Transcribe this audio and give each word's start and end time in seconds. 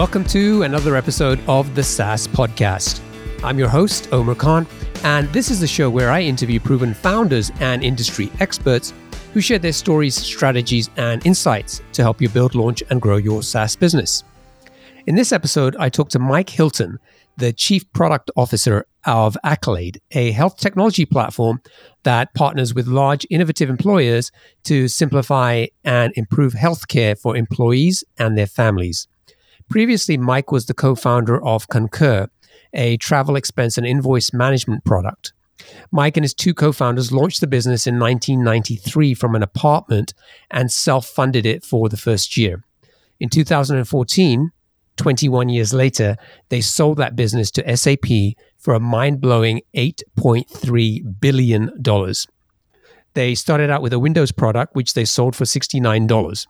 Welcome 0.00 0.24
to 0.28 0.62
another 0.62 0.96
episode 0.96 1.40
of 1.46 1.74
the 1.74 1.82
SaaS 1.82 2.26
Podcast. 2.26 3.02
I'm 3.44 3.58
your 3.58 3.68
host, 3.68 4.08
Omer 4.12 4.34
Khan, 4.34 4.66
and 5.04 5.28
this 5.28 5.50
is 5.50 5.60
the 5.60 5.66
show 5.66 5.90
where 5.90 6.10
I 6.10 6.22
interview 6.22 6.58
proven 6.58 6.94
founders 6.94 7.52
and 7.60 7.84
industry 7.84 8.32
experts 8.40 8.94
who 9.34 9.42
share 9.42 9.58
their 9.58 9.74
stories, 9.74 10.14
strategies, 10.14 10.88
and 10.96 11.24
insights 11.26 11.82
to 11.92 12.00
help 12.00 12.22
you 12.22 12.30
build, 12.30 12.54
launch, 12.54 12.82
and 12.88 13.02
grow 13.02 13.18
your 13.18 13.42
SaaS 13.42 13.76
business. 13.76 14.24
In 15.06 15.16
this 15.16 15.32
episode, 15.32 15.76
I 15.76 15.90
talk 15.90 16.08
to 16.10 16.18
Mike 16.18 16.48
Hilton, 16.48 16.98
the 17.36 17.52
Chief 17.52 17.84
Product 17.92 18.30
Officer 18.38 18.86
of 19.04 19.36
Accolade, 19.44 20.00
a 20.12 20.30
health 20.30 20.56
technology 20.56 21.04
platform 21.04 21.60
that 22.04 22.32
partners 22.32 22.72
with 22.72 22.86
large 22.86 23.26
innovative 23.28 23.68
employers 23.68 24.32
to 24.64 24.88
simplify 24.88 25.66
and 25.84 26.14
improve 26.16 26.54
healthcare 26.54 27.20
for 27.20 27.36
employees 27.36 28.02
and 28.16 28.38
their 28.38 28.46
families. 28.46 29.06
Previously, 29.70 30.16
Mike 30.16 30.50
was 30.50 30.66
the 30.66 30.74
co 30.74 30.96
founder 30.96 31.42
of 31.44 31.68
Concur, 31.68 32.28
a 32.74 32.96
travel 32.96 33.36
expense 33.36 33.78
and 33.78 33.86
invoice 33.86 34.32
management 34.32 34.84
product. 34.84 35.32
Mike 35.92 36.16
and 36.16 36.24
his 36.24 36.34
two 36.34 36.52
co 36.52 36.72
founders 36.72 37.12
launched 37.12 37.40
the 37.40 37.46
business 37.46 37.86
in 37.86 37.96
1993 37.96 39.14
from 39.14 39.36
an 39.36 39.44
apartment 39.44 40.12
and 40.50 40.72
self 40.72 41.06
funded 41.06 41.46
it 41.46 41.64
for 41.64 41.88
the 41.88 41.96
first 41.96 42.36
year. 42.36 42.64
In 43.20 43.28
2014, 43.28 44.50
21 44.96 45.48
years 45.48 45.72
later, 45.72 46.16
they 46.48 46.60
sold 46.60 46.98
that 46.98 47.14
business 47.14 47.52
to 47.52 47.76
SAP 47.76 48.34
for 48.58 48.74
a 48.74 48.80
mind 48.80 49.20
blowing 49.20 49.60
$8.3 49.76 51.20
billion. 51.20 51.70
They 53.14 53.34
started 53.36 53.70
out 53.70 53.82
with 53.82 53.92
a 53.92 53.98
Windows 54.00 54.32
product, 54.32 54.74
which 54.74 54.94
they 54.94 55.04
sold 55.04 55.36
for 55.36 55.44
$69, 55.44 56.46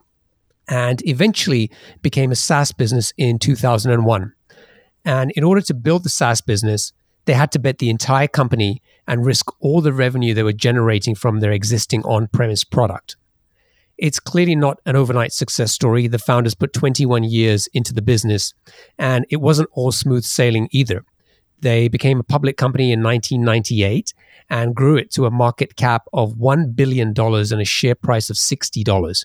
and 0.71 1.07
eventually 1.07 1.71
became 2.01 2.31
a 2.31 2.37
SaaS 2.37 2.73
business 2.73 3.13
in 3.19 3.39
2001. 3.39 4.33
And 5.05 5.31
in 5.33 5.45
order 5.45 5.61
to 5.62 5.75
build 5.75 6.05
the 6.05 6.09
SaaS 6.09 6.41
business, 6.41 6.93
they 7.27 7.35
had 7.35 7.53
to 7.53 7.59
bet 7.59 7.79
the 7.79 7.91
entire 7.91 8.29
company 8.29 8.81
and 9.07 9.27
risk 9.27 9.47
all 9.61 9.81
the 9.81 9.93
revenue 9.93 10.33
they 10.33 10.43
were 10.43 10.53
generating 10.53 11.15
from 11.15 11.41
their 11.41 11.53
existing 11.53 12.03
on 12.05 12.29
premise 12.29 12.65
product. 12.65 13.17
It's 13.99 14.21
clearly 14.21 14.57
not 14.57 14.79
an 14.87 14.97
overnight 14.97 15.33
success 15.33 15.73
story. 15.73 16.07
The 16.07 16.19
founders 16.19 16.55
put 16.55 16.73
21 16.73 17.25
years 17.25 17.67
into 17.75 17.93
the 17.93 18.01
business, 18.01 18.55
and 18.99 19.27
it 19.29 19.43
wasn't 19.43 19.69
all 19.73 19.93
smooth 19.93 20.25
sailing 20.25 20.69
either. 20.71 21.05
They 21.59 21.89
became 21.89 22.19
a 22.19 22.23
public 22.25 22.57
company 22.57 22.93
in 22.93 23.03
1998 23.03 24.15
and 24.49 24.75
grew 24.75 24.97
it 24.97 25.11
to 25.12 25.27
a 25.27 25.31
market 25.31 25.77
cap 25.77 26.05
of 26.15 26.34
$1 26.34 26.75
billion 26.75 27.09
and 27.09 27.61
a 27.61 27.65
share 27.65 27.95
price 27.95 28.31
of 28.31 28.37
$60. 28.37 29.25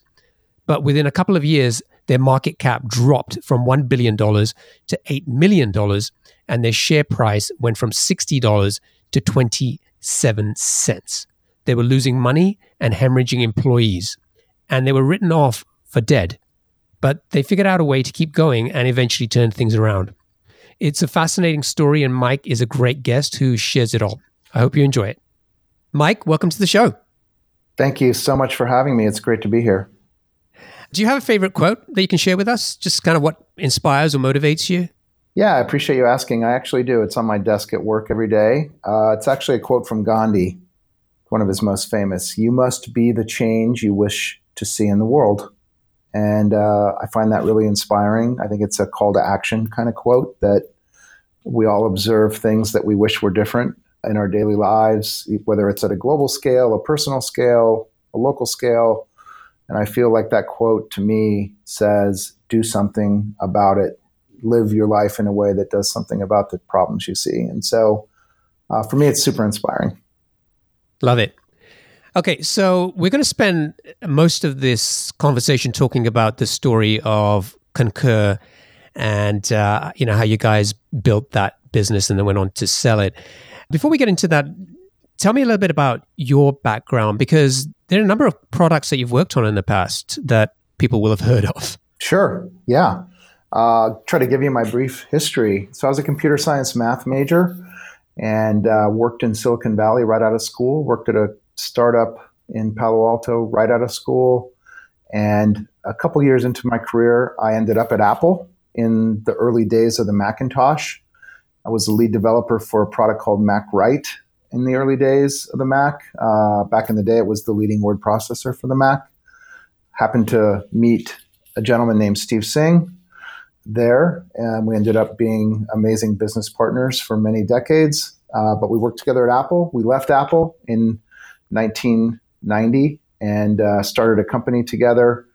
But 0.65 0.83
within 0.83 1.05
a 1.05 1.11
couple 1.11 1.35
of 1.35 1.45
years, 1.45 1.81
their 2.07 2.19
market 2.19 2.59
cap 2.59 2.87
dropped 2.87 3.43
from 3.43 3.65
$1 3.65 3.87
billion 3.87 4.17
to 4.17 4.99
$8 5.09 5.27
million, 5.27 5.73
and 6.47 6.63
their 6.63 6.71
share 6.71 7.03
price 7.03 7.51
went 7.59 7.77
from 7.77 7.91
$60 7.91 8.79
to 9.11 9.21
27 9.21 10.55
cents. 10.55 11.27
They 11.65 11.75
were 11.75 11.83
losing 11.83 12.19
money 12.19 12.59
and 12.79 12.93
hemorrhaging 12.93 13.41
employees, 13.41 14.17
and 14.69 14.85
they 14.85 14.91
were 14.91 15.03
written 15.03 15.31
off 15.31 15.65
for 15.83 16.01
dead. 16.01 16.37
But 17.01 17.29
they 17.31 17.43
figured 17.43 17.67
out 17.67 17.81
a 17.81 17.85
way 17.85 18.03
to 18.03 18.11
keep 18.11 18.31
going 18.31 18.71
and 18.71 18.87
eventually 18.87 19.27
turned 19.27 19.53
things 19.53 19.75
around. 19.75 20.13
It's 20.79 21.01
a 21.01 21.07
fascinating 21.07 21.63
story, 21.63 22.03
and 22.03 22.13
Mike 22.13 22.45
is 22.45 22.61
a 22.61 22.65
great 22.65 23.01
guest 23.01 23.37
who 23.37 23.57
shares 23.57 23.93
it 23.93 24.01
all. 24.01 24.19
I 24.53 24.59
hope 24.59 24.75
you 24.75 24.83
enjoy 24.83 25.07
it. 25.09 25.21
Mike, 25.91 26.27
welcome 26.27 26.49
to 26.49 26.59
the 26.59 26.67
show. 26.67 26.95
Thank 27.77 28.01
you 28.01 28.13
so 28.13 28.35
much 28.35 28.55
for 28.55 28.65
having 28.65 28.95
me. 28.97 29.07
It's 29.07 29.19
great 29.19 29.41
to 29.41 29.47
be 29.47 29.61
here. 29.61 29.89
Do 30.95 31.01
you 31.01 31.09
have 31.09 31.17
a 31.17 31.25
favorite 31.25 31.53
quote 31.53 31.85
that 31.93 32.01
you 32.01 32.07
can 32.07 32.17
share 32.17 32.37
with 32.37 32.47
us? 32.47 32.77
Just 32.77 33.03
kind 33.03 33.17
of 33.17 33.21
what 33.21 33.35
inspires 33.57 34.15
or 34.15 34.19
motivates 34.19 34.69
you? 34.69 34.87
Yeah, 35.35 35.53
I 35.53 35.59
appreciate 35.59 35.97
you 35.97 36.05
asking. 36.05 36.45
I 36.45 36.53
actually 36.53 36.83
do. 36.83 37.01
It's 37.01 37.17
on 37.17 37.25
my 37.25 37.37
desk 37.37 37.73
at 37.73 37.83
work 37.83 38.07
every 38.09 38.29
day. 38.29 38.69
Uh, 38.87 39.11
it's 39.11 39.27
actually 39.27 39.57
a 39.57 39.59
quote 39.59 39.85
from 39.85 40.05
Gandhi, 40.05 40.57
one 41.27 41.41
of 41.41 41.49
his 41.49 41.61
most 41.61 41.91
famous 41.91 42.37
You 42.37 42.49
must 42.49 42.93
be 42.93 43.11
the 43.11 43.25
change 43.25 43.83
you 43.83 43.93
wish 43.93 44.41
to 44.55 44.63
see 44.63 44.87
in 44.87 44.99
the 44.99 45.05
world. 45.05 45.51
And 46.13 46.53
uh, 46.53 46.93
I 47.01 47.07
find 47.07 47.29
that 47.33 47.43
really 47.43 47.65
inspiring. 47.65 48.37
I 48.41 48.47
think 48.47 48.61
it's 48.61 48.79
a 48.79 48.87
call 48.87 49.11
to 49.15 49.19
action 49.19 49.67
kind 49.67 49.89
of 49.89 49.95
quote 49.95 50.39
that 50.39 50.69
we 51.43 51.65
all 51.65 51.85
observe 51.87 52.37
things 52.37 52.71
that 52.71 52.85
we 52.85 52.95
wish 52.95 53.21
were 53.21 53.31
different 53.31 53.75
in 54.05 54.15
our 54.15 54.29
daily 54.29 54.55
lives, 54.55 55.29
whether 55.43 55.69
it's 55.69 55.83
at 55.83 55.91
a 55.91 55.97
global 55.97 56.29
scale, 56.29 56.73
a 56.73 56.81
personal 56.81 57.19
scale, 57.19 57.89
a 58.13 58.17
local 58.17 58.45
scale 58.45 59.09
and 59.67 59.77
I 59.77 59.85
feel 59.85 60.11
like 60.11 60.29
that 60.29 60.47
quote 60.47 60.91
to 60.91 61.01
me 61.01 61.53
says, 61.65 62.33
do 62.49 62.63
something 62.63 63.35
about 63.41 63.77
it, 63.77 63.99
live 64.43 64.73
your 64.73 64.87
life 64.87 65.19
in 65.19 65.27
a 65.27 65.31
way 65.31 65.53
that 65.53 65.71
does 65.71 65.91
something 65.91 66.21
about 66.21 66.51
the 66.51 66.59
problems 66.59 67.07
you 67.07 67.15
see. 67.15 67.41
And 67.41 67.63
so 67.65 68.07
uh, 68.69 68.83
for 68.83 68.95
me, 68.95 69.07
it's 69.07 69.23
super 69.23 69.45
inspiring. 69.45 69.97
Love 71.01 71.19
it. 71.19 71.35
Okay, 72.15 72.41
so 72.41 72.93
we're 72.95 73.09
going 73.09 73.21
to 73.21 73.27
spend 73.27 73.73
most 74.07 74.45
of 74.45 74.61
this 74.61 75.11
conversation 75.13 75.71
talking 75.71 76.07
about 76.07 76.37
the 76.37 76.45
story 76.45 77.01
of 77.01 77.57
Concur 77.73 78.39
and 78.95 79.51
uh, 79.51 79.91
you 79.97 80.05
know 80.05 80.15
how 80.15 80.23
you 80.23 80.37
guys 80.37 80.71
built 80.73 81.31
that 81.31 81.57
business 81.73 82.09
and 82.09 82.17
then 82.17 82.25
went 82.25 82.37
on 82.37 82.51
to 82.51 82.65
sell 82.65 83.01
it. 83.01 83.13
Before 83.69 83.91
we 83.91 83.97
get 83.97 84.07
into 84.07 84.29
that, 84.29 84.45
tell 85.17 85.33
me 85.33 85.41
a 85.41 85.45
little 85.45 85.57
bit 85.57 85.71
about 85.71 86.05
your 86.17 86.53
background 86.53 87.19
because 87.19 87.67
there 87.87 87.99
are 87.99 88.03
a 88.03 88.07
number 88.07 88.25
of 88.25 88.35
products 88.51 88.89
that 88.89 88.97
you've 88.97 89.11
worked 89.11 89.37
on 89.37 89.45
in 89.45 89.55
the 89.55 89.63
past 89.63 90.19
that 90.25 90.55
people 90.77 91.01
will 91.01 91.11
have 91.11 91.21
heard 91.21 91.45
of. 91.45 91.77
Sure. 91.99 92.49
Yeah. 92.67 93.03
Uh, 93.51 93.91
try 94.05 94.19
to 94.19 94.27
give 94.27 94.43
you 94.43 94.51
my 94.51 94.63
brief 94.63 95.05
history. 95.09 95.69
So 95.71 95.87
I 95.87 95.89
was 95.89 95.99
a 95.99 96.03
computer 96.03 96.37
science 96.37 96.75
math 96.75 97.07
major 97.07 97.55
and 98.17 98.67
uh, 98.67 98.87
worked 98.91 99.23
in 99.23 99.35
Silicon 99.35 99.75
Valley 99.75 100.03
right 100.03 100.21
out 100.21 100.33
of 100.33 100.41
school. 100.41 100.83
Worked 100.83 101.09
at 101.09 101.15
a 101.15 101.27
startup 101.55 102.33
in 102.49 102.75
Palo 102.75 103.07
Alto 103.07 103.43
right 103.43 103.71
out 103.71 103.81
of 103.81 103.91
school. 103.91 104.51
And 105.13 105.67
a 105.85 105.93
couple 105.93 106.21
years 106.23 106.43
into 106.43 106.67
my 106.67 106.77
career, 106.77 107.35
I 107.41 107.53
ended 107.53 107.77
up 107.77 107.91
at 107.91 108.01
Apple 108.01 108.49
in 108.73 109.23
the 109.25 109.33
early 109.33 109.63
days 109.63 109.99
of 109.99 110.07
the 110.07 110.13
Macintosh. 110.13 110.97
I 111.65 111.69
was 111.69 111.85
the 111.85 111.93
lead 111.93 112.11
developer 112.11 112.59
for 112.59 112.81
a 112.81 112.87
product 112.87 113.21
called 113.21 113.41
Mac 113.41 113.65
Write, 113.73 114.07
in 114.51 114.65
the 114.65 114.75
early 114.75 114.95
days 114.95 115.49
of 115.53 115.59
the 115.59 115.65
Mac. 115.65 116.01
Uh, 116.19 116.63
back 116.65 116.89
in 116.89 116.95
the 116.95 117.03
day, 117.03 117.17
it 117.17 117.27
was 117.27 117.43
the 117.45 117.51
leading 117.51 117.81
word 117.81 117.99
processor 117.99 118.57
for 118.57 118.67
the 118.67 118.75
Mac. 118.75 119.01
Happened 119.91 120.27
to 120.29 120.63
meet 120.71 121.15
a 121.55 121.61
gentleman 121.61 121.97
named 121.97 122.17
Steve 122.17 122.45
Singh 122.45 122.91
there, 123.65 124.25
and 124.35 124.67
we 124.67 124.75
ended 124.75 124.95
up 124.95 125.17
being 125.17 125.65
amazing 125.73 126.15
business 126.15 126.49
partners 126.49 126.99
for 126.99 127.17
many 127.17 127.43
decades. 127.43 128.13
Uh, 128.33 128.55
but 128.55 128.69
we 128.69 128.77
worked 128.77 128.99
together 128.99 129.29
at 129.29 129.39
Apple. 129.39 129.69
We 129.73 129.83
left 129.83 130.09
Apple 130.09 130.57
in 130.67 130.99
1990 131.49 132.99
and 133.21 133.61
uh, 133.61 133.81
started 133.81 134.21
a 134.21 134.25
company 134.25 134.63
together 134.63 135.25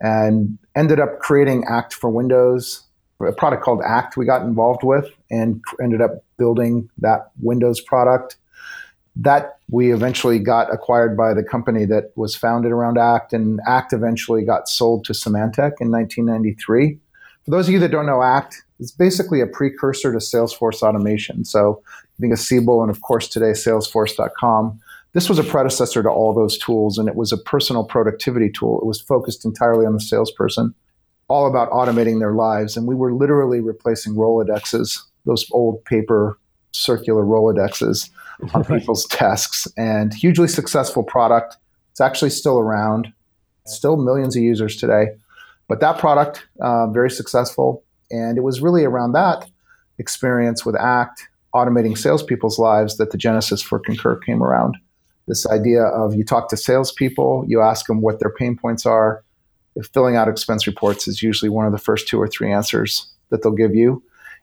and 0.00 0.58
ended 0.74 0.98
up 0.98 1.20
creating 1.20 1.64
Act 1.68 1.94
for 1.94 2.10
Windows, 2.10 2.82
a 3.20 3.32
product 3.32 3.62
called 3.62 3.82
Act 3.86 4.16
we 4.16 4.24
got 4.24 4.42
involved 4.42 4.82
with 4.82 5.08
and 5.30 5.62
ended 5.82 6.00
up 6.00 6.24
building 6.38 6.88
that 6.98 7.30
Windows 7.40 7.80
product 7.80 8.36
that 9.16 9.58
we 9.70 9.92
eventually 9.92 10.38
got 10.38 10.72
acquired 10.72 11.16
by 11.16 11.34
the 11.34 11.42
company 11.42 11.84
that 11.86 12.12
was 12.16 12.34
founded 12.34 12.72
around 12.72 12.98
ACT, 12.98 13.32
and 13.32 13.60
ACT 13.66 13.92
eventually 13.92 14.44
got 14.44 14.68
sold 14.68 15.04
to 15.04 15.12
Symantec 15.12 15.74
in 15.80 15.90
1993. 15.90 16.98
For 17.44 17.50
those 17.50 17.68
of 17.68 17.72
you 17.72 17.80
that 17.80 17.90
don't 17.90 18.06
know 18.06 18.22
ACT, 18.22 18.62
it's 18.78 18.92
basically 18.92 19.40
a 19.40 19.46
precursor 19.46 20.12
to 20.12 20.18
Salesforce 20.18 20.82
automation. 20.82 21.44
So 21.44 21.82
I 21.88 22.20
think 22.20 22.32
of 22.32 22.38
Siebel 22.38 22.82
and 22.82 22.90
of 22.90 23.00
course 23.02 23.28
today 23.28 23.52
Salesforce.com. 23.52 24.80
This 25.12 25.28
was 25.28 25.38
a 25.38 25.44
predecessor 25.44 26.02
to 26.04 26.08
all 26.08 26.32
those 26.32 26.56
tools, 26.56 26.96
and 26.96 27.08
it 27.08 27.16
was 27.16 27.32
a 27.32 27.36
personal 27.36 27.84
productivity 27.84 28.48
tool. 28.48 28.78
It 28.80 28.86
was 28.86 29.00
focused 29.00 29.44
entirely 29.44 29.84
on 29.84 29.94
the 29.94 30.00
salesperson, 30.00 30.72
all 31.26 31.48
about 31.48 31.70
automating 31.72 32.20
their 32.20 32.32
lives. 32.32 32.76
And 32.76 32.86
we 32.86 32.94
were 32.94 33.12
literally 33.12 33.60
replacing 33.60 34.14
Rolodexes, 34.14 35.00
those 35.26 35.46
old 35.50 35.84
paper 35.84 36.38
circular 36.70 37.24
Rolodexes 37.24 38.08
on 38.54 38.64
people's 38.78 39.06
desks 39.06 39.66
and 39.76 40.12
hugely 40.14 40.48
successful 40.48 41.02
product. 41.02 41.56
It's 41.90 42.00
actually 42.00 42.30
still 42.30 42.58
around, 42.58 43.12
still 43.66 43.96
millions 43.96 44.36
of 44.36 44.42
users 44.42 44.76
today. 44.76 45.08
But 45.68 45.80
that 45.80 45.98
product, 45.98 46.46
uh, 46.60 46.88
very 46.88 47.10
successful. 47.10 47.84
And 48.10 48.36
it 48.36 48.42
was 48.42 48.60
really 48.60 48.84
around 48.84 49.12
that 49.12 49.48
experience 49.98 50.66
with 50.66 50.74
ACT, 50.74 51.28
automating 51.54 51.96
salespeople's 51.96 52.58
lives, 52.58 52.96
that 52.96 53.12
the 53.12 53.18
genesis 53.18 53.62
for 53.62 53.78
Concur 53.78 54.16
came 54.16 54.42
around. 54.42 54.76
This 55.28 55.46
idea 55.46 55.84
of 55.84 56.14
you 56.14 56.24
talk 56.24 56.48
to 56.48 56.56
salespeople, 56.56 57.44
you 57.46 57.60
ask 57.60 57.86
them 57.86 58.00
what 58.00 58.18
their 58.18 58.30
pain 58.30 58.56
points 58.56 58.84
are. 58.84 59.22
If 59.76 59.86
filling 59.94 60.16
out 60.16 60.26
expense 60.26 60.66
reports 60.66 61.06
is 61.06 61.22
usually 61.22 61.50
one 61.50 61.66
of 61.66 61.72
the 61.72 61.78
first 61.78 62.08
two 62.08 62.20
or 62.20 62.26
three 62.26 62.50
answers 62.52 63.08
that 63.30 63.42
they'll 63.42 63.52
give 63.52 63.74
you. 63.74 64.02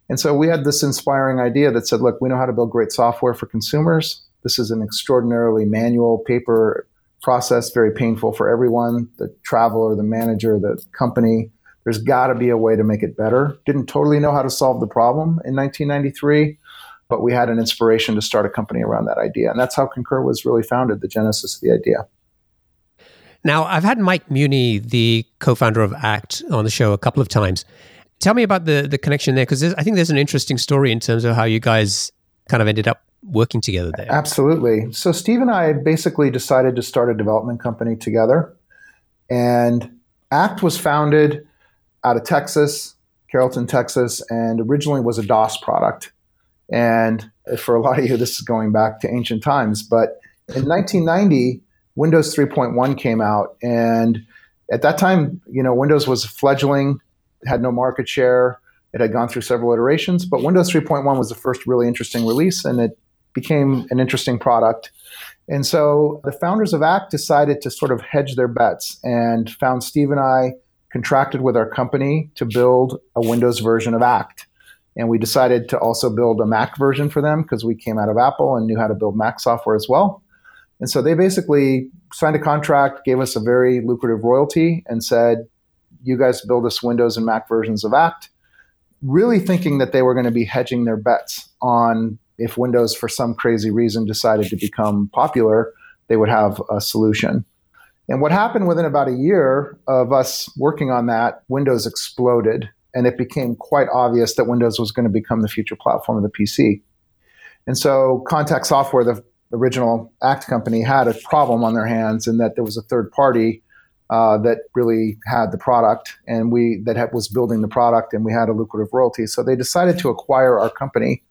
And 0.10 0.20
so 0.20 0.34
we 0.34 0.48
had 0.48 0.64
this 0.64 0.84
inspiring 0.84 1.40
idea 1.40 1.72
that 1.72 1.88
said, 1.88 2.02
look, 2.02 2.22
we 2.22 2.30
know 2.30 2.38
how 2.38 2.46
to 2.46 2.54
build 2.54 2.72
great 2.72 2.92
software 2.92 3.34
for 3.34 3.46
consumers. 3.46 4.24
This 4.44 4.58
is 4.58 4.72
an 4.72 4.82
extraordinarily 4.82 5.66
manual 5.66 6.20
paper 6.20 6.88
process, 7.22 7.72
very 7.72 7.92
painful 7.92 8.32
for 8.32 8.50
everyone 8.50 9.10
the 9.18 9.34
traveler, 9.44 9.96
the 9.96 10.04
manager, 10.04 10.60
the 10.60 10.82
company, 10.98 11.52
there's 11.88 12.00
got 12.00 12.28
to 12.28 12.36
be 12.36 12.50
a 12.50 12.58
way 12.58 12.76
to 12.76 12.84
make 12.84 13.02
it 13.02 13.16
better. 13.16 13.58
Didn't 13.66 13.86
totally 13.86 14.20
know 14.20 14.34
how 14.34 14.42
to 14.42 14.50
solve 14.50 14.82
the 14.82 14.88
problem 14.88 15.40
in 15.46 15.56
1993, 15.56 16.58
but 17.08 17.24
we 17.24 17.32
had 17.32 17.48
an 17.48 17.60
inspiration 17.60 18.14
to 18.16 18.22
start 18.22 18.46
a 18.46 18.50
company 18.50 18.84
around 18.84 19.06
that 19.06 19.18
idea. 19.18 19.50
And 19.50 19.58
that's 19.58 19.74
how 19.74 19.86
Concur 19.86 20.22
was 20.22 20.44
really 20.44 20.64
founded, 20.64 21.00
the 21.00 21.08
genesis 21.08 21.56
of 21.56 21.62
the 21.62 21.72
idea. 21.72 22.06
Now, 23.46 23.64
I've 23.64 23.86
had 23.86 24.00
Mike 24.00 24.28
Muhney, 24.28 24.84
the 24.84 25.26
co 25.40 25.56
founder 25.56 25.80
of 25.80 25.94
ACT, 25.94 26.44
on 26.52 26.66
the 26.66 26.70
show 26.70 26.92
a 26.92 26.98
couple 26.98 27.22
of 27.22 27.30
times. 27.30 27.64
Tell 28.20 28.34
me 28.34 28.44
about 28.44 28.66
the, 28.66 28.88
the 28.90 28.98
connection 28.98 29.36
there, 29.36 29.46
because 29.46 29.64
I 29.64 29.84
think 29.84 29.96
there's 29.96 30.10
an 30.10 30.18
interesting 30.18 30.58
story 30.58 30.92
in 30.92 31.00
terms 31.00 31.24
of 31.24 31.36
how 31.36 31.44
you 31.44 31.60
guys 31.60 32.12
kind 32.50 32.62
of 32.62 32.68
ended 32.68 32.88
up 32.88 33.04
working 33.24 33.62
together 33.62 33.92
there. 33.96 34.12
Absolutely. 34.12 34.92
So, 34.92 35.12
Steve 35.12 35.42
and 35.42 35.52
I 35.52 35.74
basically 35.74 36.32
decided 36.32 36.76
to 36.76 36.82
start 36.82 37.10
a 37.10 37.14
development 37.14 37.62
company 37.62 37.96
together. 37.96 38.54
And 39.30 40.00
ACT 40.32 40.64
was 40.64 40.78
founded 40.78 41.46
out 42.04 42.16
of 42.16 42.24
Texas, 42.24 42.96
Carrollton, 43.30 43.68
Texas, 43.68 44.22
and 44.30 44.62
originally 44.62 45.02
was 45.02 45.18
a 45.18 45.24
DOS 45.24 45.58
product. 45.58 46.12
And 46.72 47.30
for 47.58 47.76
a 47.76 47.82
lot 47.82 48.00
of 48.00 48.06
you, 48.06 48.18
this 48.18 48.32
is 48.32 48.42
going 48.42 48.72
back 48.72 49.00
to 49.02 49.10
ancient 49.10 49.44
times. 49.44 49.84
But 49.84 50.20
in 50.50 50.66
1990, 50.66 51.62
Windows 51.96 52.36
3.1 52.36 52.98
came 52.98 53.22
out. 53.22 53.58
And 53.62 54.26
at 54.72 54.82
that 54.82 54.98
time, 54.98 55.42
you 55.50 55.64
know, 55.64 55.74
Windows 55.74 56.08
was 56.08 56.26
fledgling, 56.26 57.00
had 57.46 57.62
no 57.62 57.72
market 57.72 58.08
share. 58.08 58.60
It 58.94 59.02
had 59.02 59.14
gone 59.14 59.28
through 59.28 59.44
several 59.44 59.74
iterations, 59.74 60.26
but 60.26 60.44
Windows 60.44 60.72
3.1 60.72 61.18
was 61.18 61.30
the 61.30 61.36
first 61.36 61.68
really 61.68 61.88
interesting 61.88 62.26
release, 62.26 62.66
and 62.66 62.80
it 62.80 62.98
became 63.34 63.86
an 63.92 64.00
interesting 64.00 64.40
product. 64.40 64.92
And 65.48 65.66
so 65.66 66.22
the 66.24 66.32
founders 66.32 66.74
of 66.74 66.82
ACT 66.82 67.12
decided 67.12 67.62
to 67.62 67.72
sort 67.72 67.92
of 67.92 68.02
hedge 68.02 68.36
their 68.36 68.48
bets 68.48 69.00
and 69.04 69.50
found 69.50 69.84
Steve 69.84 70.12
and 70.12 70.20
I 70.20 70.54
contracted 70.92 71.42
with 71.42 71.56
our 71.56 71.70
company 71.70 72.32
to 72.36 72.46
build 72.46 73.00
a 73.16 73.22
Windows 73.22 73.60
version 73.60 73.94
of 73.94 74.02
ACT. 74.02 74.48
And 74.96 75.10
we 75.10 75.20
decided 75.20 75.70
to 75.70 75.78
also 75.78 76.10
build 76.10 76.42
a 76.42 76.46
Mac 76.46 76.78
version 76.78 77.10
for 77.10 77.22
them 77.22 77.44
because 77.44 77.64
we 77.64 77.76
came 77.76 78.00
out 78.00 78.10
of 78.10 78.18
Apple 78.18 78.56
and 78.56 78.66
knew 78.66 78.80
how 78.80 78.88
to 78.88 78.96
build 78.96 79.16
Mac 79.16 79.40
software 79.40 79.76
as 79.76 79.88
well. 79.88 80.24
And 80.80 80.90
so 80.90 81.02
they 81.02 81.14
basically 81.14 81.90
signed 82.14 82.36
a 82.36 82.40
contract, 82.40 83.06
gave 83.06 83.20
us 83.20 83.36
a 83.36 83.40
very 83.40 83.82
lucrative 83.82 84.24
royalty, 84.24 84.84
and 84.88 85.04
said, 85.04 85.48
You 86.08 86.18
guys 86.18 86.42
build 86.42 86.66
us 86.66 86.82
Windows 86.82 87.18
and 87.18 87.26
Mac 87.26 87.50
versions 87.50 87.84
of 87.84 87.94
ACT, 87.94 88.30
really 89.02 89.40
thinking 89.40 89.78
that 89.80 89.92
they 89.92 90.02
were 90.02 90.14
going 90.14 90.26
to 90.26 90.32
be 90.32 90.46
hedging 90.46 90.86
their 90.86 90.96
bets 90.96 91.50
on 91.62 92.18
if 92.38 92.58
Windows, 92.58 92.96
for 92.96 93.10
some 93.10 93.34
crazy 93.34 93.72
reason, 93.72 94.06
decided 94.06 94.48
to 94.48 94.56
become 94.56 95.10
popular, 95.14 95.74
they 96.08 96.16
would 96.16 96.30
have 96.30 96.62
a 96.72 96.80
solution. 96.80 97.44
And 98.08 98.22
what 98.22 98.32
happened 98.32 98.68
within 98.68 98.86
about 98.86 99.10
a 99.10 99.14
year 99.14 99.78
of 99.88 100.14
us 100.14 100.50
working 100.58 100.92
on 100.92 101.08
that, 101.08 101.44
Windows 101.50 101.86
exploded, 101.86 102.70
and 102.94 103.06
it 103.06 103.18
became 103.18 103.56
quite 103.56 103.88
obvious 103.92 104.36
that 104.36 104.46
Windows 104.46 104.80
was 104.80 104.92
going 104.92 105.04
to 105.04 105.12
become 105.12 105.42
the 105.42 105.50
future 105.50 105.76
platform 105.76 106.24
of 106.24 106.24
the 106.24 106.30
PC. 106.30 106.82
And 107.66 107.78
so, 107.78 108.24
Contact 108.30 108.66
Software, 108.66 109.04
the 109.04 109.22
original 109.52 110.14
ACT 110.24 110.48
company, 110.48 110.82
had 110.84 111.10
a 111.10 111.14
problem 111.16 111.66
on 111.66 111.74
their 111.74 111.86
hands 111.86 112.28
in 112.28 112.38
that 112.38 112.56
there 112.56 112.64
was 112.64 112.78
a 112.78 112.82
third 112.84 113.12
party 113.12 113.62
uh, 114.10 114.38
that 114.40 114.60
really 114.74 115.18
had 115.26 115.52
the 115.52 115.58
product, 115.58 116.18
and 116.28 116.52
we 116.52 116.82
that 116.86 117.14
was 117.14 117.28
building 117.28 117.62
the 117.62 117.68
product, 117.68 118.14
and 118.14 118.24
we 118.24 118.32
had 118.32 118.50
a 118.50 118.54
lucrative 118.54 118.92
royalty. 118.94 119.28
So 119.28 119.44
they 119.44 119.56
decided 119.56 120.00
to 120.00 120.10
acquire 120.10 120.60
our 120.60 120.70
company, 120.70 121.24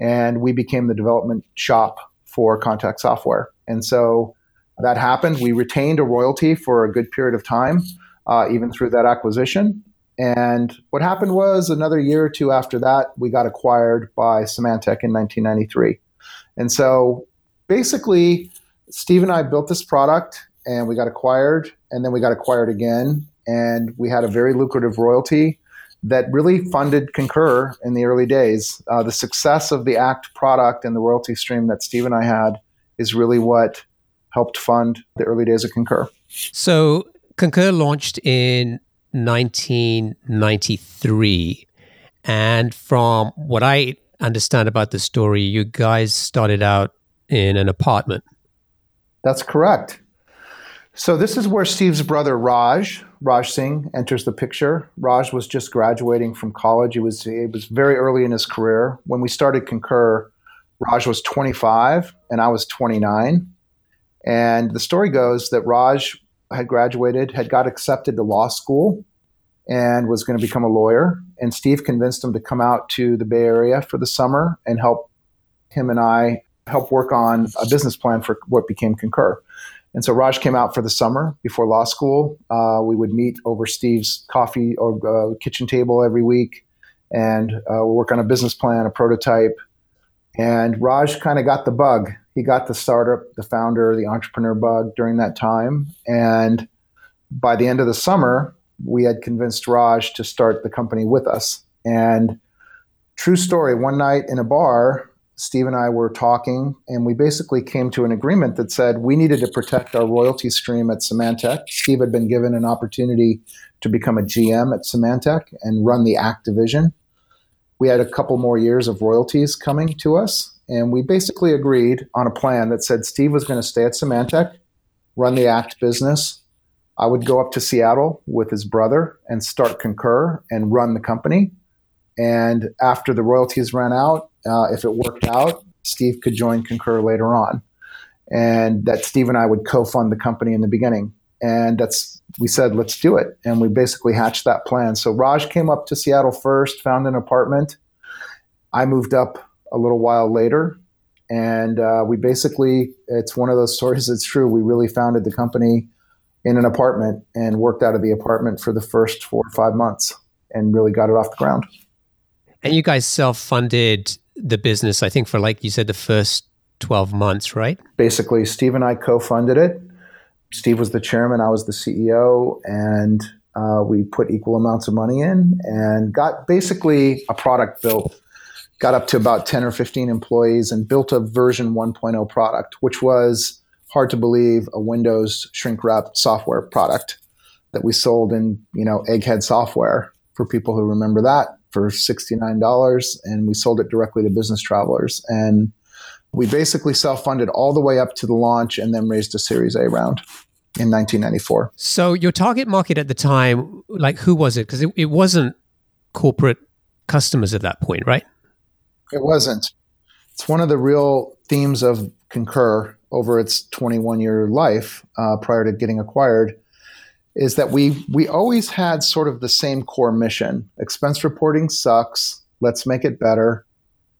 and 0.00 0.40
we 0.40 0.52
became 0.52 0.88
the 0.88 0.94
development 0.94 1.44
shop 1.54 1.98
for 2.24 2.58
Contact 2.58 3.00
Software. 3.00 3.48
And 3.66 3.84
so 3.84 4.34
that 4.78 4.96
happened. 4.96 5.40
We 5.40 5.52
retained 5.52 5.98
a 5.98 6.04
royalty 6.04 6.54
for 6.54 6.84
a 6.84 6.92
good 6.92 7.10
period 7.10 7.34
of 7.34 7.44
time, 7.44 7.82
uh, 8.26 8.48
even 8.50 8.72
through 8.72 8.90
that 8.90 9.06
acquisition. 9.06 9.82
And 10.18 10.76
what 10.90 11.00
happened 11.00 11.34
was 11.34 11.70
another 11.70 12.00
year 12.00 12.24
or 12.24 12.28
two 12.28 12.50
after 12.50 12.78
that, 12.80 13.06
we 13.16 13.30
got 13.30 13.46
acquired 13.46 14.12
by 14.16 14.42
Symantec 14.42 15.04
in 15.04 15.12
1993. 15.12 15.98
And 16.56 16.72
so 16.72 17.26
basically, 17.68 18.50
Steve 18.90 19.22
and 19.22 19.30
I 19.30 19.42
built 19.42 19.68
this 19.68 19.84
product 19.84 20.47
and 20.68 20.86
we 20.86 20.94
got 20.94 21.08
acquired, 21.08 21.72
and 21.90 22.04
then 22.04 22.12
we 22.12 22.20
got 22.20 22.30
acquired 22.30 22.68
again. 22.68 23.26
And 23.46 23.94
we 23.96 24.10
had 24.10 24.22
a 24.22 24.28
very 24.28 24.52
lucrative 24.52 24.98
royalty 24.98 25.58
that 26.02 26.26
really 26.30 26.66
funded 26.66 27.14
Concur 27.14 27.74
in 27.82 27.94
the 27.94 28.04
early 28.04 28.26
days. 28.26 28.82
Uh, 28.86 29.02
the 29.02 29.10
success 29.10 29.72
of 29.72 29.86
the 29.86 29.96
ACT 29.96 30.34
product 30.34 30.84
and 30.84 30.94
the 30.94 31.00
royalty 31.00 31.34
stream 31.34 31.68
that 31.68 31.82
Steve 31.82 32.04
and 32.04 32.14
I 32.14 32.22
had 32.22 32.60
is 32.98 33.14
really 33.14 33.38
what 33.38 33.82
helped 34.30 34.58
fund 34.58 34.98
the 35.16 35.24
early 35.24 35.46
days 35.46 35.64
of 35.64 35.72
Concur. 35.72 36.06
So 36.28 37.08
Concur 37.36 37.72
launched 37.72 38.18
in 38.22 38.78
1993. 39.12 41.66
And 42.24 42.74
from 42.74 43.32
what 43.36 43.62
I 43.62 43.94
understand 44.20 44.68
about 44.68 44.90
the 44.90 44.98
story, 44.98 45.40
you 45.40 45.64
guys 45.64 46.14
started 46.14 46.62
out 46.62 46.92
in 47.30 47.56
an 47.56 47.70
apartment. 47.70 48.22
That's 49.24 49.42
correct. 49.42 50.02
So 50.98 51.16
this 51.16 51.36
is 51.36 51.46
where 51.46 51.64
Steve's 51.64 52.02
brother 52.02 52.36
Raj, 52.36 53.04
Raj 53.20 53.52
Singh, 53.52 53.88
enters 53.94 54.24
the 54.24 54.32
picture. 54.32 54.90
Raj 54.96 55.32
was 55.32 55.46
just 55.46 55.70
graduating 55.70 56.34
from 56.34 56.52
college. 56.52 56.94
He 56.94 56.98
was 56.98 57.22
he 57.22 57.46
was 57.46 57.66
very 57.66 57.94
early 57.94 58.24
in 58.24 58.32
his 58.32 58.44
career. 58.44 58.98
When 59.06 59.20
we 59.20 59.28
started 59.28 59.64
Concur, 59.64 60.28
Raj 60.80 61.06
was 61.06 61.22
25 61.22 62.12
and 62.30 62.40
I 62.40 62.48
was 62.48 62.66
29. 62.66 63.46
And 64.26 64.72
the 64.72 64.80
story 64.80 65.08
goes 65.08 65.50
that 65.50 65.62
Raj 65.62 66.20
had 66.52 66.66
graduated, 66.66 67.30
had 67.30 67.48
got 67.48 67.68
accepted 67.68 68.16
to 68.16 68.24
law 68.24 68.48
school, 68.48 69.04
and 69.68 70.08
was 70.08 70.24
going 70.24 70.36
to 70.36 70.44
become 70.44 70.64
a 70.64 70.68
lawyer. 70.68 71.22
And 71.40 71.54
Steve 71.54 71.84
convinced 71.84 72.24
him 72.24 72.32
to 72.32 72.40
come 72.40 72.60
out 72.60 72.88
to 72.90 73.16
the 73.16 73.24
Bay 73.24 73.44
Area 73.44 73.82
for 73.82 73.98
the 73.98 74.06
summer 74.06 74.58
and 74.66 74.80
help 74.80 75.12
him 75.68 75.90
and 75.90 76.00
I 76.00 76.42
help 76.66 76.90
work 76.90 77.12
on 77.12 77.46
a 77.62 77.68
business 77.68 77.96
plan 77.96 78.20
for 78.20 78.40
what 78.48 78.66
became 78.66 78.96
Concur. 78.96 79.40
And 79.98 80.04
so 80.04 80.12
Raj 80.12 80.38
came 80.38 80.54
out 80.54 80.76
for 80.76 80.80
the 80.80 80.88
summer 80.88 81.36
before 81.42 81.66
law 81.66 81.82
school. 81.82 82.38
Uh, 82.50 82.78
we 82.84 82.94
would 82.94 83.12
meet 83.12 83.36
over 83.44 83.66
Steve's 83.66 84.24
coffee 84.30 84.76
or 84.76 84.94
uh, 85.04 85.34
kitchen 85.40 85.66
table 85.66 86.04
every 86.04 86.22
week 86.22 86.64
and 87.10 87.54
uh, 87.68 87.84
work 87.84 88.12
on 88.12 88.20
a 88.20 88.22
business 88.22 88.54
plan, 88.54 88.86
a 88.86 88.90
prototype. 88.90 89.56
And 90.36 90.80
Raj 90.80 91.18
kind 91.18 91.40
of 91.40 91.44
got 91.44 91.64
the 91.64 91.72
bug 91.72 92.12
he 92.38 92.44
got 92.44 92.68
the 92.68 92.74
startup, 92.74 93.34
the 93.34 93.42
founder, 93.42 93.96
the 93.96 94.06
entrepreneur 94.06 94.54
bug 94.54 94.92
during 94.94 95.16
that 95.16 95.34
time. 95.34 95.88
And 96.06 96.68
by 97.32 97.56
the 97.56 97.66
end 97.66 97.80
of 97.80 97.88
the 97.88 97.94
summer, 97.94 98.54
we 98.84 99.02
had 99.02 99.22
convinced 99.22 99.66
Raj 99.66 100.14
to 100.14 100.22
start 100.22 100.62
the 100.62 100.70
company 100.70 101.04
with 101.04 101.26
us. 101.26 101.64
And 101.84 102.38
true 103.16 103.34
story, 103.34 103.74
one 103.74 103.98
night 103.98 104.26
in 104.28 104.38
a 104.38 104.44
bar, 104.44 105.07
Steve 105.38 105.68
and 105.68 105.76
I 105.76 105.88
were 105.88 106.10
talking, 106.10 106.74
and 106.88 107.06
we 107.06 107.14
basically 107.14 107.62
came 107.62 107.92
to 107.92 108.04
an 108.04 108.10
agreement 108.10 108.56
that 108.56 108.72
said 108.72 108.98
we 108.98 109.14
needed 109.14 109.38
to 109.38 109.46
protect 109.46 109.94
our 109.94 110.04
royalty 110.04 110.50
stream 110.50 110.90
at 110.90 110.98
Symantec. 110.98 111.68
Steve 111.68 112.00
had 112.00 112.10
been 112.10 112.26
given 112.26 112.54
an 112.54 112.64
opportunity 112.64 113.40
to 113.80 113.88
become 113.88 114.18
a 114.18 114.22
GM 114.22 114.74
at 114.74 114.82
Symantec 114.82 115.54
and 115.62 115.86
run 115.86 116.02
the 116.02 116.16
ACT 116.16 116.44
division. 116.44 116.92
We 117.78 117.86
had 117.86 118.00
a 118.00 118.10
couple 118.10 118.36
more 118.36 118.58
years 118.58 118.88
of 118.88 119.00
royalties 119.00 119.54
coming 119.54 119.94
to 119.98 120.16
us, 120.16 120.58
and 120.68 120.90
we 120.90 121.02
basically 121.02 121.54
agreed 121.54 122.08
on 122.16 122.26
a 122.26 122.32
plan 122.32 122.70
that 122.70 122.82
said 122.82 123.04
Steve 123.04 123.30
was 123.30 123.44
going 123.44 123.60
to 123.60 123.66
stay 123.66 123.84
at 123.84 123.92
Symantec, 123.92 124.56
run 125.14 125.36
the 125.36 125.46
ACT 125.46 125.78
business. 125.78 126.40
I 126.98 127.06
would 127.06 127.24
go 127.24 127.40
up 127.40 127.52
to 127.52 127.60
Seattle 127.60 128.24
with 128.26 128.50
his 128.50 128.64
brother 128.64 129.20
and 129.28 129.44
start 129.44 129.78
Concur 129.78 130.42
and 130.50 130.72
run 130.72 130.94
the 130.94 131.00
company. 131.00 131.52
And 132.18 132.70
after 132.82 133.14
the 133.14 133.22
royalties 133.22 133.72
ran 133.72 133.92
out, 133.92 134.30
uh, 134.44 134.72
if 134.72 134.84
it 134.84 134.94
worked 134.94 135.24
out, 135.24 135.64
Steve 135.84 136.20
could 136.20 136.34
join 136.34 136.62
Concur 136.64 137.00
later 137.00 137.34
on. 137.34 137.62
And 138.30 138.84
that 138.84 139.04
Steve 139.04 139.28
and 139.28 139.38
I 139.38 139.46
would 139.46 139.66
co 139.66 139.84
fund 139.84 140.12
the 140.12 140.16
company 140.16 140.52
in 140.52 140.60
the 140.60 140.68
beginning. 140.68 141.14
And 141.40 141.78
that's, 141.78 142.20
we 142.40 142.48
said, 142.48 142.74
let's 142.74 143.00
do 143.00 143.16
it. 143.16 143.38
And 143.44 143.60
we 143.60 143.68
basically 143.68 144.12
hatched 144.12 144.44
that 144.44 144.66
plan. 144.66 144.96
So 144.96 145.12
Raj 145.12 145.48
came 145.48 145.70
up 145.70 145.86
to 145.86 145.96
Seattle 145.96 146.32
first, 146.32 146.82
found 146.82 147.06
an 147.06 147.14
apartment. 147.14 147.76
I 148.72 148.84
moved 148.84 149.14
up 149.14 149.48
a 149.72 149.78
little 149.78 150.00
while 150.00 150.32
later. 150.32 150.78
And 151.30 151.78
uh, 151.78 152.04
we 152.06 152.16
basically, 152.16 152.90
it's 153.06 153.36
one 153.36 153.48
of 153.48 153.56
those 153.56 153.76
stories 153.76 154.08
that's 154.08 154.24
true. 154.24 154.48
We 154.48 154.60
really 154.60 154.88
founded 154.88 155.24
the 155.24 155.32
company 155.32 155.88
in 156.44 156.56
an 156.56 156.64
apartment 156.64 157.24
and 157.34 157.58
worked 157.58 157.82
out 157.82 157.94
of 157.94 158.02
the 158.02 158.10
apartment 158.10 158.60
for 158.60 158.72
the 158.72 158.80
first 158.80 159.24
four 159.24 159.44
or 159.46 159.50
five 159.50 159.74
months 159.74 160.14
and 160.50 160.74
really 160.74 160.92
got 160.92 161.10
it 161.10 161.12
off 161.12 161.30
the 161.30 161.36
ground. 161.36 161.64
And 162.62 162.74
you 162.74 162.82
guys 162.82 163.06
self 163.06 163.38
funded 163.38 164.16
the 164.36 164.58
business, 164.58 165.02
I 165.02 165.08
think, 165.08 165.28
for 165.28 165.38
like 165.38 165.62
you 165.64 165.70
said, 165.70 165.86
the 165.86 165.94
first 165.94 166.44
12 166.80 167.12
months, 167.12 167.56
right? 167.56 167.78
Basically, 167.96 168.44
Steve 168.44 168.74
and 168.74 168.84
I 168.84 168.94
co 168.94 169.18
funded 169.18 169.56
it. 169.56 169.80
Steve 170.52 170.78
was 170.78 170.92
the 170.92 171.00
chairman, 171.00 171.40
I 171.40 171.50
was 171.50 171.66
the 171.66 171.72
CEO, 171.72 172.60
and 172.64 173.22
uh, 173.54 173.82
we 173.84 174.04
put 174.04 174.30
equal 174.30 174.56
amounts 174.56 174.88
of 174.88 174.94
money 174.94 175.20
in 175.20 175.58
and 175.64 176.12
got 176.12 176.46
basically 176.46 177.24
a 177.28 177.34
product 177.34 177.82
built 177.82 178.18
got 178.78 178.94
up 178.94 179.08
to 179.08 179.16
about 179.16 179.44
10 179.44 179.64
or 179.64 179.72
15 179.72 180.08
employees 180.08 180.70
and 180.70 180.86
built 180.86 181.10
a 181.10 181.18
version 181.18 181.74
1.0 181.74 182.28
product, 182.28 182.76
which 182.80 183.02
was 183.02 183.60
hard 183.92 184.08
to 184.10 184.16
believe 184.16 184.68
a 184.72 184.80
Windows 184.80 185.48
shrink 185.52 185.82
wrapped 185.82 186.16
software 186.16 186.62
product. 186.62 187.18
that 187.72 187.84
we 187.84 187.92
sold 187.92 188.32
in, 188.32 188.64
you 188.72 188.84
know, 188.84 189.04
Egghead 189.10 189.42
software 189.42 190.12
for 190.34 190.46
people 190.46 190.74
who 190.74 190.82
remember 190.82 191.20
that 191.20 191.57
for 191.70 191.90
$69 191.90 193.16
and 193.24 193.46
we 193.46 193.54
sold 193.54 193.80
it 193.80 193.88
directly 193.88 194.22
to 194.22 194.30
business 194.30 194.60
travelers 194.60 195.24
and 195.28 195.72
we 196.32 196.46
basically 196.46 196.94
self-funded 196.94 197.48
all 197.50 197.72
the 197.72 197.80
way 197.80 197.98
up 197.98 198.14
to 198.16 198.26
the 198.26 198.34
launch 198.34 198.78
and 198.78 198.94
then 198.94 199.08
raised 199.08 199.34
a 199.34 199.38
series 199.38 199.74
A 199.74 199.88
round 199.88 200.20
in 200.78 200.90
1994. 200.90 201.72
So 201.76 202.12
your 202.12 202.32
target 202.32 202.68
market 202.68 202.98
at 202.98 203.08
the 203.08 203.14
time, 203.14 203.82
like 203.88 204.18
who 204.18 204.34
was 204.34 204.56
it? 204.56 204.66
Because 204.66 204.82
it, 204.82 204.92
it 204.96 205.06
wasn't 205.06 205.56
corporate 206.12 206.58
customers 207.06 207.54
at 207.54 207.62
that 207.62 207.80
point, 207.80 208.02
right? 208.06 208.24
It 209.12 209.22
wasn't. 209.22 209.72
It's 210.32 210.48
one 210.48 210.60
of 210.60 210.68
the 210.68 210.78
real 210.78 211.36
themes 211.48 211.82
of 211.82 212.12
Concur 212.28 212.96
over 213.10 213.40
its 213.40 213.66
21 213.68 214.20
year 214.20 214.48
life 214.48 215.04
uh, 215.16 215.36
prior 215.38 215.64
to 215.64 215.72
getting 215.72 215.98
acquired 215.98 216.58
is 217.38 217.54
that 217.54 217.70
we 217.70 218.04
we 218.12 218.26
always 218.26 218.68
had 218.68 219.02
sort 219.02 219.28
of 219.28 219.40
the 219.40 219.48
same 219.48 219.82
core 219.84 220.12
mission. 220.12 220.68
Expense 220.78 221.22
reporting 221.22 221.70
sucks. 221.70 222.42
Let's 222.60 222.84
make 222.84 223.04
it 223.04 223.20
better. 223.20 223.64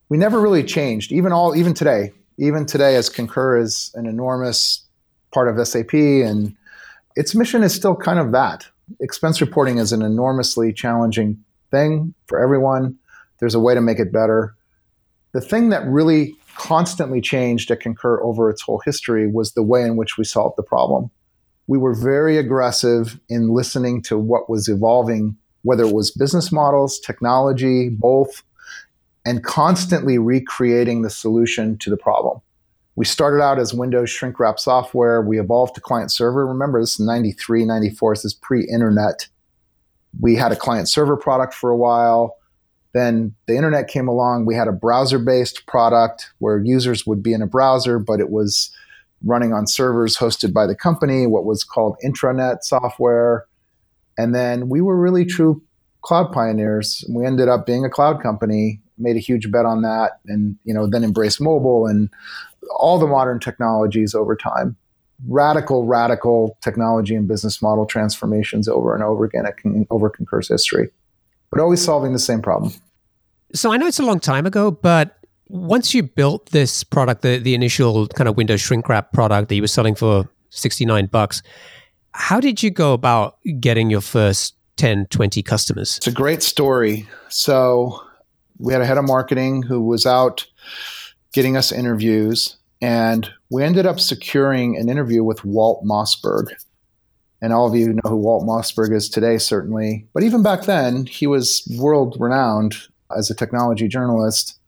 We 0.07 0.17
never 0.17 0.39
really 0.39 0.63
changed, 0.63 1.11
even 1.11 1.33
all 1.33 1.55
even 1.55 1.73
today. 1.75 2.13
Even 2.37 2.65
today, 2.65 2.95
as 2.95 3.09
Concur 3.09 3.57
is 3.57 3.91
an 3.95 4.05
enormous 4.05 4.85
part 5.33 5.49
of 5.49 5.67
SAP, 5.67 5.93
and 5.93 6.55
its 7.17 7.35
mission 7.35 7.61
is 7.61 7.75
still 7.75 7.95
kind 7.95 8.17
of 8.17 8.31
that. 8.31 8.65
Expense 9.01 9.41
reporting 9.41 9.77
is 9.77 9.91
an 9.91 10.01
enormously 10.01 10.71
challenging 10.71 11.43
thing 11.69 12.13
for 12.27 12.39
everyone. 12.39 12.97
There's 13.41 13.55
a 13.55 13.59
way 13.59 13.73
to 13.75 13.81
make 13.81 13.99
it 13.99 14.13
better. 14.13 14.55
The 15.33 15.41
thing 15.41 15.69
that 15.69 15.85
really 15.85 16.37
constantly 16.55 17.19
changed 17.19 17.69
at 17.69 17.81
Concur 17.81 18.21
over 18.21 18.49
its 18.49 18.61
whole 18.61 18.81
history 18.85 19.29
was 19.29 19.51
the 19.51 19.63
way 19.63 19.83
in 19.83 19.97
which 19.97 20.17
we 20.17 20.23
solved 20.23 20.55
the 20.57 20.63
problem. 20.63 21.11
We 21.69 21.77
were 21.77 21.93
very 21.93 22.39
aggressive 22.39 23.19
in 23.29 23.49
listening 23.49 24.01
to 24.03 24.17
what 24.17 24.49
was 24.49 24.67
evolving, 24.67 25.37
whether 25.61 25.83
it 25.83 25.93
was 25.93 26.09
business 26.09 26.51
models, 26.51 26.99
technology, 26.99 27.89
both, 27.89 28.41
and 29.23 29.43
constantly 29.43 30.17
recreating 30.17 31.03
the 31.03 31.11
solution 31.11 31.77
to 31.77 31.91
the 31.91 31.95
problem. 31.95 32.41
We 32.95 33.05
started 33.05 33.43
out 33.43 33.59
as 33.59 33.71
Windows 33.71 34.09
shrink 34.09 34.39
wrap 34.39 34.57
software. 34.57 35.21
We 35.21 35.39
evolved 35.39 35.75
to 35.75 35.81
client 35.81 36.11
server. 36.11 36.47
Remember, 36.47 36.81
this 36.81 36.99
is 36.99 37.05
93, 37.05 37.65
94. 37.65 38.15
This 38.15 38.25
is 38.25 38.33
pre 38.33 38.65
internet. 38.65 39.27
We 40.19 40.37
had 40.37 40.51
a 40.51 40.55
client 40.55 40.89
server 40.89 41.17
product 41.17 41.53
for 41.53 41.69
a 41.69 41.77
while. 41.77 42.35
Then 42.93 43.35
the 43.45 43.55
internet 43.55 43.87
came 43.87 44.07
along. 44.07 44.47
We 44.47 44.55
had 44.55 44.67
a 44.67 44.71
browser 44.71 45.19
based 45.19 45.67
product 45.67 46.31
where 46.39 46.57
users 46.57 47.05
would 47.05 47.21
be 47.21 47.33
in 47.33 47.43
a 47.43 47.47
browser, 47.47 47.99
but 47.99 48.19
it 48.19 48.31
was 48.31 48.71
running 49.23 49.53
on 49.53 49.67
servers 49.67 50.17
hosted 50.17 50.53
by 50.53 50.65
the 50.65 50.75
company, 50.75 51.27
what 51.27 51.45
was 51.45 51.63
called 51.63 51.97
intranet 52.03 52.63
software. 52.63 53.45
And 54.17 54.33
then 54.33 54.69
we 54.69 54.81
were 54.81 54.99
really 54.99 55.25
true 55.25 55.61
cloud 56.01 56.31
pioneers. 56.31 57.05
We 57.09 57.25
ended 57.25 57.49
up 57.49 57.65
being 57.65 57.85
a 57.85 57.89
cloud 57.89 58.21
company, 58.21 58.81
made 58.97 59.15
a 59.15 59.19
huge 59.19 59.51
bet 59.51 59.65
on 59.65 59.81
that, 59.81 60.19
and 60.27 60.57
you 60.63 60.73
know 60.73 60.87
then 60.87 61.03
embraced 61.03 61.41
mobile 61.41 61.87
and 61.87 62.09
all 62.77 62.99
the 62.99 63.07
modern 63.07 63.39
technologies 63.39 64.13
over 64.13 64.35
time. 64.35 64.75
Radical, 65.27 65.85
radical 65.85 66.57
technology 66.61 67.13
and 67.13 67.27
business 67.27 67.61
model 67.61 67.85
transformations 67.85 68.69
over 68.69 68.95
and 68.95 69.03
over 69.03 69.25
again 69.25 69.45
over 69.89 70.09
Concur's 70.09 70.47
history 70.47 70.89
but 71.49 71.59
always 71.59 71.83
solving 71.83 72.13
the 72.13 72.19
same 72.19 72.41
problem. 72.41 72.73
So 73.53 73.71
I 73.71 73.77
know 73.77 73.87
it's 73.87 73.99
a 73.99 74.05
long 74.05 74.19
time 74.19 74.45
ago, 74.45 74.71
but 74.71 75.17
once 75.49 75.93
you 75.93 76.03
built 76.03 76.47
this 76.51 76.83
product, 76.83 77.23
the, 77.23 77.39
the 77.39 77.55
initial 77.55 78.07
kind 78.07 78.27
of 78.27 78.37
Windows 78.37 78.61
shrink 78.61 78.87
wrap 78.87 79.11
product 79.11 79.49
that 79.49 79.55
you 79.55 79.61
were 79.61 79.67
selling 79.67 79.95
for 79.95 80.29
69 80.51 81.07
bucks, 81.07 81.41
how 82.13 82.39
did 82.39 82.63
you 82.63 82.69
go 82.69 82.93
about 82.93 83.37
getting 83.59 83.89
your 83.89 84.01
first 84.01 84.55
10, 84.77 85.07
20 85.07 85.43
customers? 85.43 85.97
It's 85.97 86.07
a 86.07 86.11
great 86.11 86.43
story. 86.43 87.07
So 87.29 88.01
we 88.59 88.73
had 88.73 88.81
a 88.81 88.85
head 88.85 88.97
of 88.97 89.05
marketing 89.05 89.63
who 89.63 89.81
was 89.81 90.05
out 90.05 90.45
getting 91.33 91.57
us 91.57 91.71
interviews, 91.71 92.57
and 92.81 93.29
we 93.49 93.63
ended 93.63 93.85
up 93.85 93.99
securing 93.99 94.77
an 94.77 94.89
interview 94.89 95.23
with 95.23 95.43
Walt 95.43 95.83
Mossberg 95.83 96.47
and 97.41 97.53
all 97.53 97.67
of 97.67 97.75
you 97.75 97.93
know 97.93 98.09
who 98.09 98.17
Walt 98.17 98.45
Mossberg 98.45 98.93
is 98.93 99.09
today, 99.09 99.37
certainly. 99.37 100.07
But 100.13 100.23
even 100.23 100.43
back 100.43 100.63
then, 100.63 101.05
he 101.05 101.25
was 101.25 101.65
world 101.77 102.17
renowned 102.19 102.75
as 103.17 103.29
a 103.29 103.35
technology 103.35 103.87
journalist. 103.87 104.58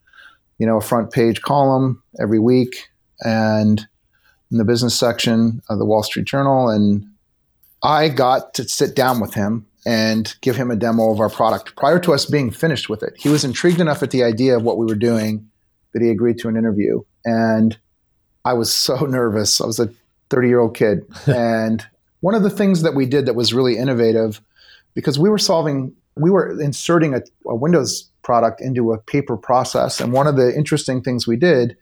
You 0.62 0.68
know, 0.68 0.78
a 0.78 0.82
front 0.82 1.12
page 1.12 1.42
column 1.42 2.04
every 2.22 2.38
week, 2.38 2.90
and 3.22 3.82
in 4.52 4.58
the 4.58 4.66
business 4.66 4.98
section 4.98 5.62
of 5.70 5.80
the 5.80 5.86
Wall 5.86 6.04
Street 6.04 6.28
Journal. 6.28 6.70
And 6.70 7.06
I 7.82 8.10
got 8.10 8.54
to 8.56 8.68
sit 8.68 8.96
down 8.96 9.20
with 9.20 9.34
him 9.34 9.66
and 9.86 10.36
give 10.42 10.58
him 10.58 10.70
a 10.70 10.76
demo 10.76 11.12
of 11.12 11.20
our 11.20 11.30
product 11.30 11.76
prior 11.76 12.00
to 12.00 12.14
us 12.14 12.26
being 12.26 12.52
finished 12.52 12.90
with 12.90 13.02
it. 13.02 13.14
He 13.18 13.30
was 13.30 13.44
intrigued 13.44 13.80
enough 13.80 14.04
at 14.04 14.12
the 14.12 14.24
idea 14.24 14.56
of 14.56 14.64
what 14.64 14.78
we 14.78 14.86
were 14.86 14.96
doing 14.96 15.50
that 15.94 16.02
he 16.02 16.10
agreed 16.10 16.38
to 16.40 16.50
an 16.50 16.58
interview. 16.58 17.02
And 17.26 17.80
I 18.46 18.54
was 18.54 18.72
so 18.72 18.96
nervous. 19.06 19.62
I 19.62 19.66
was 19.66 19.80
a 19.80 19.90
30 20.30 20.48
year 20.48 20.60
old 20.60 20.76
kid. 20.76 21.06
and 21.26 21.84
one 22.20 22.36
of 22.36 22.44
the 22.44 22.50
things 22.50 22.84
that 22.84 22.94
we 22.94 23.06
did 23.06 23.26
that 23.26 23.34
was 23.34 23.54
really 23.54 23.78
innovative, 23.78 24.42
because 24.94 25.18
we 25.18 25.30
were 25.30 25.40
solving, 25.40 25.96
we 26.16 26.30
were 26.30 26.60
inserting 26.60 27.14
a, 27.14 27.22
a 27.48 27.56
Windows 27.56 28.10
product 28.24 28.62
into 28.62 28.94
a 28.94 28.98
paper 28.98 29.38
process. 29.38 30.00
And 30.00 30.14
one 30.14 30.28
of 30.28 30.36
the 30.36 30.56
interesting 30.56 31.02
things 31.02 31.28
we 31.28 31.38
did 31.38 31.76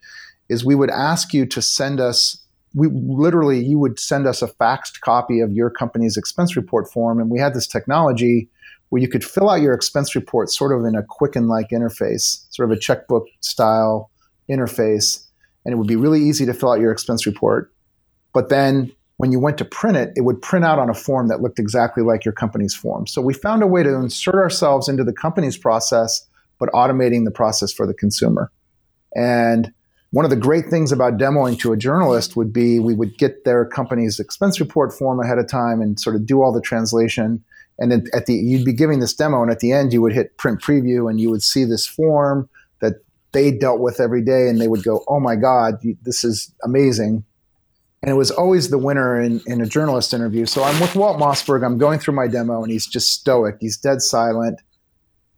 is 0.47 0.65
we 0.65 0.75
would 0.75 0.89
ask 0.89 1.33
you 1.33 1.45
to 1.45 1.61
send 1.61 1.99
us 1.99 2.43
we 2.75 2.87
literally 2.87 3.63
you 3.63 3.79
would 3.79 3.99
send 3.99 4.27
us 4.27 4.41
a 4.41 4.47
faxed 4.47 5.01
copy 5.01 5.39
of 5.39 5.51
your 5.51 5.69
company's 5.69 6.17
expense 6.17 6.55
report 6.55 6.91
form 6.91 7.19
and 7.19 7.29
we 7.29 7.39
had 7.39 7.53
this 7.53 7.65
technology 7.65 8.47
where 8.89 9.01
you 9.01 9.07
could 9.07 9.23
fill 9.23 9.49
out 9.49 9.61
your 9.61 9.73
expense 9.73 10.13
report 10.13 10.51
sort 10.51 10.71
of 10.71 10.85
in 10.85 10.95
a 10.95 11.03
quicken 11.03 11.47
like 11.47 11.69
interface 11.69 12.45
sort 12.51 12.69
of 12.69 12.77
a 12.77 12.79
checkbook 12.79 13.25
style 13.39 14.11
interface 14.49 15.25
and 15.65 15.73
it 15.73 15.77
would 15.77 15.87
be 15.87 15.95
really 15.95 16.21
easy 16.21 16.45
to 16.45 16.53
fill 16.53 16.71
out 16.71 16.79
your 16.79 16.91
expense 16.91 17.25
report 17.25 17.73
but 18.33 18.49
then 18.49 18.91
when 19.19 19.33
you 19.33 19.39
went 19.39 19.57
to 19.57 19.65
print 19.65 19.97
it, 19.97 20.13
it 20.15 20.21
would 20.21 20.41
print 20.41 20.63
out 20.63 20.79
on 20.79 20.89
a 20.89 20.93
form 20.93 21.27
that 21.27 21.41
looked 21.41 21.59
exactly 21.59 22.01
like 22.01 22.23
your 22.23 22.31
company's 22.31 22.73
form. 22.73 23.05
So 23.05 23.21
we 23.21 23.33
found 23.33 23.61
a 23.61 23.67
way 23.67 23.83
to 23.83 23.95
insert 23.95 24.35
ourselves 24.35 24.87
into 24.87 25.03
the 25.03 25.11
company's 25.11 25.57
process, 25.57 26.25
but 26.57 26.69
automating 26.69 27.25
the 27.25 27.31
process 27.31 27.73
for 27.73 27.85
the 27.85 27.93
consumer. 27.93 28.49
And 29.13 29.73
one 30.11 30.23
of 30.23 30.31
the 30.31 30.37
great 30.37 30.67
things 30.67 30.93
about 30.93 31.17
demoing 31.17 31.59
to 31.59 31.73
a 31.73 31.77
journalist 31.77 32.37
would 32.37 32.53
be 32.53 32.79
we 32.79 32.95
would 32.95 33.17
get 33.17 33.43
their 33.43 33.65
company's 33.65 34.21
expense 34.21 34.57
report 34.57 34.93
form 34.93 35.19
ahead 35.19 35.37
of 35.37 35.49
time 35.49 35.81
and 35.81 35.99
sort 35.99 36.15
of 36.15 36.25
do 36.25 36.41
all 36.41 36.53
the 36.53 36.61
translation. 36.61 37.43
And 37.77 37.91
then 37.91 38.05
at 38.13 38.25
the 38.25 38.35
you'd 38.35 38.63
be 38.63 38.71
giving 38.71 39.01
this 39.01 39.13
demo, 39.13 39.41
and 39.41 39.51
at 39.51 39.59
the 39.59 39.73
end 39.73 39.91
you 39.91 40.01
would 40.01 40.13
hit 40.13 40.37
print 40.37 40.61
preview, 40.61 41.09
and 41.09 41.19
you 41.19 41.29
would 41.29 41.43
see 41.43 41.65
this 41.65 41.85
form 41.85 42.47
that 42.79 43.03
they 43.33 43.51
dealt 43.51 43.81
with 43.81 43.99
every 43.99 44.23
day, 44.23 44.47
and 44.47 44.61
they 44.61 44.69
would 44.69 44.83
go, 44.83 45.03
"Oh 45.09 45.19
my 45.19 45.35
God, 45.35 45.83
this 46.03 46.23
is 46.23 46.53
amazing!" 46.63 47.25
And 48.01 48.09
it 48.09 48.13
was 48.13 48.31
always 48.31 48.69
the 48.69 48.77
winner 48.77 49.19
in, 49.19 49.41
in 49.45 49.61
a 49.61 49.65
journalist 49.65 50.13
interview. 50.13 50.45
So 50.45 50.63
I'm 50.63 50.79
with 50.79 50.95
Walt 50.95 51.19
Mossberg. 51.19 51.65
I'm 51.65 51.77
going 51.77 51.99
through 51.99 52.15
my 52.15 52.27
demo, 52.27 52.63
and 52.63 52.71
he's 52.71 52.87
just 52.87 53.11
stoic. 53.11 53.57
He's 53.59 53.77
dead 53.77 54.01
silent. 54.01 54.61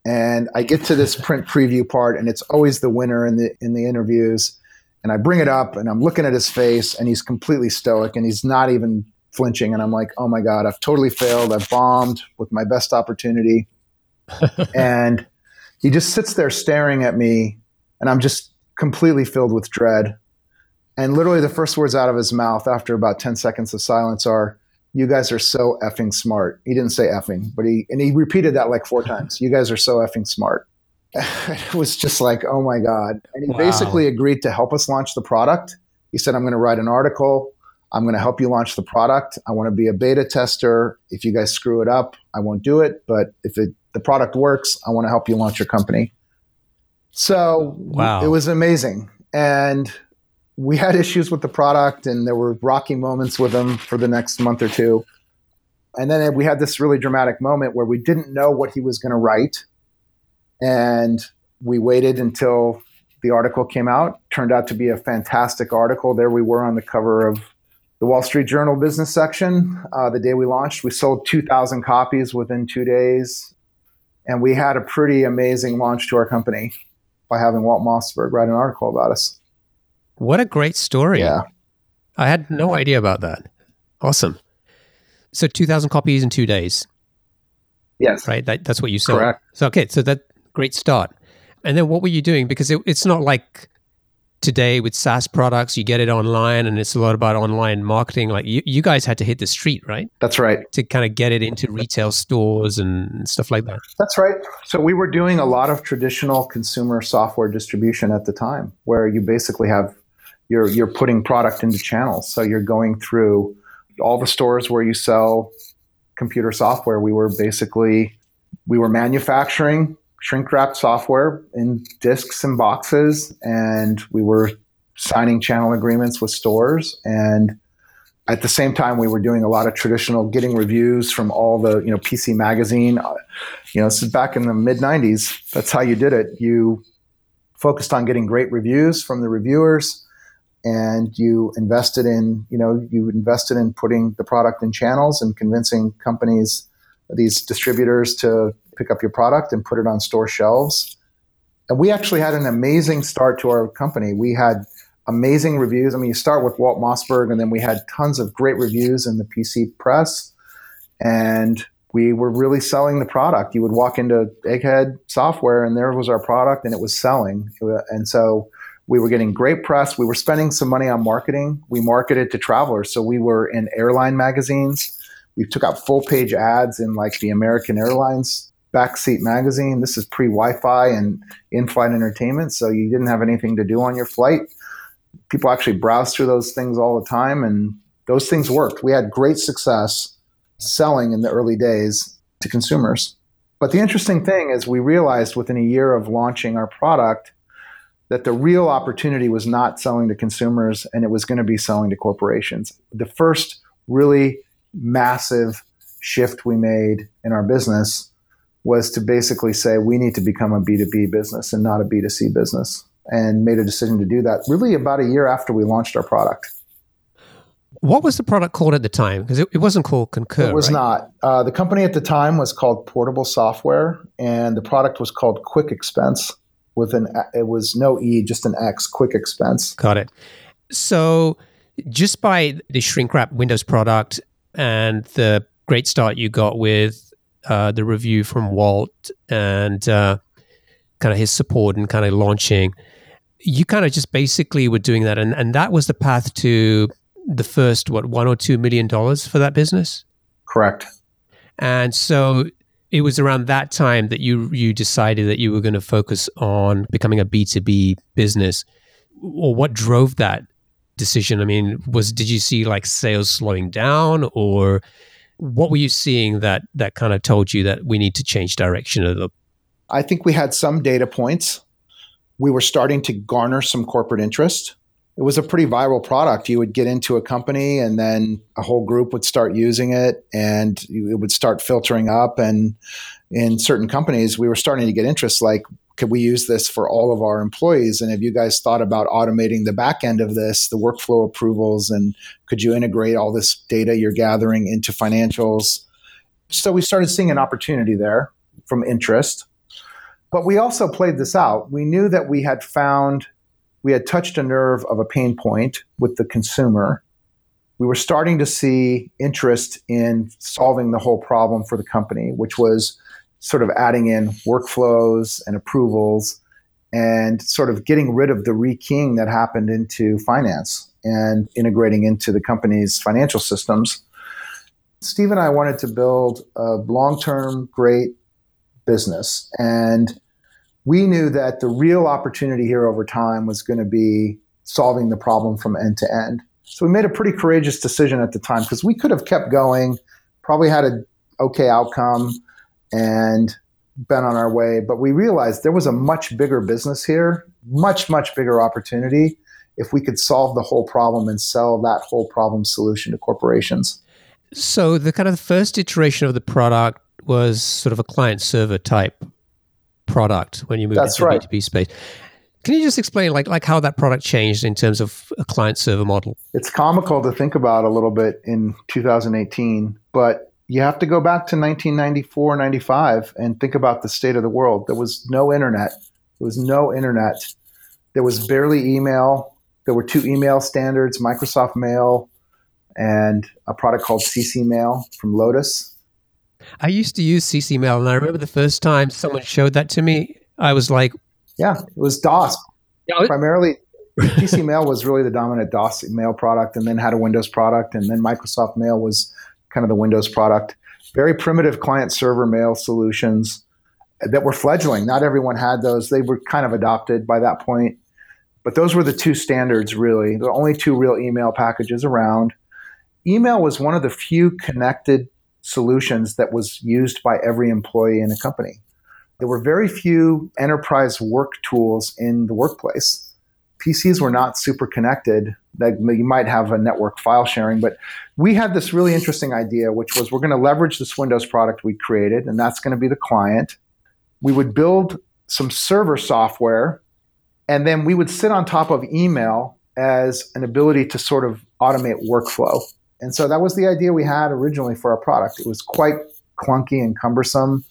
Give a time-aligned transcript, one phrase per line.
[0.05, 3.55] And I get to this print preview part, and it's always the winner in the
[3.61, 4.57] in the interviews.
[5.03, 8.15] And I bring it up, and I'm looking at his face, and he's completely stoic,
[8.15, 9.73] and he's not even flinching.
[9.73, 11.53] And I'm like, oh my god, I've totally failed.
[11.53, 13.67] I've bombed with my best opportunity.
[14.75, 15.25] and
[15.81, 17.57] he just sits there staring at me,
[17.99, 20.15] and I'm just completely filled with dread.
[21.01, 24.27] And literally, the first words out of his mouth after about 10 seconds of silence
[24.27, 24.59] are,
[24.93, 26.61] You guys are so effing smart.
[26.63, 29.41] He didn't say effing, but he, and he repeated that like four times.
[29.41, 30.67] You guys are so effing smart.
[31.13, 33.19] it was just like, Oh my God.
[33.33, 33.57] And he wow.
[33.57, 35.75] basically agreed to help us launch the product.
[36.11, 37.51] He said, I'm going to write an article.
[37.93, 39.39] I'm going to help you launch the product.
[39.47, 40.99] I want to be a beta tester.
[41.09, 43.03] If you guys screw it up, I won't do it.
[43.07, 46.13] But if it, the product works, I want to help you launch your company.
[47.09, 48.23] So wow.
[48.23, 49.09] it was amazing.
[49.33, 49.91] And
[50.57, 54.07] we had issues with the product and there were rocky moments with them for the
[54.07, 55.05] next month or two.
[55.95, 58.99] And then we had this really dramatic moment where we didn't know what he was
[58.99, 59.65] going to write.
[60.61, 61.19] And
[61.63, 62.81] we waited until
[63.23, 64.19] the article came out.
[64.33, 66.13] Turned out to be a fantastic article.
[66.13, 67.39] There we were on the cover of
[67.99, 70.83] the Wall Street Journal business section uh, the day we launched.
[70.83, 73.53] We sold 2,000 copies within two days.
[74.25, 76.73] And we had a pretty amazing launch to our company
[77.29, 79.40] by having Walt Mossberg write an article about us.
[80.15, 81.19] What a great story.
[81.19, 81.41] Yeah.
[82.17, 83.49] I had no idea about that.
[84.01, 84.39] Awesome.
[85.33, 86.85] So 2,000 copies in two days.
[87.99, 88.27] Yes.
[88.27, 88.45] Right?
[88.45, 89.19] That, that's what you sold.
[89.19, 89.41] Correct.
[89.53, 89.87] So, okay.
[89.87, 90.21] So that
[90.53, 91.11] great start.
[91.63, 92.47] And then what were you doing?
[92.47, 93.69] Because it, it's not like
[94.41, 98.29] today with SaaS products, you get it online and it's a lot about online marketing.
[98.29, 100.09] Like you, you guys had to hit the street, right?
[100.19, 100.69] That's right.
[100.73, 103.79] To kind of get it into retail stores and stuff like that.
[103.99, 104.35] That's right.
[104.65, 109.07] So we were doing a lot of traditional consumer software distribution at the time where
[109.07, 109.95] you basically have
[110.51, 112.31] you're you're putting product into channels.
[112.31, 113.55] So you're going through
[114.01, 115.49] all the stores where you sell
[116.17, 116.99] computer software.
[116.99, 118.19] We were basically
[118.67, 124.51] we were manufacturing shrink wrapped software in discs and boxes, and we were
[124.97, 126.99] signing channel agreements with stores.
[127.05, 127.57] And
[128.27, 131.59] at the same time, we were doing a lot of traditional getting reviews from all
[131.59, 132.99] the, you know, PC Magazine.
[132.99, 133.15] Uh,
[133.73, 135.49] you know, this is back in the mid 90s.
[135.51, 136.27] That's how you did it.
[136.39, 136.83] You
[137.57, 140.00] focused on getting great reviews from the reviewers
[140.63, 145.35] and you invested in you know you invested in putting the product in channels and
[145.35, 146.67] convincing companies
[147.15, 150.97] these distributors to pick up your product and put it on store shelves.
[151.69, 154.13] And we actually had an amazing start to our company.
[154.13, 154.65] We had
[155.07, 155.93] amazing reviews.
[155.93, 159.05] I mean, you start with Walt Mossberg, and then we had tons of great reviews
[159.05, 160.33] in the PC press.
[160.99, 163.53] And we were really selling the product.
[163.55, 167.49] You would walk into Egghead Software, and there was our product, and it was selling.
[167.89, 168.49] And so
[168.91, 169.97] we were getting great press.
[169.97, 171.63] We were spending some money on marketing.
[171.69, 172.91] We marketed to travelers.
[172.91, 174.99] So we were in airline magazines.
[175.37, 179.79] We took out full page ads in like the American Airlines Backseat Magazine.
[179.79, 183.63] This is pre Wi Fi and in flight entertainment, so you didn't have anything to
[183.63, 184.41] do on your flight.
[185.29, 187.73] People actually browse through those things all the time, and
[188.07, 188.83] those things worked.
[188.83, 190.17] We had great success
[190.57, 193.15] selling in the early days to consumers.
[193.57, 197.31] But the interesting thing is, we realized within a year of launching our product
[198.11, 201.55] that the real opportunity was not selling to consumers and it was going to be
[201.55, 202.73] selling to corporations.
[202.91, 204.39] The first really
[204.73, 205.63] massive
[206.01, 208.11] shift we made in our business
[208.65, 212.33] was to basically say we need to become a B2B business and not a B2C
[212.33, 215.95] business, and made a decision to do that really about a year after we launched
[215.95, 216.51] our product.
[217.79, 219.21] What was the product called at the time?
[219.21, 220.49] Because it, it, wasn't called Concur.
[220.49, 220.73] It was right?
[220.73, 221.11] not.
[221.23, 225.41] Uh, the company at the time was called Portable Software, and the product was called
[225.45, 226.33] QuickXpense.
[226.75, 228.89] With an, it was no E, just an X.
[228.91, 229.75] QuickXpense.
[229.75, 230.11] Got it.
[230.71, 231.37] So,
[231.89, 234.21] just by the shrink wrap Windows product
[234.55, 237.13] and the great start you got with
[237.45, 240.17] uh, the review from Walt and uh,
[240.99, 242.73] kind of his support and kind of launching,
[243.39, 246.87] you kind of just basically were doing that, and and that was the path to
[247.27, 250.05] the first what one or two million dollars for that business.
[250.47, 250.85] Correct.
[251.59, 252.45] And so
[252.91, 256.29] it was around that time that you you decided that you were going to focus
[256.37, 258.65] on becoming a B two B business,
[259.21, 260.43] or what drove that
[260.97, 261.39] decision?
[261.39, 264.81] I mean, was did you see like sales slowing down, or
[265.37, 268.55] what were you seeing that that kind of told you that we need to change
[268.55, 269.29] direction of the
[269.89, 271.61] I think we had some data points.
[272.37, 274.75] We were starting to garner some corporate interest.
[275.21, 276.49] It was a pretty viral product.
[276.49, 280.25] You would get into a company and then a whole group would start using it
[280.33, 282.39] and it would start filtering up.
[282.39, 282.73] And
[283.29, 285.61] in certain companies, we were starting to get interest like,
[285.95, 288.01] could we use this for all of our employees?
[288.01, 291.91] And have you guys thought about automating the back end of this, the workflow approvals,
[291.91, 292.15] and
[292.47, 295.85] could you integrate all this data you're gathering into financials?
[296.49, 298.31] So we started seeing an opportunity there
[298.65, 299.45] from interest.
[300.31, 301.71] But we also played this out.
[301.71, 303.27] We knew that we had found,
[303.83, 307.03] we had touched a nerve of a pain point with the consumer.
[307.77, 312.57] We were starting to see interest in solving the whole problem for the company, which
[312.57, 312.97] was
[313.39, 316.39] sort of adding in workflows and approvals
[316.93, 322.31] and sort of getting rid of the rekeying that happened into finance and integrating into
[322.31, 324.03] the company's financial systems.
[324.99, 328.11] Steve and I wanted to build a long term, great
[328.85, 329.49] business.
[329.57, 330.19] And
[330.85, 335.17] we knew that the real opportunity here over time was going to be solving the
[335.17, 336.41] problem from end to end.
[336.63, 339.51] So we made a pretty courageous decision at the time because we could have kept
[339.51, 339.97] going,
[340.41, 341.05] probably had an
[341.39, 342.33] okay outcome,
[342.91, 343.55] and
[344.07, 344.79] been on our way.
[344.79, 349.37] But we realized there was a much bigger business here, much, much bigger opportunity
[349.77, 354.01] if we could solve the whole problem and sell that whole problem solution to corporations.
[354.53, 358.77] So the kind of first iteration of the product was sort of a client server
[358.77, 359.23] type
[360.11, 361.41] product when you move That's into right.
[361.41, 361.87] B2B space.
[362.63, 365.77] Can you just explain like like how that product changed in terms of a client
[365.77, 366.37] server model?
[366.53, 371.19] It's comical to think about a little bit in 2018, but you have to go
[371.19, 374.85] back to 1994, 95 and think about the state of the world.
[374.87, 375.91] There was no internet.
[376.39, 377.35] There was no internet.
[378.13, 379.57] There was barely email.
[379.85, 382.29] There were two email standards, Microsoft Mail
[382.95, 385.90] and a product called CC Mail from Lotus.
[386.79, 389.89] I used to use CC Mail, and I remember the first time someone showed that
[389.89, 391.13] to me, I was like,
[391.57, 392.57] "Yeah, it was DOS."
[393.07, 393.77] Yeah, primarily,
[394.19, 397.95] CC Mail was really the dominant DOS mail product, and then had a Windows product,
[397.95, 399.33] and then Microsoft Mail was
[399.69, 400.75] kind of the Windows product.
[401.13, 403.63] Very primitive client server mail solutions
[404.21, 405.05] that were fledgling.
[405.05, 406.09] Not everyone had those.
[406.09, 407.97] They were kind of adopted by that point.
[408.63, 410.37] But those were the two standards, really.
[410.37, 412.53] The only two real email packages around.
[413.25, 415.27] Email was one of the few connected
[415.61, 418.81] solutions that was used by every employee in a company.
[419.39, 423.33] There were very few enterprise work tools in the workplace.
[423.83, 425.55] PCs were not super connected.
[425.75, 427.97] That you might have a network file sharing, but
[428.37, 431.83] we had this really interesting idea, which was we're going to leverage this Windows product
[431.83, 433.77] we created, and that's going to be the client.
[434.41, 437.01] We would build some server software,
[437.67, 441.65] and then we would sit on top of email as an ability to sort of
[441.81, 442.81] automate workflow.
[443.21, 445.59] And so that was the idea we had originally for our product.
[445.59, 446.15] It was quite
[446.57, 447.85] clunky and cumbersome.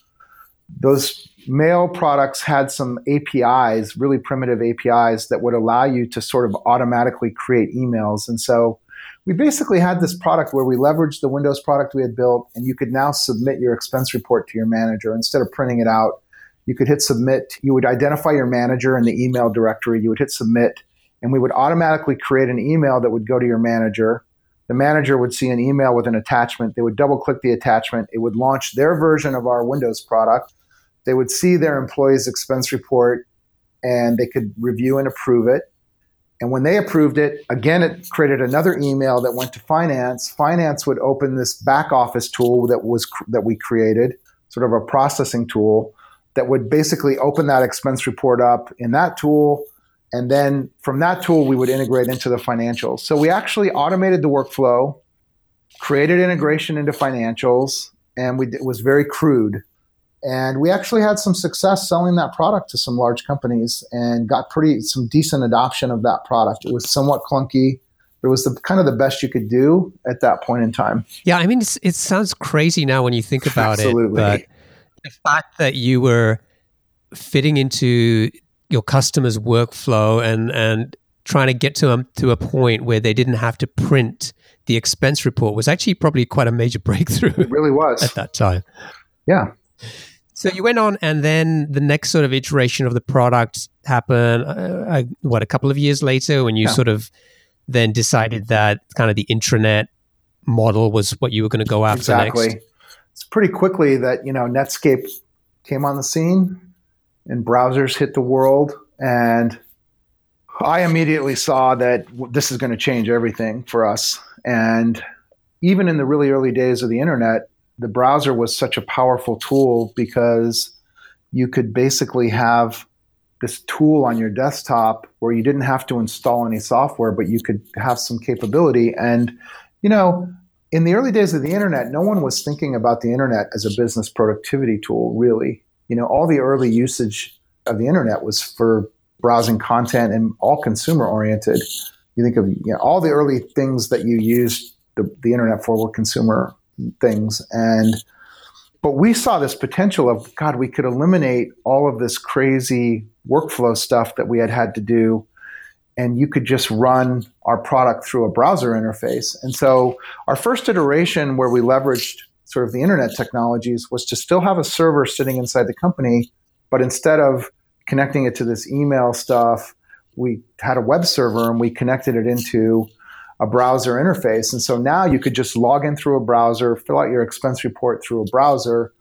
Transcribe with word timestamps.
Those 0.80 1.28
mail 1.48 1.88
products 1.88 2.42
had 2.42 2.70
some 2.70 2.98
APIs, 3.08 3.96
really 3.96 4.18
primitive 4.18 4.60
APIs 4.60 5.28
that 5.28 5.40
would 5.42 5.54
allow 5.54 5.84
you 5.84 6.06
to 6.08 6.20
sort 6.20 6.48
of 6.48 6.56
automatically 6.66 7.30
create 7.30 7.74
emails. 7.74 8.28
And 8.28 8.40
so 8.40 8.78
we 9.24 9.32
basically 9.32 9.80
had 9.80 10.00
this 10.00 10.16
product 10.16 10.52
where 10.52 10.64
we 10.64 10.76
leveraged 10.76 11.20
the 11.20 11.28
Windows 11.28 11.60
product 11.60 11.94
we 11.94 12.02
had 12.02 12.16
built, 12.16 12.48
and 12.54 12.66
you 12.66 12.74
could 12.74 12.92
now 12.92 13.12
submit 13.12 13.60
your 13.60 13.74
expense 13.74 14.14
report 14.14 14.48
to 14.48 14.58
your 14.58 14.66
manager 14.66 15.14
instead 15.14 15.42
of 15.42 15.50
printing 15.52 15.80
it 15.80 15.86
out. 15.86 16.22
You 16.66 16.74
could 16.74 16.88
hit 16.88 17.02
submit. 17.02 17.54
You 17.62 17.74
would 17.74 17.84
identify 17.84 18.30
your 18.30 18.46
manager 18.46 18.96
in 18.96 19.04
the 19.04 19.24
email 19.24 19.50
directory. 19.50 20.00
You 20.00 20.10
would 20.10 20.18
hit 20.18 20.30
submit, 20.30 20.82
and 21.22 21.32
we 21.32 21.38
would 21.38 21.52
automatically 21.52 22.16
create 22.16 22.48
an 22.48 22.58
email 22.58 23.00
that 23.00 23.10
would 23.10 23.26
go 23.26 23.38
to 23.38 23.46
your 23.46 23.58
manager 23.58 24.24
the 24.70 24.74
manager 24.74 25.18
would 25.18 25.34
see 25.34 25.48
an 25.48 25.58
email 25.58 25.96
with 25.96 26.06
an 26.06 26.14
attachment. 26.14 26.76
They 26.76 26.82
would 26.82 26.94
double 26.94 27.18
click 27.18 27.38
the 27.42 27.50
attachment. 27.50 28.08
It 28.12 28.18
would 28.18 28.36
launch 28.36 28.76
their 28.76 28.96
version 28.96 29.34
of 29.34 29.48
our 29.48 29.64
Windows 29.64 30.00
product. 30.00 30.54
They 31.04 31.12
would 31.12 31.28
see 31.28 31.56
their 31.56 31.76
employee's 31.76 32.28
expense 32.28 32.70
report 32.70 33.26
and 33.82 34.16
they 34.16 34.28
could 34.28 34.54
review 34.60 34.96
and 34.96 35.08
approve 35.08 35.48
it. 35.48 35.62
And 36.40 36.52
when 36.52 36.62
they 36.62 36.76
approved 36.76 37.18
it, 37.18 37.44
again, 37.50 37.82
it 37.82 38.08
created 38.10 38.40
another 38.40 38.78
email 38.78 39.20
that 39.22 39.32
went 39.32 39.52
to 39.54 39.58
finance. 39.58 40.30
Finance 40.30 40.86
would 40.86 41.00
open 41.00 41.34
this 41.34 41.52
back 41.54 41.90
office 41.90 42.30
tool 42.30 42.68
that 42.68 42.84
was 42.84 43.10
that 43.26 43.40
we 43.40 43.56
created, 43.56 44.14
sort 44.50 44.64
of 44.64 44.72
a 44.72 44.86
processing 44.86 45.48
tool 45.48 45.92
that 46.34 46.46
would 46.46 46.70
basically 46.70 47.18
open 47.18 47.48
that 47.48 47.64
expense 47.64 48.06
report 48.06 48.40
up 48.40 48.72
in 48.78 48.92
that 48.92 49.16
tool 49.16 49.64
and 50.12 50.30
then 50.30 50.70
from 50.80 51.00
that 51.00 51.22
tool, 51.22 51.46
we 51.46 51.56
would 51.56 51.68
integrate 51.68 52.08
into 52.08 52.28
the 52.28 52.36
financials. 52.36 53.00
So 53.00 53.16
we 53.16 53.30
actually 53.30 53.70
automated 53.70 54.22
the 54.22 54.28
workflow, 54.28 54.98
created 55.80 56.20
integration 56.20 56.76
into 56.76 56.92
financials, 56.92 57.90
and 58.16 58.38
we, 58.38 58.48
it 58.48 58.64
was 58.64 58.80
very 58.80 59.04
crude. 59.04 59.62
And 60.22 60.60
we 60.60 60.70
actually 60.70 61.00
had 61.00 61.18
some 61.18 61.34
success 61.34 61.88
selling 61.88 62.16
that 62.16 62.34
product 62.34 62.70
to 62.70 62.78
some 62.78 62.96
large 62.96 63.24
companies 63.24 63.82
and 63.90 64.28
got 64.28 64.50
pretty 64.50 64.80
some 64.80 65.06
decent 65.06 65.44
adoption 65.44 65.90
of 65.90 66.02
that 66.02 66.24
product. 66.26 66.64
It 66.64 66.74
was 66.74 66.90
somewhat 66.90 67.22
clunky. 67.22 67.80
It 68.22 68.26
was 68.26 68.44
the 68.44 68.54
kind 68.62 68.78
of 68.80 68.84
the 68.84 68.92
best 68.92 69.22
you 69.22 69.30
could 69.30 69.48
do 69.48 69.92
at 70.06 70.20
that 70.20 70.42
point 70.42 70.62
in 70.62 70.72
time. 70.72 71.06
Yeah, 71.24 71.38
I 71.38 71.46
mean, 71.46 71.62
it 71.82 71.94
sounds 71.94 72.34
crazy 72.34 72.84
now 72.84 73.02
when 73.02 73.14
you 73.14 73.22
think 73.22 73.46
about 73.46 73.78
Absolutely. 73.78 74.22
it, 74.22 74.46
but 74.46 75.02
the 75.04 75.10
fact 75.24 75.56
that 75.56 75.74
you 75.74 76.02
were 76.02 76.38
fitting 77.14 77.56
into 77.56 78.30
your 78.70 78.82
customers' 78.82 79.38
workflow 79.38 80.24
and 80.24 80.50
and 80.50 80.96
trying 81.24 81.48
to 81.48 81.54
get 81.54 81.74
to 81.76 81.86
them 81.86 82.08
to 82.16 82.30
a 82.30 82.36
point 82.36 82.84
where 82.84 83.00
they 83.00 83.12
didn't 83.12 83.34
have 83.34 83.58
to 83.58 83.66
print 83.66 84.32
the 84.66 84.76
expense 84.76 85.24
report 85.24 85.54
was 85.54 85.68
actually 85.68 85.94
probably 85.94 86.24
quite 86.24 86.46
a 86.46 86.52
major 86.52 86.78
breakthrough. 86.90 87.34
It 87.36 87.50
really 87.50 87.70
was 87.70 88.02
at 88.02 88.14
that 88.14 88.32
time. 88.32 88.62
Yeah. 89.26 89.52
So 90.34 90.48
you 90.48 90.62
went 90.62 90.78
on, 90.78 90.96
and 91.02 91.22
then 91.22 91.70
the 91.70 91.80
next 91.80 92.10
sort 92.10 92.24
of 92.24 92.32
iteration 92.32 92.86
of 92.86 92.94
the 92.94 93.00
product 93.00 93.68
happened. 93.84 94.44
Uh, 94.44 95.02
what 95.20 95.42
a 95.42 95.46
couple 95.46 95.70
of 95.70 95.76
years 95.76 96.02
later, 96.02 96.44
when 96.44 96.56
you 96.56 96.64
yeah. 96.64 96.72
sort 96.72 96.88
of 96.88 97.10
then 97.68 97.92
decided 97.92 98.48
that 98.48 98.80
kind 98.96 99.10
of 99.10 99.16
the 99.16 99.26
intranet 99.30 99.86
model 100.46 100.90
was 100.90 101.12
what 101.20 101.32
you 101.32 101.42
were 101.42 101.48
going 101.48 101.64
to 101.64 101.68
go 101.68 101.84
after 101.84 102.00
exactly. 102.00 102.48
next. 102.48 102.64
It's 103.12 103.24
pretty 103.24 103.52
quickly 103.52 103.96
that 103.98 104.24
you 104.24 104.32
know 104.32 104.44
Netscape 104.44 105.06
came 105.64 105.84
on 105.84 105.96
the 105.96 106.02
scene 106.02 106.69
and 107.30 107.46
browsers 107.46 107.96
hit 107.96 108.14
the 108.14 108.20
world. 108.20 108.72
And 108.98 109.58
I 110.60 110.82
immediately 110.82 111.36
saw 111.36 111.74
that 111.76 112.06
this 112.32 112.50
is 112.50 112.58
going 112.58 112.72
to 112.72 112.76
change 112.76 113.08
everything 113.08 113.62
for 113.62 113.86
us. 113.86 114.18
And 114.44 115.02
even 115.62 115.88
in 115.88 115.96
the 115.96 116.04
really 116.04 116.30
early 116.30 116.52
days 116.52 116.82
of 116.82 116.90
the 116.90 117.00
internet, 117.00 117.48
the 117.78 117.88
browser 117.88 118.34
was 118.34 118.54
such 118.54 118.76
a 118.76 118.82
powerful 118.82 119.36
tool 119.36 119.92
because 119.96 120.72
you 121.32 121.48
could 121.48 121.72
basically 121.72 122.28
have 122.28 122.84
this 123.40 123.60
tool 123.62 124.04
on 124.04 124.18
your 124.18 124.28
desktop 124.28 125.06
where 125.20 125.32
you 125.32 125.42
didn't 125.42 125.62
have 125.62 125.86
to 125.86 125.98
install 125.98 126.46
any 126.46 126.58
software, 126.58 127.12
but 127.12 127.28
you 127.28 127.40
could 127.40 127.62
have 127.76 127.98
some 127.98 128.18
capability. 128.18 128.92
And, 128.98 129.32
you 129.80 129.88
know, 129.88 130.30
in 130.72 130.84
the 130.84 130.94
early 130.94 131.12
days 131.12 131.32
of 131.32 131.42
the 131.42 131.52
internet, 131.52 131.90
no 131.90 132.02
one 132.02 132.20
was 132.20 132.42
thinking 132.42 132.74
about 132.74 133.00
the 133.00 133.12
internet 133.12 133.46
as 133.54 133.64
a 133.64 133.80
business 133.80 134.10
productivity 134.10 134.78
tool, 134.78 135.14
really 135.14 135.62
you 135.90 135.96
know, 135.96 136.06
all 136.06 136.28
the 136.28 136.38
early 136.38 136.70
usage 136.70 137.36
of 137.66 137.78
the 137.78 137.88
internet 137.88 138.22
was 138.22 138.40
for 138.40 138.88
browsing 139.20 139.58
content 139.58 140.14
and 140.14 140.32
all 140.38 140.62
consumer 140.62 141.06
oriented. 141.06 141.60
You 142.14 142.22
think 142.22 142.36
of 142.36 142.48
you 142.48 142.72
know, 142.72 142.76
all 142.76 143.00
the 143.00 143.10
early 143.10 143.40
things 143.40 143.88
that 143.88 144.04
you 144.04 144.18
used 144.18 144.72
the, 144.94 145.14
the 145.22 145.32
internet 145.32 145.64
for 145.64 145.76
were 145.76 145.90
consumer 145.90 146.54
things. 147.00 147.42
And 147.50 147.96
but 148.82 148.92
we 148.92 149.12
saw 149.12 149.40
this 149.40 149.54
potential 149.54 150.08
of 150.08 150.32
God, 150.36 150.56
we 150.56 150.68
could 150.68 150.84
eliminate 150.84 151.48
all 151.64 151.88
of 151.88 151.98
this 151.98 152.16
crazy 152.18 153.04
workflow 153.28 153.76
stuff 153.76 154.14
that 154.14 154.28
we 154.28 154.38
had 154.38 154.48
had 154.48 154.74
to 154.76 154.80
do, 154.80 155.26
and 155.98 156.18
you 156.18 156.28
could 156.28 156.44
just 156.44 156.70
run 156.70 157.26
our 157.42 157.58
product 157.58 158.06
through 158.06 158.24
a 158.24 158.30
browser 158.30 158.70
interface. 158.70 159.36
And 159.42 159.54
so 159.54 159.98
our 160.28 160.36
first 160.36 160.68
iteration, 160.68 161.36
where 161.36 161.50
we 161.50 161.60
leveraged 161.60 162.20
sort 162.50 162.66
of 162.66 162.72
the 162.72 162.82
internet 162.82 163.14
technologies 163.16 163.92
was 163.92 164.04
to 164.04 164.16
still 164.16 164.40
have 164.40 164.58
a 164.58 164.64
server 164.64 165.06
sitting 165.06 165.36
inside 165.36 165.68
the 165.68 165.74
company, 165.74 166.32
but 166.68 166.82
instead 166.82 167.20
of 167.20 167.48
connecting 167.86 168.24
it 168.24 168.34
to 168.34 168.44
this 168.44 168.68
email 168.68 169.12
stuff, 169.12 169.72
we 170.16 170.40
had 170.58 170.76
a 170.76 170.80
web 170.80 171.06
server 171.06 171.48
and 171.48 171.60
we 171.60 171.70
connected 171.70 172.16
it 172.16 172.26
into 172.26 172.88
a 173.38 173.46
browser 173.46 173.94
interface. 173.94 174.52
And 174.52 174.60
so 174.60 174.76
now 174.76 175.04
you 175.04 175.20
could 175.20 175.34
just 175.34 175.56
log 175.56 175.84
in 175.84 175.94
through 175.94 176.16
a 176.16 176.24
browser, 176.24 176.74
fill 176.74 176.98
out 176.98 177.10
your 177.10 177.22
expense 177.22 177.62
report 177.62 178.02
through 178.02 178.22
a 178.22 178.30
browser, 178.32 178.92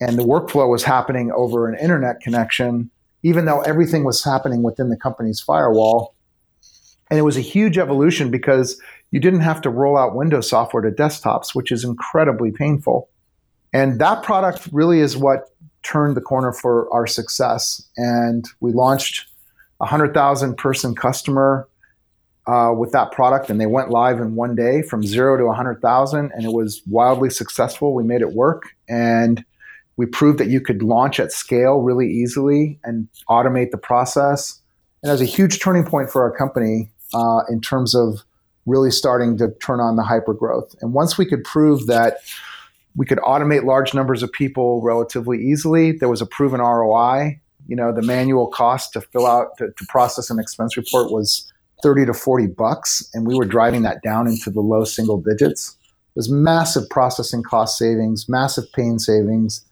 and 0.00 0.16
the 0.16 0.24
workflow 0.24 0.70
was 0.70 0.84
happening 0.84 1.32
over 1.32 1.68
an 1.68 1.76
internet 1.78 2.20
connection, 2.20 2.90
even 3.24 3.44
though 3.44 3.60
everything 3.62 4.04
was 4.04 4.22
happening 4.22 4.62
within 4.62 4.88
the 4.88 4.96
company's 4.96 5.40
firewall. 5.40 6.14
And 7.10 7.18
it 7.18 7.22
was 7.22 7.36
a 7.36 7.40
huge 7.40 7.76
evolution 7.76 8.30
because 8.30 8.80
you 9.14 9.20
didn't 9.20 9.42
have 9.42 9.60
to 9.60 9.70
roll 9.70 9.96
out 9.96 10.16
Windows 10.16 10.50
software 10.50 10.82
to 10.82 10.90
desktops, 10.90 11.54
which 11.54 11.70
is 11.70 11.84
incredibly 11.84 12.50
painful. 12.50 13.08
And 13.72 14.00
that 14.00 14.24
product 14.24 14.68
really 14.72 14.98
is 14.98 15.16
what 15.16 15.50
turned 15.84 16.16
the 16.16 16.20
corner 16.20 16.52
for 16.52 16.92
our 16.92 17.06
success. 17.06 17.80
And 17.96 18.44
we 18.58 18.72
launched 18.72 19.28
a 19.80 19.84
100,000 19.84 20.56
person 20.56 20.96
customer 20.96 21.68
uh, 22.48 22.72
with 22.76 22.90
that 22.90 23.12
product, 23.12 23.50
and 23.50 23.60
they 23.60 23.66
went 23.66 23.90
live 23.90 24.18
in 24.18 24.34
one 24.34 24.56
day 24.56 24.82
from 24.82 25.04
zero 25.04 25.36
to 25.36 25.44
100,000, 25.44 26.32
and 26.34 26.44
it 26.44 26.52
was 26.52 26.82
wildly 26.90 27.30
successful. 27.30 27.94
We 27.94 28.02
made 28.02 28.20
it 28.20 28.32
work, 28.32 28.74
and 28.88 29.44
we 29.96 30.06
proved 30.06 30.40
that 30.40 30.48
you 30.48 30.60
could 30.60 30.82
launch 30.82 31.20
at 31.20 31.30
scale 31.30 31.76
really 31.76 32.10
easily 32.10 32.80
and 32.82 33.06
automate 33.30 33.70
the 33.70 33.78
process 33.78 34.60
And 35.02 35.08
that 35.08 35.12
was 35.12 35.20
a 35.20 35.24
huge 35.24 35.60
turning 35.60 35.84
point 35.84 36.10
for 36.10 36.22
our 36.22 36.36
company 36.36 36.90
uh, 37.14 37.42
in 37.48 37.60
terms 37.60 37.94
of 37.94 38.24
really 38.66 38.90
starting 38.90 39.36
to 39.38 39.50
turn 39.62 39.80
on 39.80 39.96
the 39.96 40.02
hyper 40.02 40.34
growth. 40.34 40.74
And 40.80 40.92
once 40.92 41.18
we 41.18 41.26
could 41.26 41.44
prove 41.44 41.86
that 41.86 42.18
we 42.96 43.06
could 43.06 43.18
automate 43.18 43.64
large 43.64 43.92
numbers 43.92 44.22
of 44.22 44.32
people 44.32 44.80
relatively 44.82 45.42
easily, 45.42 45.92
there 45.92 46.08
was 46.08 46.20
a 46.20 46.26
proven 46.26 46.60
ROI. 46.60 47.40
You 47.66 47.76
know, 47.76 47.92
the 47.92 48.02
manual 48.02 48.46
cost 48.46 48.92
to 48.92 49.00
fill 49.00 49.26
out 49.26 49.56
to, 49.58 49.70
to 49.70 49.86
process 49.88 50.30
an 50.30 50.38
expense 50.38 50.76
report 50.76 51.10
was 51.10 51.50
30 51.82 52.06
to 52.06 52.14
40 52.14 52.46
bucks, 52.48 53.08
and 53.12 53.26
we 53.26 53.34
were 53.34 53.44
driving 53.44 53.82
that 53.82 54.02
down 54.02 54.26
into 54.26 54.50
the 54.50 54.60
low 54.60 54.84
single 54.84 55.20
digits. 55.20 55.76
There's 56.14 56.30
massive 56.30 56.88
processing 56.88 57.42
cost 57.42 57.76
savings, 57.76 58.28
massive 58.28 58.72
pain 58.72 58.98
savings, 58.98 59.64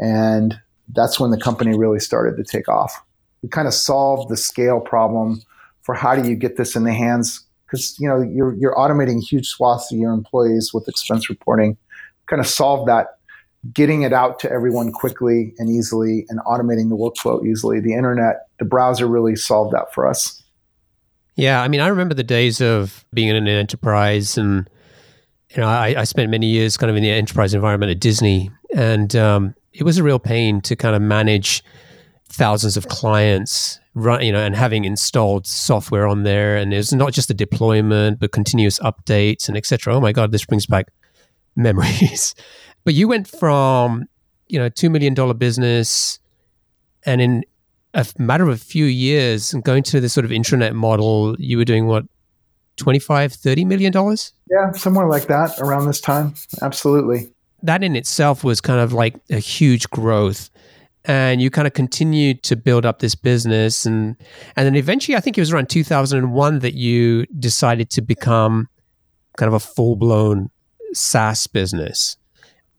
and 0.00 0.58
that's 0.92 1.20
when 1.20 1.30
the 1.30 1.38
company 1.38 1.76
really 1.76 2.00
started 2.00 2.36
to 2.36 2.44
take 2.44 2.68
off. 2.68 3.00
We 3.42 3.48
kind 3.48 3.68
of 3.68 3.74
solved 3.74 4.30
the 4.30 4.36
scale 4.36 4.80
problem 4.80 5.42
for 5.82 5.94
how 5.94 6.16
do 6.16 6.28
you 6.28 6.34
get 6.34 6.56
this 6.56 6.74
in 6.74 6.84
the 6.84 6.94
hands 6.94 7.44
because 7.66 7.98
you 7.98 8.08
know 8.08 8.20
you're 8.20 8.54
you're 8.54 8.74
automating 8.74 9.22
huge 9.22 9.48
swaths 9.48 9.92
of 9.92 9.98
your 9.98 10.12
employees 10.12 10.72
with 10.72 10.88
expense 10.88 11.28
reporting. 11.28 11.76
Kind 12.26 12.40
of 12.40 12.46
solve 12.46 12.86
that, 12.86 13.18
getting 13.72 14.02
it 14.02 14.12
out 14.12 14.38
to 14.40 14.50
everyone 14.50 14.92
quickly 14.92 15.54
and 15.58 15.68
easily, 15.68 16.26
and 16.28 16.40
automating 16.40 16.88
the 16.88 16.96
workflow 16.96 17.44
easily. 17.46 17.80
The 17.80 17.94
internet, 17.94 18.46
the 18.58 18.64
browser 18.64 19.06
really 19.06 19.36
solved 19.36 19.74
that 19.74 19.92
for 19.92 20.08
us. 20.08 20.42
Yeah, 21.36 21.62
I 21.62 21.68
mean, 21.68 21.80
I 21.80 21.88
remember 21.88 22.14
the 22.14 22.22
days 22.22 22.60
of 22.60 23.04
being 23.12 23.28
in 23.28 23.36
an 23.36 23.48
enterprise, 23.48 24.38
and 24.38 24.68
you 25.50 25.58
know, 25.58 25.68
I, 25.68 25.94
I 25.98 26.04
spent 26.04 26.30
many 26.30 26.46
years 26.46 26.76
kind 26.76 26.90
of 26.90 26.96
in 26.96 27.02
the 27.02 27.10
enterprise 27.10 27.54
environment 27.54 27.90
at 27.90 28.00
Disney, 28.00 28.50
and 28.74 29.14
um, 29.16 29.54
it 29.72 29.82
was 29.82 29.98
a 29.98 30.02
real 30.02 30.18
pain 30.18 30.60
to 30.62 30.76
kind 30.76 30.94
of 30.94 31.02
manage 31.02 31.62
thousands 32.34 32.76
of 32.76 32.88
clients 32.88 33.78
run 33.94 34.20
you 34.22 34.32
know 34.32 34.40
and 34.40 34.56
having 34.56 34.84
installed 34.84 35.46
software 35.46 36.06
on 36.06 36.24
there 36.24 36.56
and 36.56 36.74
it's 36.74 36.92
not 36.92 37.12
just 37.12 37.28
the 37.28 37.34
deployment 37.34 38.18
but 38.18 38.32
continuous 38.32 38.80
updates 38.80 39.46
and 39.46 39.56
etc 39.56 39.94
oh 39.94 40.00
my 40.00 40.10
god 40.10 40.32
this 40.32 40.44
brings 40.44 40.66
back 40.66 40.86
memories. 41.56 42.34
But 42.84 42.94
you 42.94 43.08
went 43.08 43.28
from 43.28 44.04
you 44.48 44.58
know 44.58 44.68
2 44.68 44.90
million 44.90 45.14
dollar 45.14 45.34
business 45.34 46.18
and 47.06 47.20
in 47.20 47.44
a 47.94 48.04
matter 48.18 48.44
of 48.44 48.50
a 48.50 48.56
few 48.56 48.84
years 48.84 49.54
and 49.54 49.62
going 49.62 49.82
to 49.84 50.00
this 50.00 50.12
sort 50.12 50.24
of 50.24 50.30
intranet 50.30 50.74
model 50.74 51.36
you 51.38 51.56
were 51.56 51.64
doing 51.64 51.86
what 51.86 52.04
25 52.76 53.32
30 53.32 53.64
million 53.64 53.92
dollars? 53.92 54.32
Yeah 54.50 54.72
somewhere 54.72 55.08
like 55.08 55.28
that 55.28 55.58
around 55.60 55.86
this 55.86 56.00
time. 56.00 56.34
Absolutely. 56.60 57.30
That 57.62 57.82
in 57.82 57.96
itself 57.96 58.44
was 58.44 58.60
kind 58.60 58.80
of 58.80 58.92
like 58.92 59.14
a 59.30 59.38
huge 59.38 59.88
growth 59.90 60.50
and 61.04 61.42
you 61.42 61.50
kind 61.50 61.66
of 61.66 61.74
continued 61.74 62.42
to 62.44 62.56
build 62.56 62.86
up 62.86 63.00
this 63.00 63.14
business 63.14 63.84
and 63.84 64.16
and 64.56 64.66
then 64.66 64.74
eventually 64.74 65.16
I 65.16 65.20
think 65.20 65.36
it 65.36 65.40
was 65.40 65.52
around 65.52 65.68
2001 65.68 66.60
that 66.60 66.74
you 66.74 67.26
decided 67.38 67.90
to 67.90 68.02
become 68.02 68.68
kind 69.36 69.48
of 69.48 69.54
a 69.54 69.60
full-blown 69.60 70.50
SaaS 70.92 71.46
business. 71.46 72.16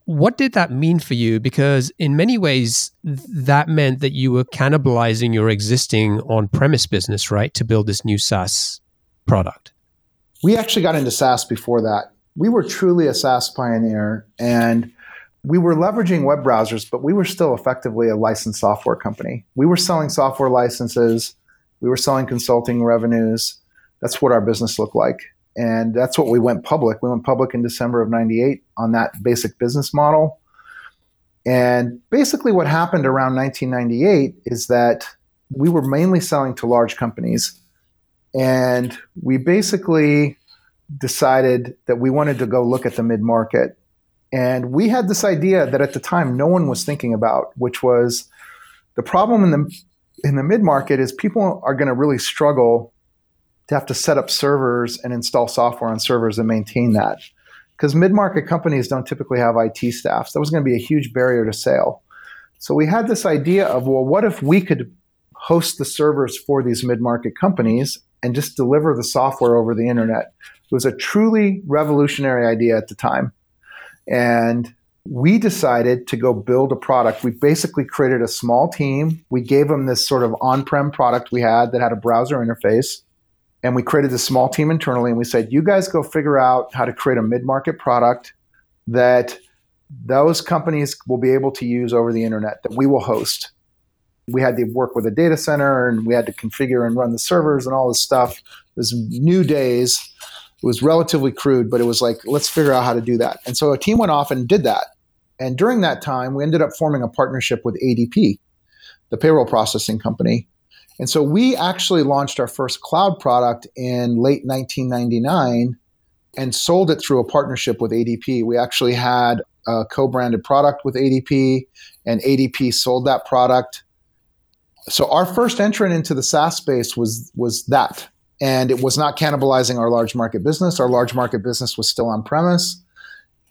What 0.05 0.38
did 0.38 0.53
that 0.53 0.71
mean 0.71 0.99
for 0.99 1.15
you 1.15 1.39
because 1.39 1.91
in 1.97 2.15
many 2.15 2.38
ways 2.38 2.91
that 3.03 3.67
meant 3.67 3.99
that 3.99 4.13
you 4.13 4.31
were 4.31 4.45
cannibalizing 4.45 5.33
your 5.33 5.49
existing 5.49 6.21
on-premise 6.21 6.85
business, 6.85 7.31
right, 7.31 7.53
to 7.55 7.65
build 7.65 7.88
this 7.88 8.05
new 8.05 8.17
SaaS 8.17 8.81
product. 9.25 9.73
We 10.43 10.55
actually 10.55 10.83
got 10.83 10.95
into 10.95 11.11
SaaS 11.11 11.43
before 11.45 11.81
that. 11.81 12.11
We 12.35 12.49
were 12.49 12.63
truly 12.63 13.07
a 13.07 13.13
SaaS 13.13 13.49
pioneer 13.49 14.27
and 14.38 14.91
we 15.45 15.58
were 15.58 15.75
leveraging 15.75 16.25
web 16.25 16.43
browsers, 16.43 16.89
but 16.89 17.03
we 17.03 17.13
were 17.13 17.25
still 17.25 17.53
effectively 17.53 18.10
a 18.10 18.15
licensed 18.15 18.60
software 18.60 18.95
company. 18.95 19.45
We 19.55 19.65
were 19.65 19.77
selling 19.77 20.10
software 20.10 20.49
licenses, 20.49 21.36
we 21.81 21.89
were 21.89 21.97
selling 21.97 22.25
consulting 22.25 22.84
revenues. 22.84 23.60
That's 24.01 24.21
what 24.21 24.31
our 24.31 24.41
business 24.41 24.79
looked 24.79 24.95
like. 24.95 25.19
And 25.55 25.93
that's 25.93 26.17
what 26.17 26.27
we 26.27 26.39
went 26.39 26.63
public. 26.63 27.01
We 27.01 27.10
went 27.10 27.23
public 27.23 27.53
in 27.53 27.62
December 27.62 28.01
of 28.01 28.10
98 28.10 28.63
on 28.77 28.91
that 28.91 29.12
basic 29.23 29.58
business 29.58 29.93
model. 29.93 30.39
And 31.45 31.99
basically, 32.10 32.51
what 32.51 32.67
happened 32.67 33.05
around 33.05 33.36
1998 33.36 34.36
is 34.45 34.67
that 34.67 35.05
we 35.49 35.69
were 35.69 35.84
mainly 35.84 36.19
selling 36.19 36.55
to 36.55 36.65
large 36.65 36.97
companies. 36.97 37.60
And 38.34 38.97
we 39.21 39.38
basically 39.38 40.38
decided 40.97 41.77
that 41.86 41.97
we 41.97 42.10
wanted 42.10 42.39
to 42.39 42.47
go 42.47 42.63
look 42.63 42.86
at 42.86 42.95
the 42.95 43.03
mid 43.03 43.21
market 43.21 43.77
and 44.36 44.74
we 44.74 44.89
had 44.89 45.08
this 45.08 45.24
idea 45.24 45.65
that 45.65 45.80
at 45.80 45.93
the 45.93 46.00
time 46.02 46.36
no 46.36 46.45
one 46.45 46.67
was 46.67 46.84
thinking 46.84 47.13
about, 47.13 47.54
which 47.56 47.82
was 47.82 48.28
the 48.95 49.04
problem 49.04 49.45
in 49.45 49.52
the 49.52 49.74
in 50.26 50.36
the 50.36 50.43
mid 50.43 50.62
market 50.62 51.00
is 51.00 51.13
people 51.13 51.62
are 51.63 51.74
going 51.74 51.88
to 51.88 51.93
really 51.93 52.17
struggle 52.17 52.93
to 53.67 53.76
have 53.76 53.86
to 53.86 53.93
set 53.93 54.17
up 54.17 54.30
servers 54.30 55.00
and 55.00 55.13
install 55.13 55.48
software 55.48 55.89
on 55.89 56.02
servers 56.02 56.38
and 56.38 56.50
maintain 56.50 56.91
that. 56.93 57.19
Because 57.78 57.95
mid 57.95 58.12
market 58.12 58.45
companies 58.45 58.89
don't 58.89 59.08
typically 59.08 59.39
have 59.39 59.56
IT 59.56 59.93
staffs. 59.93 60.34
That 60.34 60.41
was 60.41 60.50
going 60.50 60.63
to 60.63 60.69
be 60.69 60.76
a 60.76 60.86
huge 60.86 61.13
barrier 61.13 61.45
to 61.45 61.54
sale. 61.54 62.04
So 62.60 62.74
we 62.74 62.88
had 62.88 63.08
this 63.08 63.26
idea 63.26 63.65
of, 63.65 63.88
well, 63.88 64.04
what 64.04 64.26
if 64.26 64.43
we 64.43 64.60
could 64.60 64.93
host 65.36 65.78
the 65.78 65.86
servers 65.86 66.38
for 66.38 66.62
these 66.62 66.84
mid 66.84 67.00
market 67.00 67.39
companies 67.39 68.00
and 68.21 68.36
just 68.36 68.58
deliver 68.58 68.93
the 68.93 69.04
software 69.04 69.56
over 69.56 69.74
the 69.74 69.88
internet? 69.88 70.34
It 70.43 70.74
was 70.74 70.86
a 70.86 70.95
truly 70.95 71.62
revolutionary 71.67 72.45
idea 72.45 72.78
at 72.78 72.89
the 72.89 72.95
time. 72.95 73.32
And 74.07 74.73
we 75.07 75.37
decided 75.37 76.07
to 76.07 76.17
go 76.17 76.33
build 76.33 76.71
a 76.71 76.75
product. 76.75 77.23
We 77.23 77.31
basically 77.31 77.85
created 77.85 78.21
a 78.21 78.27
small 78.27 78.67
team. 78.69 79.23
We 79.29 79.41
gave 79.41 79.67
them 79.67 79.85
this 79.85 80.07
sort 80.07 80.23
of 80.23 80.35
on 80.41 80.65
prem 80.65 80.91
product 80.91 81.31
we 81.31 81.41
had 81.41 81.71
that 81.71 81.81
had 81.81 81.91
a 81.91 81.95
browser 81.95 82.37
interface. 82.37 83.01
And 83.61 83.75
we 83.75 83.83
created 83.83 84.11
this 84.11 84.23
small 84.23 84.49
team 84.49 84.71
internally. 84.71 85.11
And 85.11 85.17
we 85.17 85.23
said, 85.23 85.51
you 85.51 85.61
guys 85.61 85.87
go 85.87 86.03
figure 86.03 86.39
out 86.39 86.73
how 86.73 86.85
to 86.85 86.93
create 86.93 87.17
a 87.17 87.21
mid 87.21 87.43
market 87.43 87.77
product 87.77 88.33
that 88.87 89.37
those 90.05 90.41
companies 90.41 90.97
will 91.07 91.17
be 91.17 91.31
able 91.31 91.51
to 91.51 91.65
use 91.65 91.93
over 91.93 92.11
the 92.11 92.23
internet 92.23 92.63
that 92.63 92.73
we 92.73 92.87
will 92.87 92.99
host. 92.99 93.51
We 94.27 94.41
had 94.41 94.57
to 94.57 94.63
work 94.65 94.95
with 94.95 95.05
a 95.05 95.11
data 95.11 95.37
center 95.37 95.87
and 95.87 96.05
we 96.05 96.15
had 96.15 96.25
to 96.25 96.33
configure 96.33 96.85
and 96.85 96.95
run 96.95 97.11
the 97.11 97.19
servers 97.19 97.67
and 97.67 97.75
all 97.75 97.87
this 97.87 98.01
stuff. 98.01 98.41
Was 98.75 98.93
new 98.93 99.43
days 99.43 99.97
it 100.63 100.65
was 100.65 100.81
relatively 100.81 101.31
crude, 101.31 101.69
but 101.69 101.81
it 101.81 101.85
was 101.85 102.01
like, 102.01 102.17
let's 102.25 102.49
figure 102.49 102.73
out 102.73 102.83
how 102.83 102.93
to 102.93 103.01
do 103.01 103.17
that. 103.17 103.39
And 103.45 103.57
so 103.57 103.71
a 103.71 103.77
team 103.77 103.97
went 103.97 104.11
off 104.11 104.31
and 104.31 104.47
did 104.47 104.63
that. 104.63 104.87
And 105.39 105.57
during 105.57 105.81
that 105.81 106.01
time, 106.01 106.33
we 106.33 106.43
ended 106.43 106.61
up 106.61 106.71
forming 106.77 107.01
a 107.01 107.07
partnership 107.07 107.61
with 107.65 107.75
ADP, 107.81 108.39
the 109.09 109.17
payroll 109.17 109.45
processing 109.45 109.99
company. 109.99 110.47
And 110.97 111.09
so 111.09 111.21
we 111.21 111.55
actually 111.57 112.03
launched 112.03 112.39
our 112.39 112.47
first 112.47 112.81
cloud 112.81 113.19
product 113.19 113.67
in 113.75 114.17
late 114.17 114.45
1999 114.45 115.77
and 116.37 116.55
sold 116.55 116.89
it 116.89 117.01
through 117.01 117.19
a 117.19 117.25
partnership 117.25 117.81
with 117.81 117.91
ADP. 117.91 118.45
We 118.45 118.57
actually 118.57 118.93
had 118.93 119.41
a 119.67 119.85
co 119.85 120.07
branded 120.07 120.43
product 120.43 120.81
with 120.85 120.95
ADP, 120.95 121.67
and 122.05 122.21
ADP 122.21 122.73
sold 122.73 123.05
that 123.07 123.25
product. 123.25 123.83
So 124.87 125.09
our 125.09 125.25
first 125.25 125.59
entrant 125.59 125.93
into 125.93 126.13
the 126.13 126.23
SaaS 126.23 126.57
space 126.57 126.95
was, 126.95 127.31
was 127.35 127.65
that 127.65 128.07
and 128.41 128.71
it 128.71 128.82
was 128.82 128.98
not 128.98 129.17
cannibalizing 129.17 129.78
our 129.78 129.89
large 129.89 130.15
market 130.15 130.43
business. 130.43 130.80
Our 130.80 130.89
large 130.89 131.13
market 131.13 131.43
business 131.43 131.78
was 131.78 131.89
still 131.89 132.08
on 132.08 132.24
premise. 132.24 132.82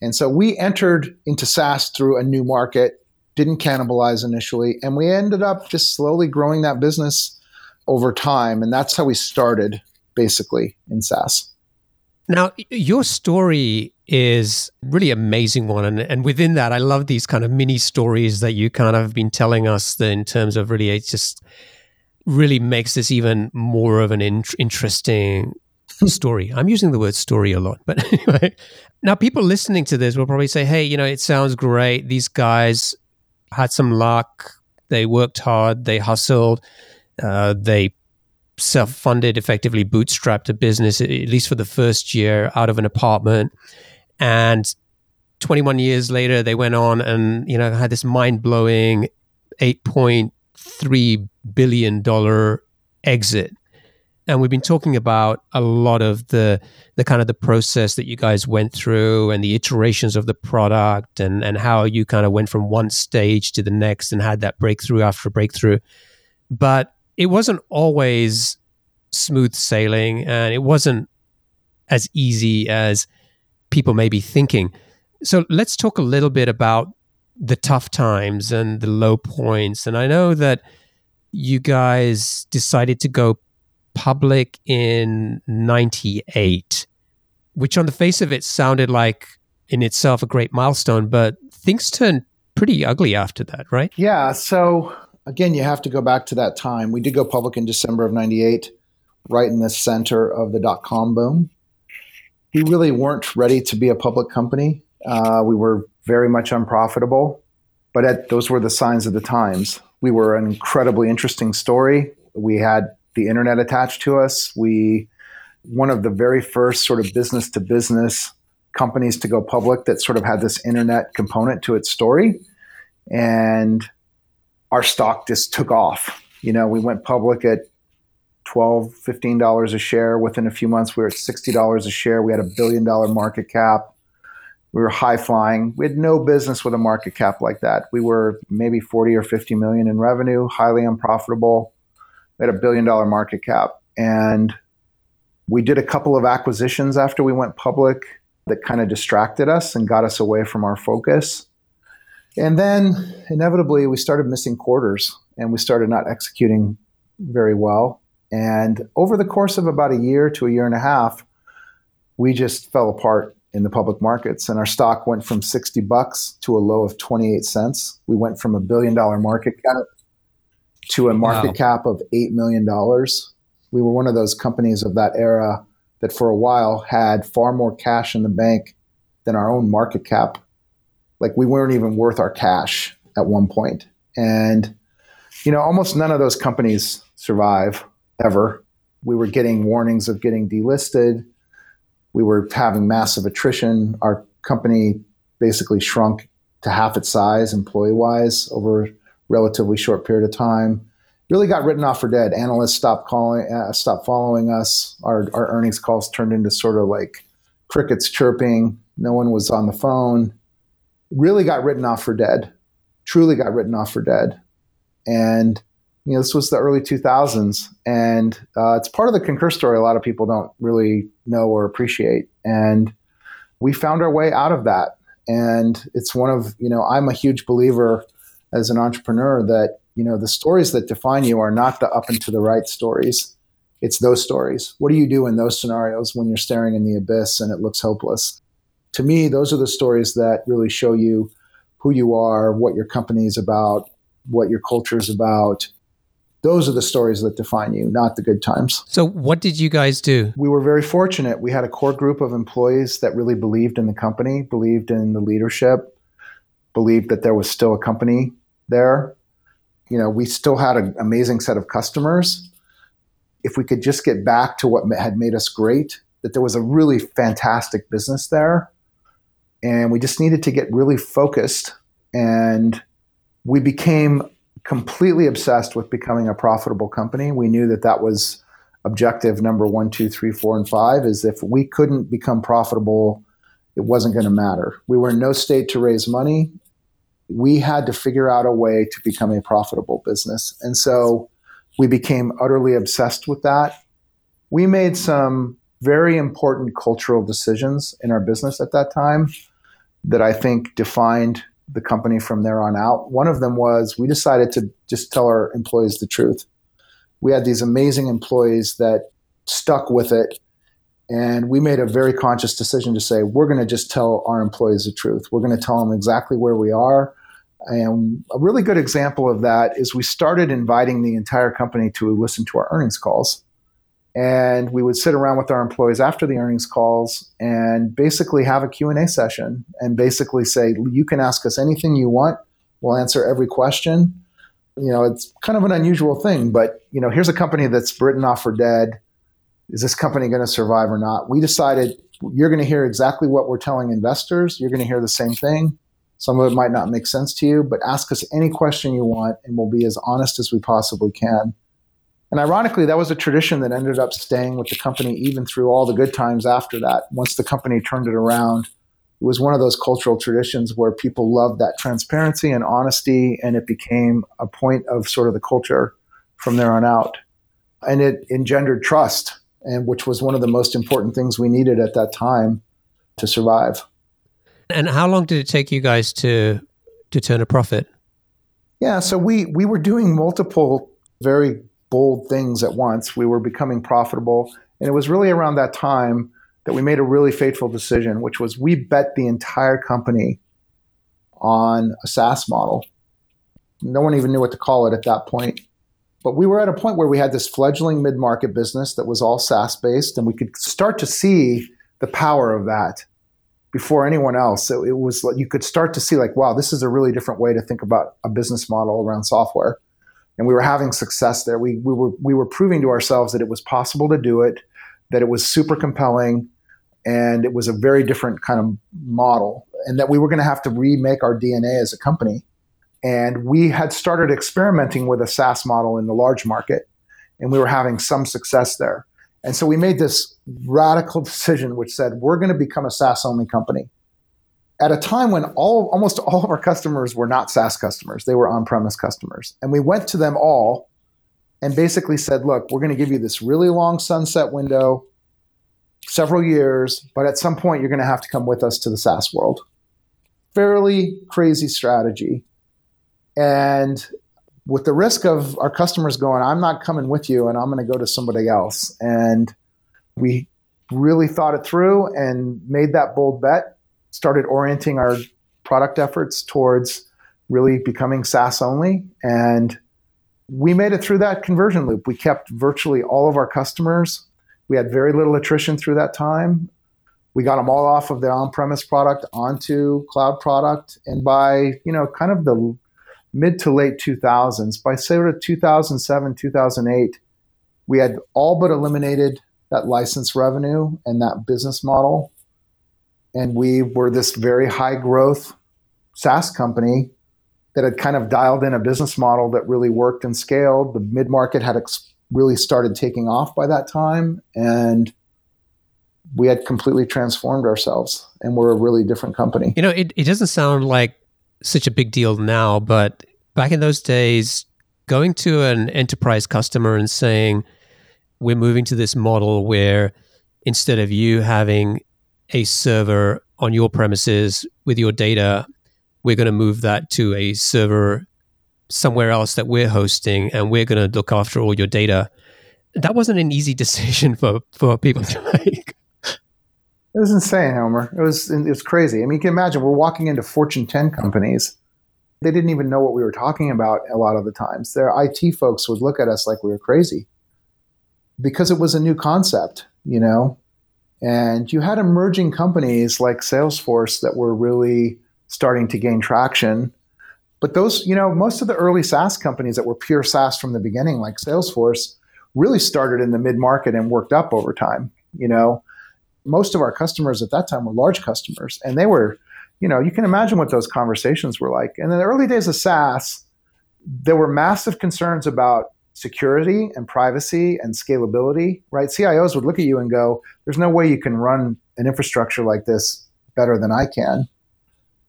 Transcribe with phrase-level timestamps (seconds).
[0.02, 3.04] And so we entered into SaaS through a new market,
[3.36, 7.40] didn't cannibalize initially, and we ended up just slowly growing that business
[7.86, 8.62] over time.
[8.62, 9.80] And that's how we started
[10.14, 11.50] basically in SaaS.
[12.28, 15.84] Now, your story is really amazing one.
[15.84, 19.02] And, and within that, I love these kind of mini stories that you kind of
[19.02, 21.42] have been telling us in terms of really it's just
[22.26, 25.52] really makes this even more of an in- interesting
[26.06, 26.52] story.
[26.54, 28.54] I'm using the word story a lot, but anyway.
[29.02, 32.08] Now, people listening to this will probably say, hey, you know, it sounds great.
[32.08, 32.94] These guys
[33.52, 34.52] had some luck.
[34.88, 35.84] They worked hard.
[35.84, 36.64] They hustled.
[37.22, 37.94] Uh, they
[38.58, 42.84] self funded, effectively bootstrapped a business, at least for the first year, out of an
[42.84, 43.52] apartment.
[44.18, 44.64] And
[45.40, 49.08] 21 years later, they went on and, you know, had this mind blowing
[50.64, 52.62] 8.3 billion dollar
[53.02, 53.54] exit
[54.26, 56.60] and we've been talking about a lot of the
[56.96, 60.34] the kind of the process that you guys went through and the iterations of the
[60.34, 64.22] product and and how you kind of went from one stage to the next and
[64.22, 65.78] had that breakthrough after breakthrough
[66.50, 68.58] but it wasn't always
[69.10, 71.08] smooth sailing and it wasn't
[71.88, 73.06] as easy as
[73.70, 74.72] people may be thinking.
[75.22, 76.88] So let's talk a little bit about
[77.38, 79.86] the tough times and the low points.
[79.86, 80.62] And I know that
[81.32, 83.38] you guys decided to go
[83.94, 86.86] public in 98,
[87.54, 89.26] which on the face of it sounded like
[89.68, 92.22] in itself a great milestone, but things turned
[92.54, 93.92] pretty ugly after that, right?
[93.96, 94.32] Yeah.
[94.32, 94.94] So
[95.26, 96.92] again, you have to go back to that time.
[96.92, 98.70] We did go public in December of 98,
[99.28, 101.50] right in the center of the dot com boom.
[102.52, 104.82] We really weren't ready to be a public company.
[105.04, 107.42] Uh, we were very much unprofitable,
[107.92, 109.80] but at, those were the signs of the times.
[110.00, 112.12] We were an incredibly interesting story.
[112.34, 114.54] We had the internet attached to us.
[114.56, 115.08] We
[115.62, 118.32] one of the very first sort of business to business
[118.76, 122.40] companies to go public that sort of had this internet component to its story.
[123.10, 123.84] And
[124.70, 126.22] our stock just took off.
[126.42, 127.60] You know, we went public at
[128.44, 130.18] 12 $15 a share.
[130.18, 132.22] Within a few months, we were at $60 a share.
[132.22, 133.93] We had a billion dollar market cap.
[134.74, 135.72] We were high flying.
[135.76, 137.84] We had no business with a market cap like that.
[137.92, 141.72] We were maybe 40 or 50 million in revenue, highly unprofitable.
[142.38, 143.80] We had a billion dollar market cap.
[143.96, 144.52] And
[145.48, 148.02] we did a couple of acquisitions after we went public
[148.48, 151.46] that kind of distracted us and got us away from our focus.
[152.36, 152.96] And then
[153.30, 156.76] inevitably, we started missing quarters and we started not executing
[157.20, 158.02] very well.
[158.32, 161.24] And over the course of about a year to a year and a half,
[162.16, 166.36] we just fell apart in the public markets and our stock went from 60 bucks
[166.40, 168.00] to a low of 28 cents.
[168.06, 169.84] We went from a billion dollar market cap
[170.90, 171.52] to a market wow.
[171.52, 172.66] cap of $8 million.
[173.70, 175.64] We were one of those companies of that era
[176.00, 178.74] that for a while had far more cash in the bank
[179.24, 180.38] than our own market cap
[181.20, 183.86] like we weren't even worth our cash at one point.
[184.16, 184.74] And,
[185.44, 187.84] you know, almost none of those companies survive
[188.22, 188.62] ever.
[189.04, 191.24] We were getting warnings of getting delisted.
[192.14, 193.96] We were having massive attrition.
[194.00, 195.00] Our company
[195.38, 196.28] basically shrunk
[196.62, 198.92] to half its size employee wise over a
[199.28, 200.80] relatively short period of time.
[201.28, 202.32] Really got written off for dead.
[202.32, 204.96] Analysts stopped calling, uh, stopped following us.
[205.04, 207.26] Our, our earnings calls turned into sort of like
[207.68, 208.78] crickets chirping.
[208.96, 210.32] No one was on the phone
[211.14, 212.52] really got written off for dead,
[213.04, 214.40] truly got written off for dead.
[215.06, 215.62] And,
[216.04, 217.68] you know, this was the early 2000s.
[217.86, 221.46] And uh, it's part of the Concur story a lot of people don't really know
[221.48, 222.28] or appreciate.
[222.44, 222.92] And
[223.60, 224.96] we found our way out of that.
[225.26, 228.04] And it's one of, you know, I'm a huge believer
[228.52, 232.08] as an entrepreneur that, you know, the stories that define you are not the up
[232.08, 233.34] and to the right stories.
[233.80, 234.74] It's those stories.
[234.78, 237.60] What do you do in those scenarios when you're staring in the abyss and it
[237.60, 238.42] looks hopeless?
[238.94, 241.30] to me, those are the stories that really show you
[241.78, 243.90] who you are, what your company is about,
[244.30, 245.68] what your culture is about.
[246.44, 248.84] Those are the stories that define you, not the good times.
[248.86, 250.34] So, what did you guys do?
[250.36, 251.40] We were very fortunate.
[251.40, 255.14] We had a core group of employees that really believed in the company, believed in
[255.14, 255.98] the leadership,
[256.74, 258.32] believed that there was still a company
[258.68, 259.16] there.
[259.88, 262.46] You know, we still had an amazing set of customers.
[263.42, 266.54] If we could just get back to what had made us great, that there was
[266.54, 268.70] a really fantastic business there
[269.64, 271.74] and we just needed to get really focused
[272.12, 272.82] and
[273.44, 274.22] we became
[274.64, 277.32] completely obsessed with becoming a profitable company.
[277.32, 278.42] We knew that that was
[278.84, 283.24] objective number one two three four and five is if we couldn't become profitable
[283.76, 284.80] it wasn't going to matter.
[284.86, 286.52] We were in no state to raise money.
[287.28, 290.56] We had to figure out a way to become a profitable business.
[290.60, 291.28] And so
[291.78, 293.74] we became utterly obsessed with that.
[294.50, 299.28] We made some very important cultural decisions in our business at that time
[300.04, 301.42] that I think defined
[301.74, 303.10] the company from there on out.
[303.10, 306.44] One of them was we decided to just tell our employees the truth.
[307.20, 309.10] We had these amazing employees that
[309.46, 310.38] stuck with it.
[311.10, 314.40] And we made a very conscious decision to say, we're going to just tell our
[314.40, 315.24] employees the truth.
[315.30, 317.14] We're going to tell them exactly where we are.
[317.66, 322.14] And a really good example of that is we started inviting the entire company to
[322.14, 323.42] listen to our earnings calls
[324.14, 328.62] and we would sit around with our employees after the earnings calls and basically have
[328.62, 332.38] a q&a session and basically say you can ask us anything you want.
[332.80, 334.14] We'll answer every question.
[334.76, 338.00] You know it's kind of an unusual thing but you know here's a company that's
[338.00, 339.00] written off for dead.
[339.70, 341.30] Is this company going to survive or not?
[341.30, 342.00] We decided
[342.32, 344.60] you're going to hear exactly what we're telling investors.
[344.60, 345.78] You're going to hear the same thing.
[346.18, 349.04] Some of it might not make sense to you but ask us any question you
[349.04, 351.54] want and we'll be as honest as we possibly can
[352.34, 355.68] and ironically, that was a tradition that ended up staying with the company even through
[355.68, 357.04] all the good times after that.
[357.12, 361.32] Once the company turned it around, it was one of those cultural traditions where people
[361.32, 365.94] loved that transparency and honesty, and it became a point of sort of the culture
[366.34, 367.18] from there on out.
[367.86, 371.78] And it engendered trust, and which was one of the most important things we needed
[371.78, 372.62] at that time
[373.18, 373.80] to survive.
[374.70, 376.58] And how long did it take you guys to
[377.12, 377.86] to turn a profit?
[378.80, 380.90] Yeah, so we we were doing multiple
[381.22, 381.62] very
[381.94, 383.16] bold things at once.
[383.16, 386.32] We were becoming profitable, and it was really around that time
[386.64, 390.40] that we made a really fateful decision, which was we bet the entire company
[391.40, 392.84] on a SaaS model.
[393.80, 395.60] No one even knew what to call it at that point.
[396.24, 399.06] But we were at a point where we had this fledgling mid market business that
[399.06, 401.68] was all SaaS based, and we could start to see
[402.00, 403.04] the power of that
[403.72, 404.66] before anyone else.
[404.66, 407.12] So it was like you could start to see, like, wow, this is a really
[407.12, 409.78] different way to think about a business model around software.
[410.38, 411.58] And we were having success there.
[411.58, 414.60] We, we, were, we were proving to ourselves that it was possible to do it,
[415.10, 416.48] that it was super compelling,
[417.06, 418.76] and it was a very different kind of
[419.06, 422.42] model, and that we were going to have to remake our DNA as a company.
[423.02, 426.88] And we had started experimenting with a SaaS model in the large market,
[427.38, 429.06] and we were having some success there.
[429.44, 430.34] And so we made this
[430.66, 433.90] radical decision, which said we're going to become a SaaS only company.
[434.84, 438.34] At a time when all almost all of our customers were not SaaS customers, they
[438.34, 439.56] were on premise customers.
[439.62, 440.90] And we went to them all
[441.62, 445.06] and basically said, look, we're going to give you this really long sunset window
[446.06, 448.90] several years, but at some point you're going to have to come with us to
[448.90, 449.62] the SaaS world.
[450.54, 452.44] Fairly crazy strategy.
[453.38, 454.06] And
[454.66, 457.84] with the risk of our customers going, I'm not coming with you and I'm going
[457.84, 458.94] to go to somebody else.
[459.00, 459.54] And
[460.16, 460.46] we
[460.92, 463.73] really thought it through and made that bold bet,
[464.14, 465.16] started orienting our
[465.64, 467.04] product efforts towards
[467.48, 469.04] really becoming SaaS only.
[469.22, 469.78] And
[470.50, 472.06] we made it through that conversion loop.
[472.06, 474.26] We kept virtually all of our customers
[474.68, 476.70] we had very little attrition through that time.
[477.34, 481.92] We got them all off of their on-premise product onto cloud product, and by you
[481.92, 482.76] know kind of the
[483.32, 487.18] mid to late 2000s, by of 2007, 2008,
[487.88, 489.40] we had all but eliminated
[489.70, 492.30] that license revenue and that business model,
[493.34, 495.52] and we were this very high growth
[496.14, 497.10] SaaS company
[497.74, 500.94] that had kind of dialed in a business model that really worked and scaled.
[500.94, 504.40] The mid market had ex- really started taking off by that time.
[504.54, 505.12] And
[506.36, 509.72] we had completely transformed ourselves and we're a really different company.
[509.76, 511.14] You know, it, it doesn't sound like
[511.62, 513.24] such a big deal now, but
[513.54, 514.66] back in those days,
[515.06, 517.64] going to an enterprise customer and saying,
[518.40, 520.12] we're moving to this model where
[520.62, 522.00] instead of you having
[522.50, 525.66] a server on your premises with your data,
[526.22, 528.26] we're going to move that to a server
[528.88, 532.30] somewhere else that we're hosting and we're going to look after all your data.
[532.94, 535.94] That wasn't an easy decision for, for people to make.
[537.14, 538.12] It was insane, Omer.
[538.18, 539.22] It was it was crazy.
[539.22, 541.76] I mean, you can imagine we're walking into Fortune 10 companies.
[542.42, 544.94] They didn't even know what we were talking about a lot of the times.
[544.94, 547.28] Their IT folks would look at us like we were crazy
[548.40, 550.58] because it was a new concept, you know.
[551.24, 555.18] And you had emerging companies like Salesforce that were really
[555.48, 556.92] starting to gain traction
[557.64, 560.74] but those, you know, most of the early SaaS companies that were pure SaaS from
[560.74, 562.14] the beginning, like Salesforce,
[562.54, 565.10] really started in the mid market and worked up over time.
[565.38, 565.82] You know,
[566.44, 569.38] most of our customers at that time were large customers, and they were,
[569.80, 571.94] you know, you can imagine what those conversations were like.
[571.96, 573.42] And in the early days of SaaS,
[574.04, 579.08] there were massive concerns about security and privacy and scalability, right?
[579.08, 582.64] CIOs would look at you and go, there's no way you can run an infrastructure
[582.64, 584.48] like this better than I can.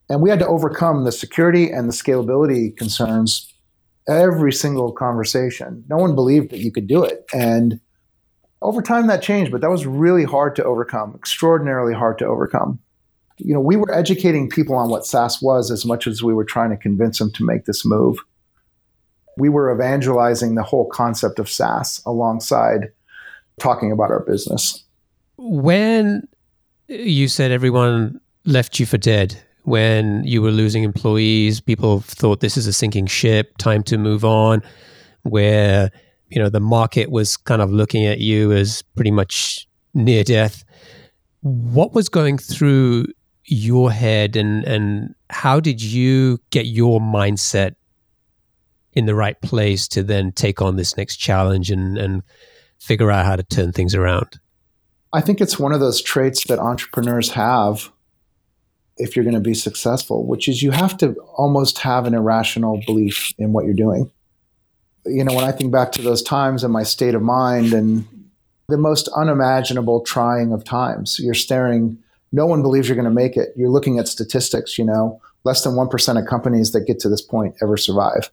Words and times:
And 0.09 0.21
we 0.21 0.29
had 0.29 0.39
to 0.39 0.47
overcome 0.47 1.03
the 1.03 1.11
security 1.11 1.71
and 1.71 1.89
the 1.89 1.93
scalability 1.93 2.75
concerns 2.77 3.51
every 4.07 4.53
single 4.53 4.91
conversation. 4.91 5.83
No 5.89 5.97
one 5.97 6.13
believed 6.13 6.51
that 6.51 6.59
you 6.59 6.71
could 6.71 6.87
do 6.87 7.03
it. 7.03 7.25
And 7.33 7.79
over 8.61 8.81
time 8.81 9.07
that 9.07 9.23
changed, 9.23 9.51
but 9.51 9.61
that 9.61 9.71
was 9.71 9.87
really 9.87 10.23
hard 10.23 10.55
to 10.57 10.63
overcome, 10.63 11.13
extraordinarily 11.15 11.93
hard 11.93 12.19
to 12.19 12.25
overcome. 12.25 12.79
You 13.37 13.53
know, 13.53 13.59
we 13.59 13.75
were 13.75 13.93
educating 13.93 14.49
people 14.49 14.75
on 14.75 14.89
what 14.89 15.05
SaaS 15.05 15.41
was 15.41 15.71
as 15.71 15.85
much 15.85 16.07
as 16.07 16.23
we 16.23 16.33
were 16.33 16.45
trying 16.45 16.69
to 16.69 16.77
convince 16.77 17.17
them 17.17 17.31
to 17.33 17.43
make 17.43 17.65
this 17.65 17.83
move. 17.83 18.17
We 19.37 19.49
were 19.49 19.73
evangelizing 19.73 20.55
the 20.55 20.63
whole 20.63 20.85
concept 20.85 21.39
of 21.39 21.49
SaaS 21.49 22.01
alongside 22.05 22.91
talking 23.59 23.91
about 23.91 24.11
our 24.11 24.21
business. 24.21 24.83
When 25.37 26.27
you 26.87 27.27
said 27.27 27.51
everyone 27.51 28.19
left 28.45 28.79
you 28.79 28.85
for 28.85 28.97
dead, 28.97 29.41
when 29.63 30.23
you 30.23 30.41
were 30.41 30.51
losing 30.51 30.83
employees, 30.83 31.59
people 31.59 32.01
thought 32.01 32.39
this 32.39 32.55
is 32.55 32.67
a 32.67 32.73
sinking 32.73 33.07
ship, 33.07 33.57
time 33.57 33.83
to 33.83 33.97
move 33.97 34.23
on, 34.23 34.61
where 35.23 35.91
you 36.29 36.41
know 36.41 36.49
the 36.49 36.59
market 36.59 37.09
was 37.09 37.35
kind 37.35 37.61
of 37.61 37.71
looking 37.71 38.05
at 38.05 38.19
you 38.19 38.51
as 38.51 38.81
pretty 38.81 39.11
much 39.11 39.67
near 39.93 40.23
death. 40.23 40.63
What 41.41 41.93
was 41.93 42.09
going 42.09 42.37
through 42.37 43.07
your 43.45 43.91
head 43.91 44.35
and 44.35 44.63
and 44.65 45.15
how 45.29 45.59
did 45.59 45.81
you 45.81 46.39
get 46.51 46.67
your 46.67 46.99
mindset 46.99 47.75
in 48.95 49.05
the 49.05 49.15
right 49.15 49.39
place 49.41 49.87
to 49.89 50.03
then 50.03 50.31
take 50.31 50.61
on 50.61 50.77
this 50.77 50.97
next 50.97 51.17
challenge 51.17 51.69
and 51.69 51.97
and 51.97 52.23
figure 52.79 53.11
out 53.11 53.25
how 53.25 53.35
to 53.35 53.43
turn 53.43 53.71
things 53.71 53.95
around? 53.95 54.39
I 55.13 55.21
think 55.21 55.39
it's 55.39 55.59
one 55.59 55.73
of 55.73 55.79
those 55.79 56.01
traits 56.01 56.45
that 56.47 56.59
entrepreneurs 56.59 57.31
have 57.31 57.91
if 58.97 59.15
you're 59.15 59.25
going 59.25 59.35
to 59.35 59.41
be 59.41 59.53
successful, 59.53 60.25
which 60.25 60.47
is 60.47 60.61
you 60.61 60.71
have 60.71 60.97
to 60.97 61.13
almost 61.37 61.79
have 61.79 62.05
an 62.05 62.13
irrational 62.13 62.81
belief 62.85 63.33
in 63.37 63.53
what 63.53 63.65
you're 63.65 63.73
doing. 63.73 64.11
You 65.05 65.23
know, 65.23 65.33
when 65.33 65.43
I 65.43 65.51
think 65.51 65.71
back 65.71 65.91
to 65.93 66.01
those 66.01 66.23
times 66.23 66.63
and 66.63 66.71
my 66.71 66.83
state 66.83 67.13
of 67.13 67.21
mind 67.21 67.73
and 67.73 68.07
the 68.67 68.77
most 68.77 69.07
unimaginable 69.09 70.01
trying 70.01 70.51
of 70.51 70.63
times, 70.63 71.19
you're 71.19 71.33
staring, 71.33 71.97
no 72.31 72.45
one 72.45 72.61
believes 72.61 72.87
you're 72.87 72.95
going 72.95 73.05
to 73.05 73.11
make 73.11 73.37
it. 73.37 73.49
You're 73.55 73.69
looking 73.69 73.99
at 73.99 74.07
statistics, 74.07 74.77
you 74.77 74.85
know, 74.85 75.21
less 75.43 75.63
than 75.63 75.73
1% 75.73 76.19
of 76.19 76.27
companies 76.27 76.71
that 76.71 76.81
get 76.81 76.99
to 76.99 77.09
this 77.09 77.21
point 77.21 77.55
ever 77.61 77.77
survive. 77.77 78.31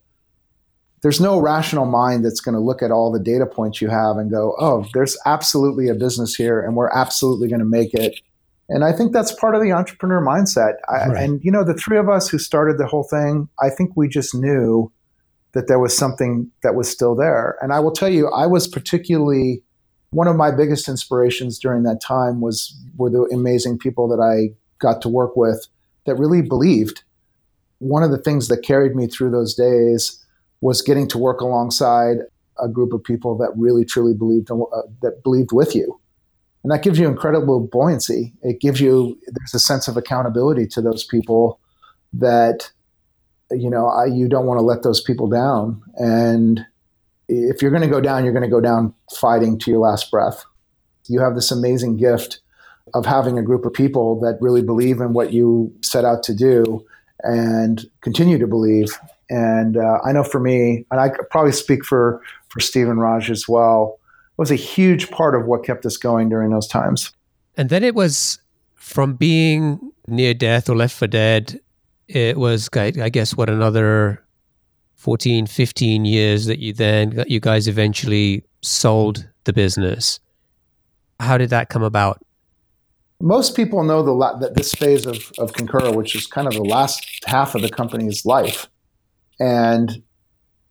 There's 1.02 1.20
no 1.20 1.40
rational 1.40 1.84
mind 1.84 2.24
that's 2.24 2.40
going 2.40 2.54
to 2.54 2.60
look 2.60 2.80
at 2.82 2.90
all 2.90 3.10
the 3.10 3.18
data 3.18 3.44
points 3.44 3.82
you 3.82 3.88
have 3.88 4.16
and 4.16 4.30
go, 4.30 4.54
oh, 4.58 4.86
there's 4.94 5.18
absolutely 5.26 5.88
a 5.88 5.94
business 5.94 6.34
here 6.34 6.60
and 6.60 6.76
we're 6.76 6.90
absolutely 6.90 7.48
going 7.48 7.60
to 7.60 7.66
make 7.66 7.92
it. 7.92 8.20
And 8.68 8.84
I 8.84 8.92
think 8.92 9.12
that's 9.12 9.32
part 9.34 9.54
of 9.54 9.62
the 9.62 9.72
entrepreneur 9.72 10.24
mindset. 10.24 10.74
I, 10.88 11.08
right. 11.08 11.24
And, 11.24 11.44
you 11.44 11.50
know, 11.50 11.64
the 11.64 11.74
three 11.74 11.98
of 11.98 12.08
us 12.08 12.28
who 12.28 12.38
started 12.38 12.78
the 12.78 12.86
whole 12.86 13.02
thing, 13.02 13.48
I 13.60 13.68
think 13.68 13.96
we 13.96 14.08
just 14.08 14.34
knew 14.34 14.90
that 15.52 15.66
there 15.66 15.80
was 15.80 15.94
something 15.96 16.50
that 16.62 16.74
was 16.74 16.88
still 16.88 17.14
there. 17.14 17.58
And 17.60 17.72
I 17.72 17.80
will 17.80 17.90
tell 17.90 18.08
you, 18.08 18.28
I 18.28 18.46
was 18.46 18.68
particularly 18.68 19.62
one 20.10 20.28
of 20.28 20.36
my 20.36 20.50
biggest 20.50 20.88
inspirations 20.88 21.58
during 21.58 21.82
that 21.82 22.00
time 22.00 22.40
was 22.40 22.78
were 22.96 23.10
the 23.10 23.22
amazing 23.34 23.78
people 23.78 24.08
that 24.08 24.22
I 24.22 24.54
got 24.78 25.02
to 25.02 25.08
work 25.08 25.36
with 25.36 25.66
that 26.06 26.14
really 26.14 26.42
believed. 26.42 27.02
One 27.78 28.02
of 28.02 28.10
the 28.10 28.18
things 28.18 28.48
that 28.48 28.62
carried 28.62 28.94
me 28.94 29.08
through 29.08 29.30
those 29.30 29.54
days 29.54 30.21
was 30.62 30.82
getting 30.82 31.06
to 31.08 31.18
work 31.18 31.42
alongside 31.42 32.18
a 32.58 32.68
group 32.68 32.94
of 32.94 33.04
people 33.04 33.36
that 33.38 33.52
really 33.56 33.84
truly 33.84 34.14
believed 34.14 34.50
uh, 34.50 34.56
that 35.02 35.22
believed 35.22 35.52
with 35.52 35.74
you. 35.74 36.00
And 36.64 36.72
that 36.72 36.82
gives 36.82 36.98
you 36.98 37.08
incredible 37.08 37.60
buoyancy. 37.60 38.32
It 38.42 38.60
gives 38.60 38.80
you 38.80 39.20
there's 39.26 39.54
a 39.54 39.60
sense 39.60 39.88
of 39.88 39.98
accountability 39.98 40.66
to 40.68 40.80
those 40.80 41.04
people 41.04 41.60
that 42.14 42.72
you 43.50 43.68
know 43.68 43.88
I, 43.88 44.06
you 44.06 44.28
don't 44.28 44.46
want 44.46 44.58
to 44.58 44.64
let 44.64 44.82
those 44.82 45.02
people 45.02 45.28
down 45.28 45.82
and 45.96 46.64
if 47.28 47.62
you're 47.62 47.70
going 47.70 47.82
to 47.82 47.88
go 47.88 48.00
down, 48.00 48.24
you're 48.24 48.32
going 48.32 48.44
to 48.44 48.48
go 48.48 48.60
down 48.60 48.94
fighting 49.14 49.58
to 49.60 49.70
your 49.70 49.80
last 49.80 50.10
breath. 50.10 50.44
You 51.08 51.20
have 51.20 51.34
this 51.34 51.50
amazing 51.50 51.96
gift 51.96 52.40
of 52.94 53.06
having 53.06 53.38
a 53.38 53.42
group 53.42 53.64
of 53.64 53.72
people 53.72 54.20
that 54.20 54.38
really 54.40 54.62
believe 54.62 55.00
in 55.00 55.12
what 55.12 55.32
you 55.32 55.74
set 55.82 56.04
out 56.04 56.22
to 56.24 56.34
do 56.34 56.84
and 57.20 57.86
continue 58.02 58.38
to 58.38 58.46
believe. 58.46 58.98
And 59.30 59.76
uh, 59.76 59.98
I 60.04 60.12
know 60.12 60.24
for 60.24 60.40
me, 60.40 60.84
and 60.90 61.00
I 61.00 61.08
could 61.08 61.28
probably 61.30 61.52
speak 61.52 61.84
for 61.84 62.20
for 62.48 62.60
Steve 62.60 62.88
and 62.88 63.00
Raj 63.00 63.30
as 63.30 63.48
well, 63.48 63.98
was 64.36 64.50
a 64.50 64.56
huge 64.56 65.10
part 65.10 65.34
of 65.34 65.46
what 65.46 65.64
kept 65.64 65.86
us 65.86 65.96
going 65.96 66.28
during 66.28 66.50
those 66.50 66.66
times. 66.66 67.12
And 67.56 67.70
then 67.70 67.82
it 67.82 67.94
was 67.94 68.40
from 68.74 69.14
being 69.14 69.92
near 70.06 70.34
death 70.34 70.68
or 70.68 70.76
left 70.76 70.96
for 70.96 71.06
dead. 71.06 71.60
It 72.08 72.36
was, 72.36 72.68
I 72.74 72.90
guess, 72.90 73.36
what 73.36 73.48
another 73.48 74.22
14, 74.96 75.46
15 75.46 76.04
years 76.04 76.46
that 76.46 76.58
you 76.58 76.72
then, 76.72 77.10
that 77.16 77.30
you 77.30 77.40
guys 77.40 77.68
eventually 77.68 78.44
sold 78.60 79.28
the 79.44 79.52
business. 79.52 80.20
How 81.20 81.38
did 81.38 81.50
that 81.50 81.68
come 81.68 81.82
about? 81.82 82.22
Most 83.20 83.54
people 83.54 83.84
know 83.84 84.02
the 84.02 84.38
that 84.40 84.54
this 84.54 84.72
phase 84.74 85.06
of, 85.06 85.30
of 85.38 85.52
Concur, 85.52 85.92
which 85.92 86.16
is 86.16 86.26
kind 86.26 86.48
of 86.48 86.54
the 86.54 86.64
last 86.64 87.06
half 87.24 87.54
of 87.54 87.62
the 87.62 87.68
company's 87.68 88.26
life. 88.26 88.68
And 89.42 90.02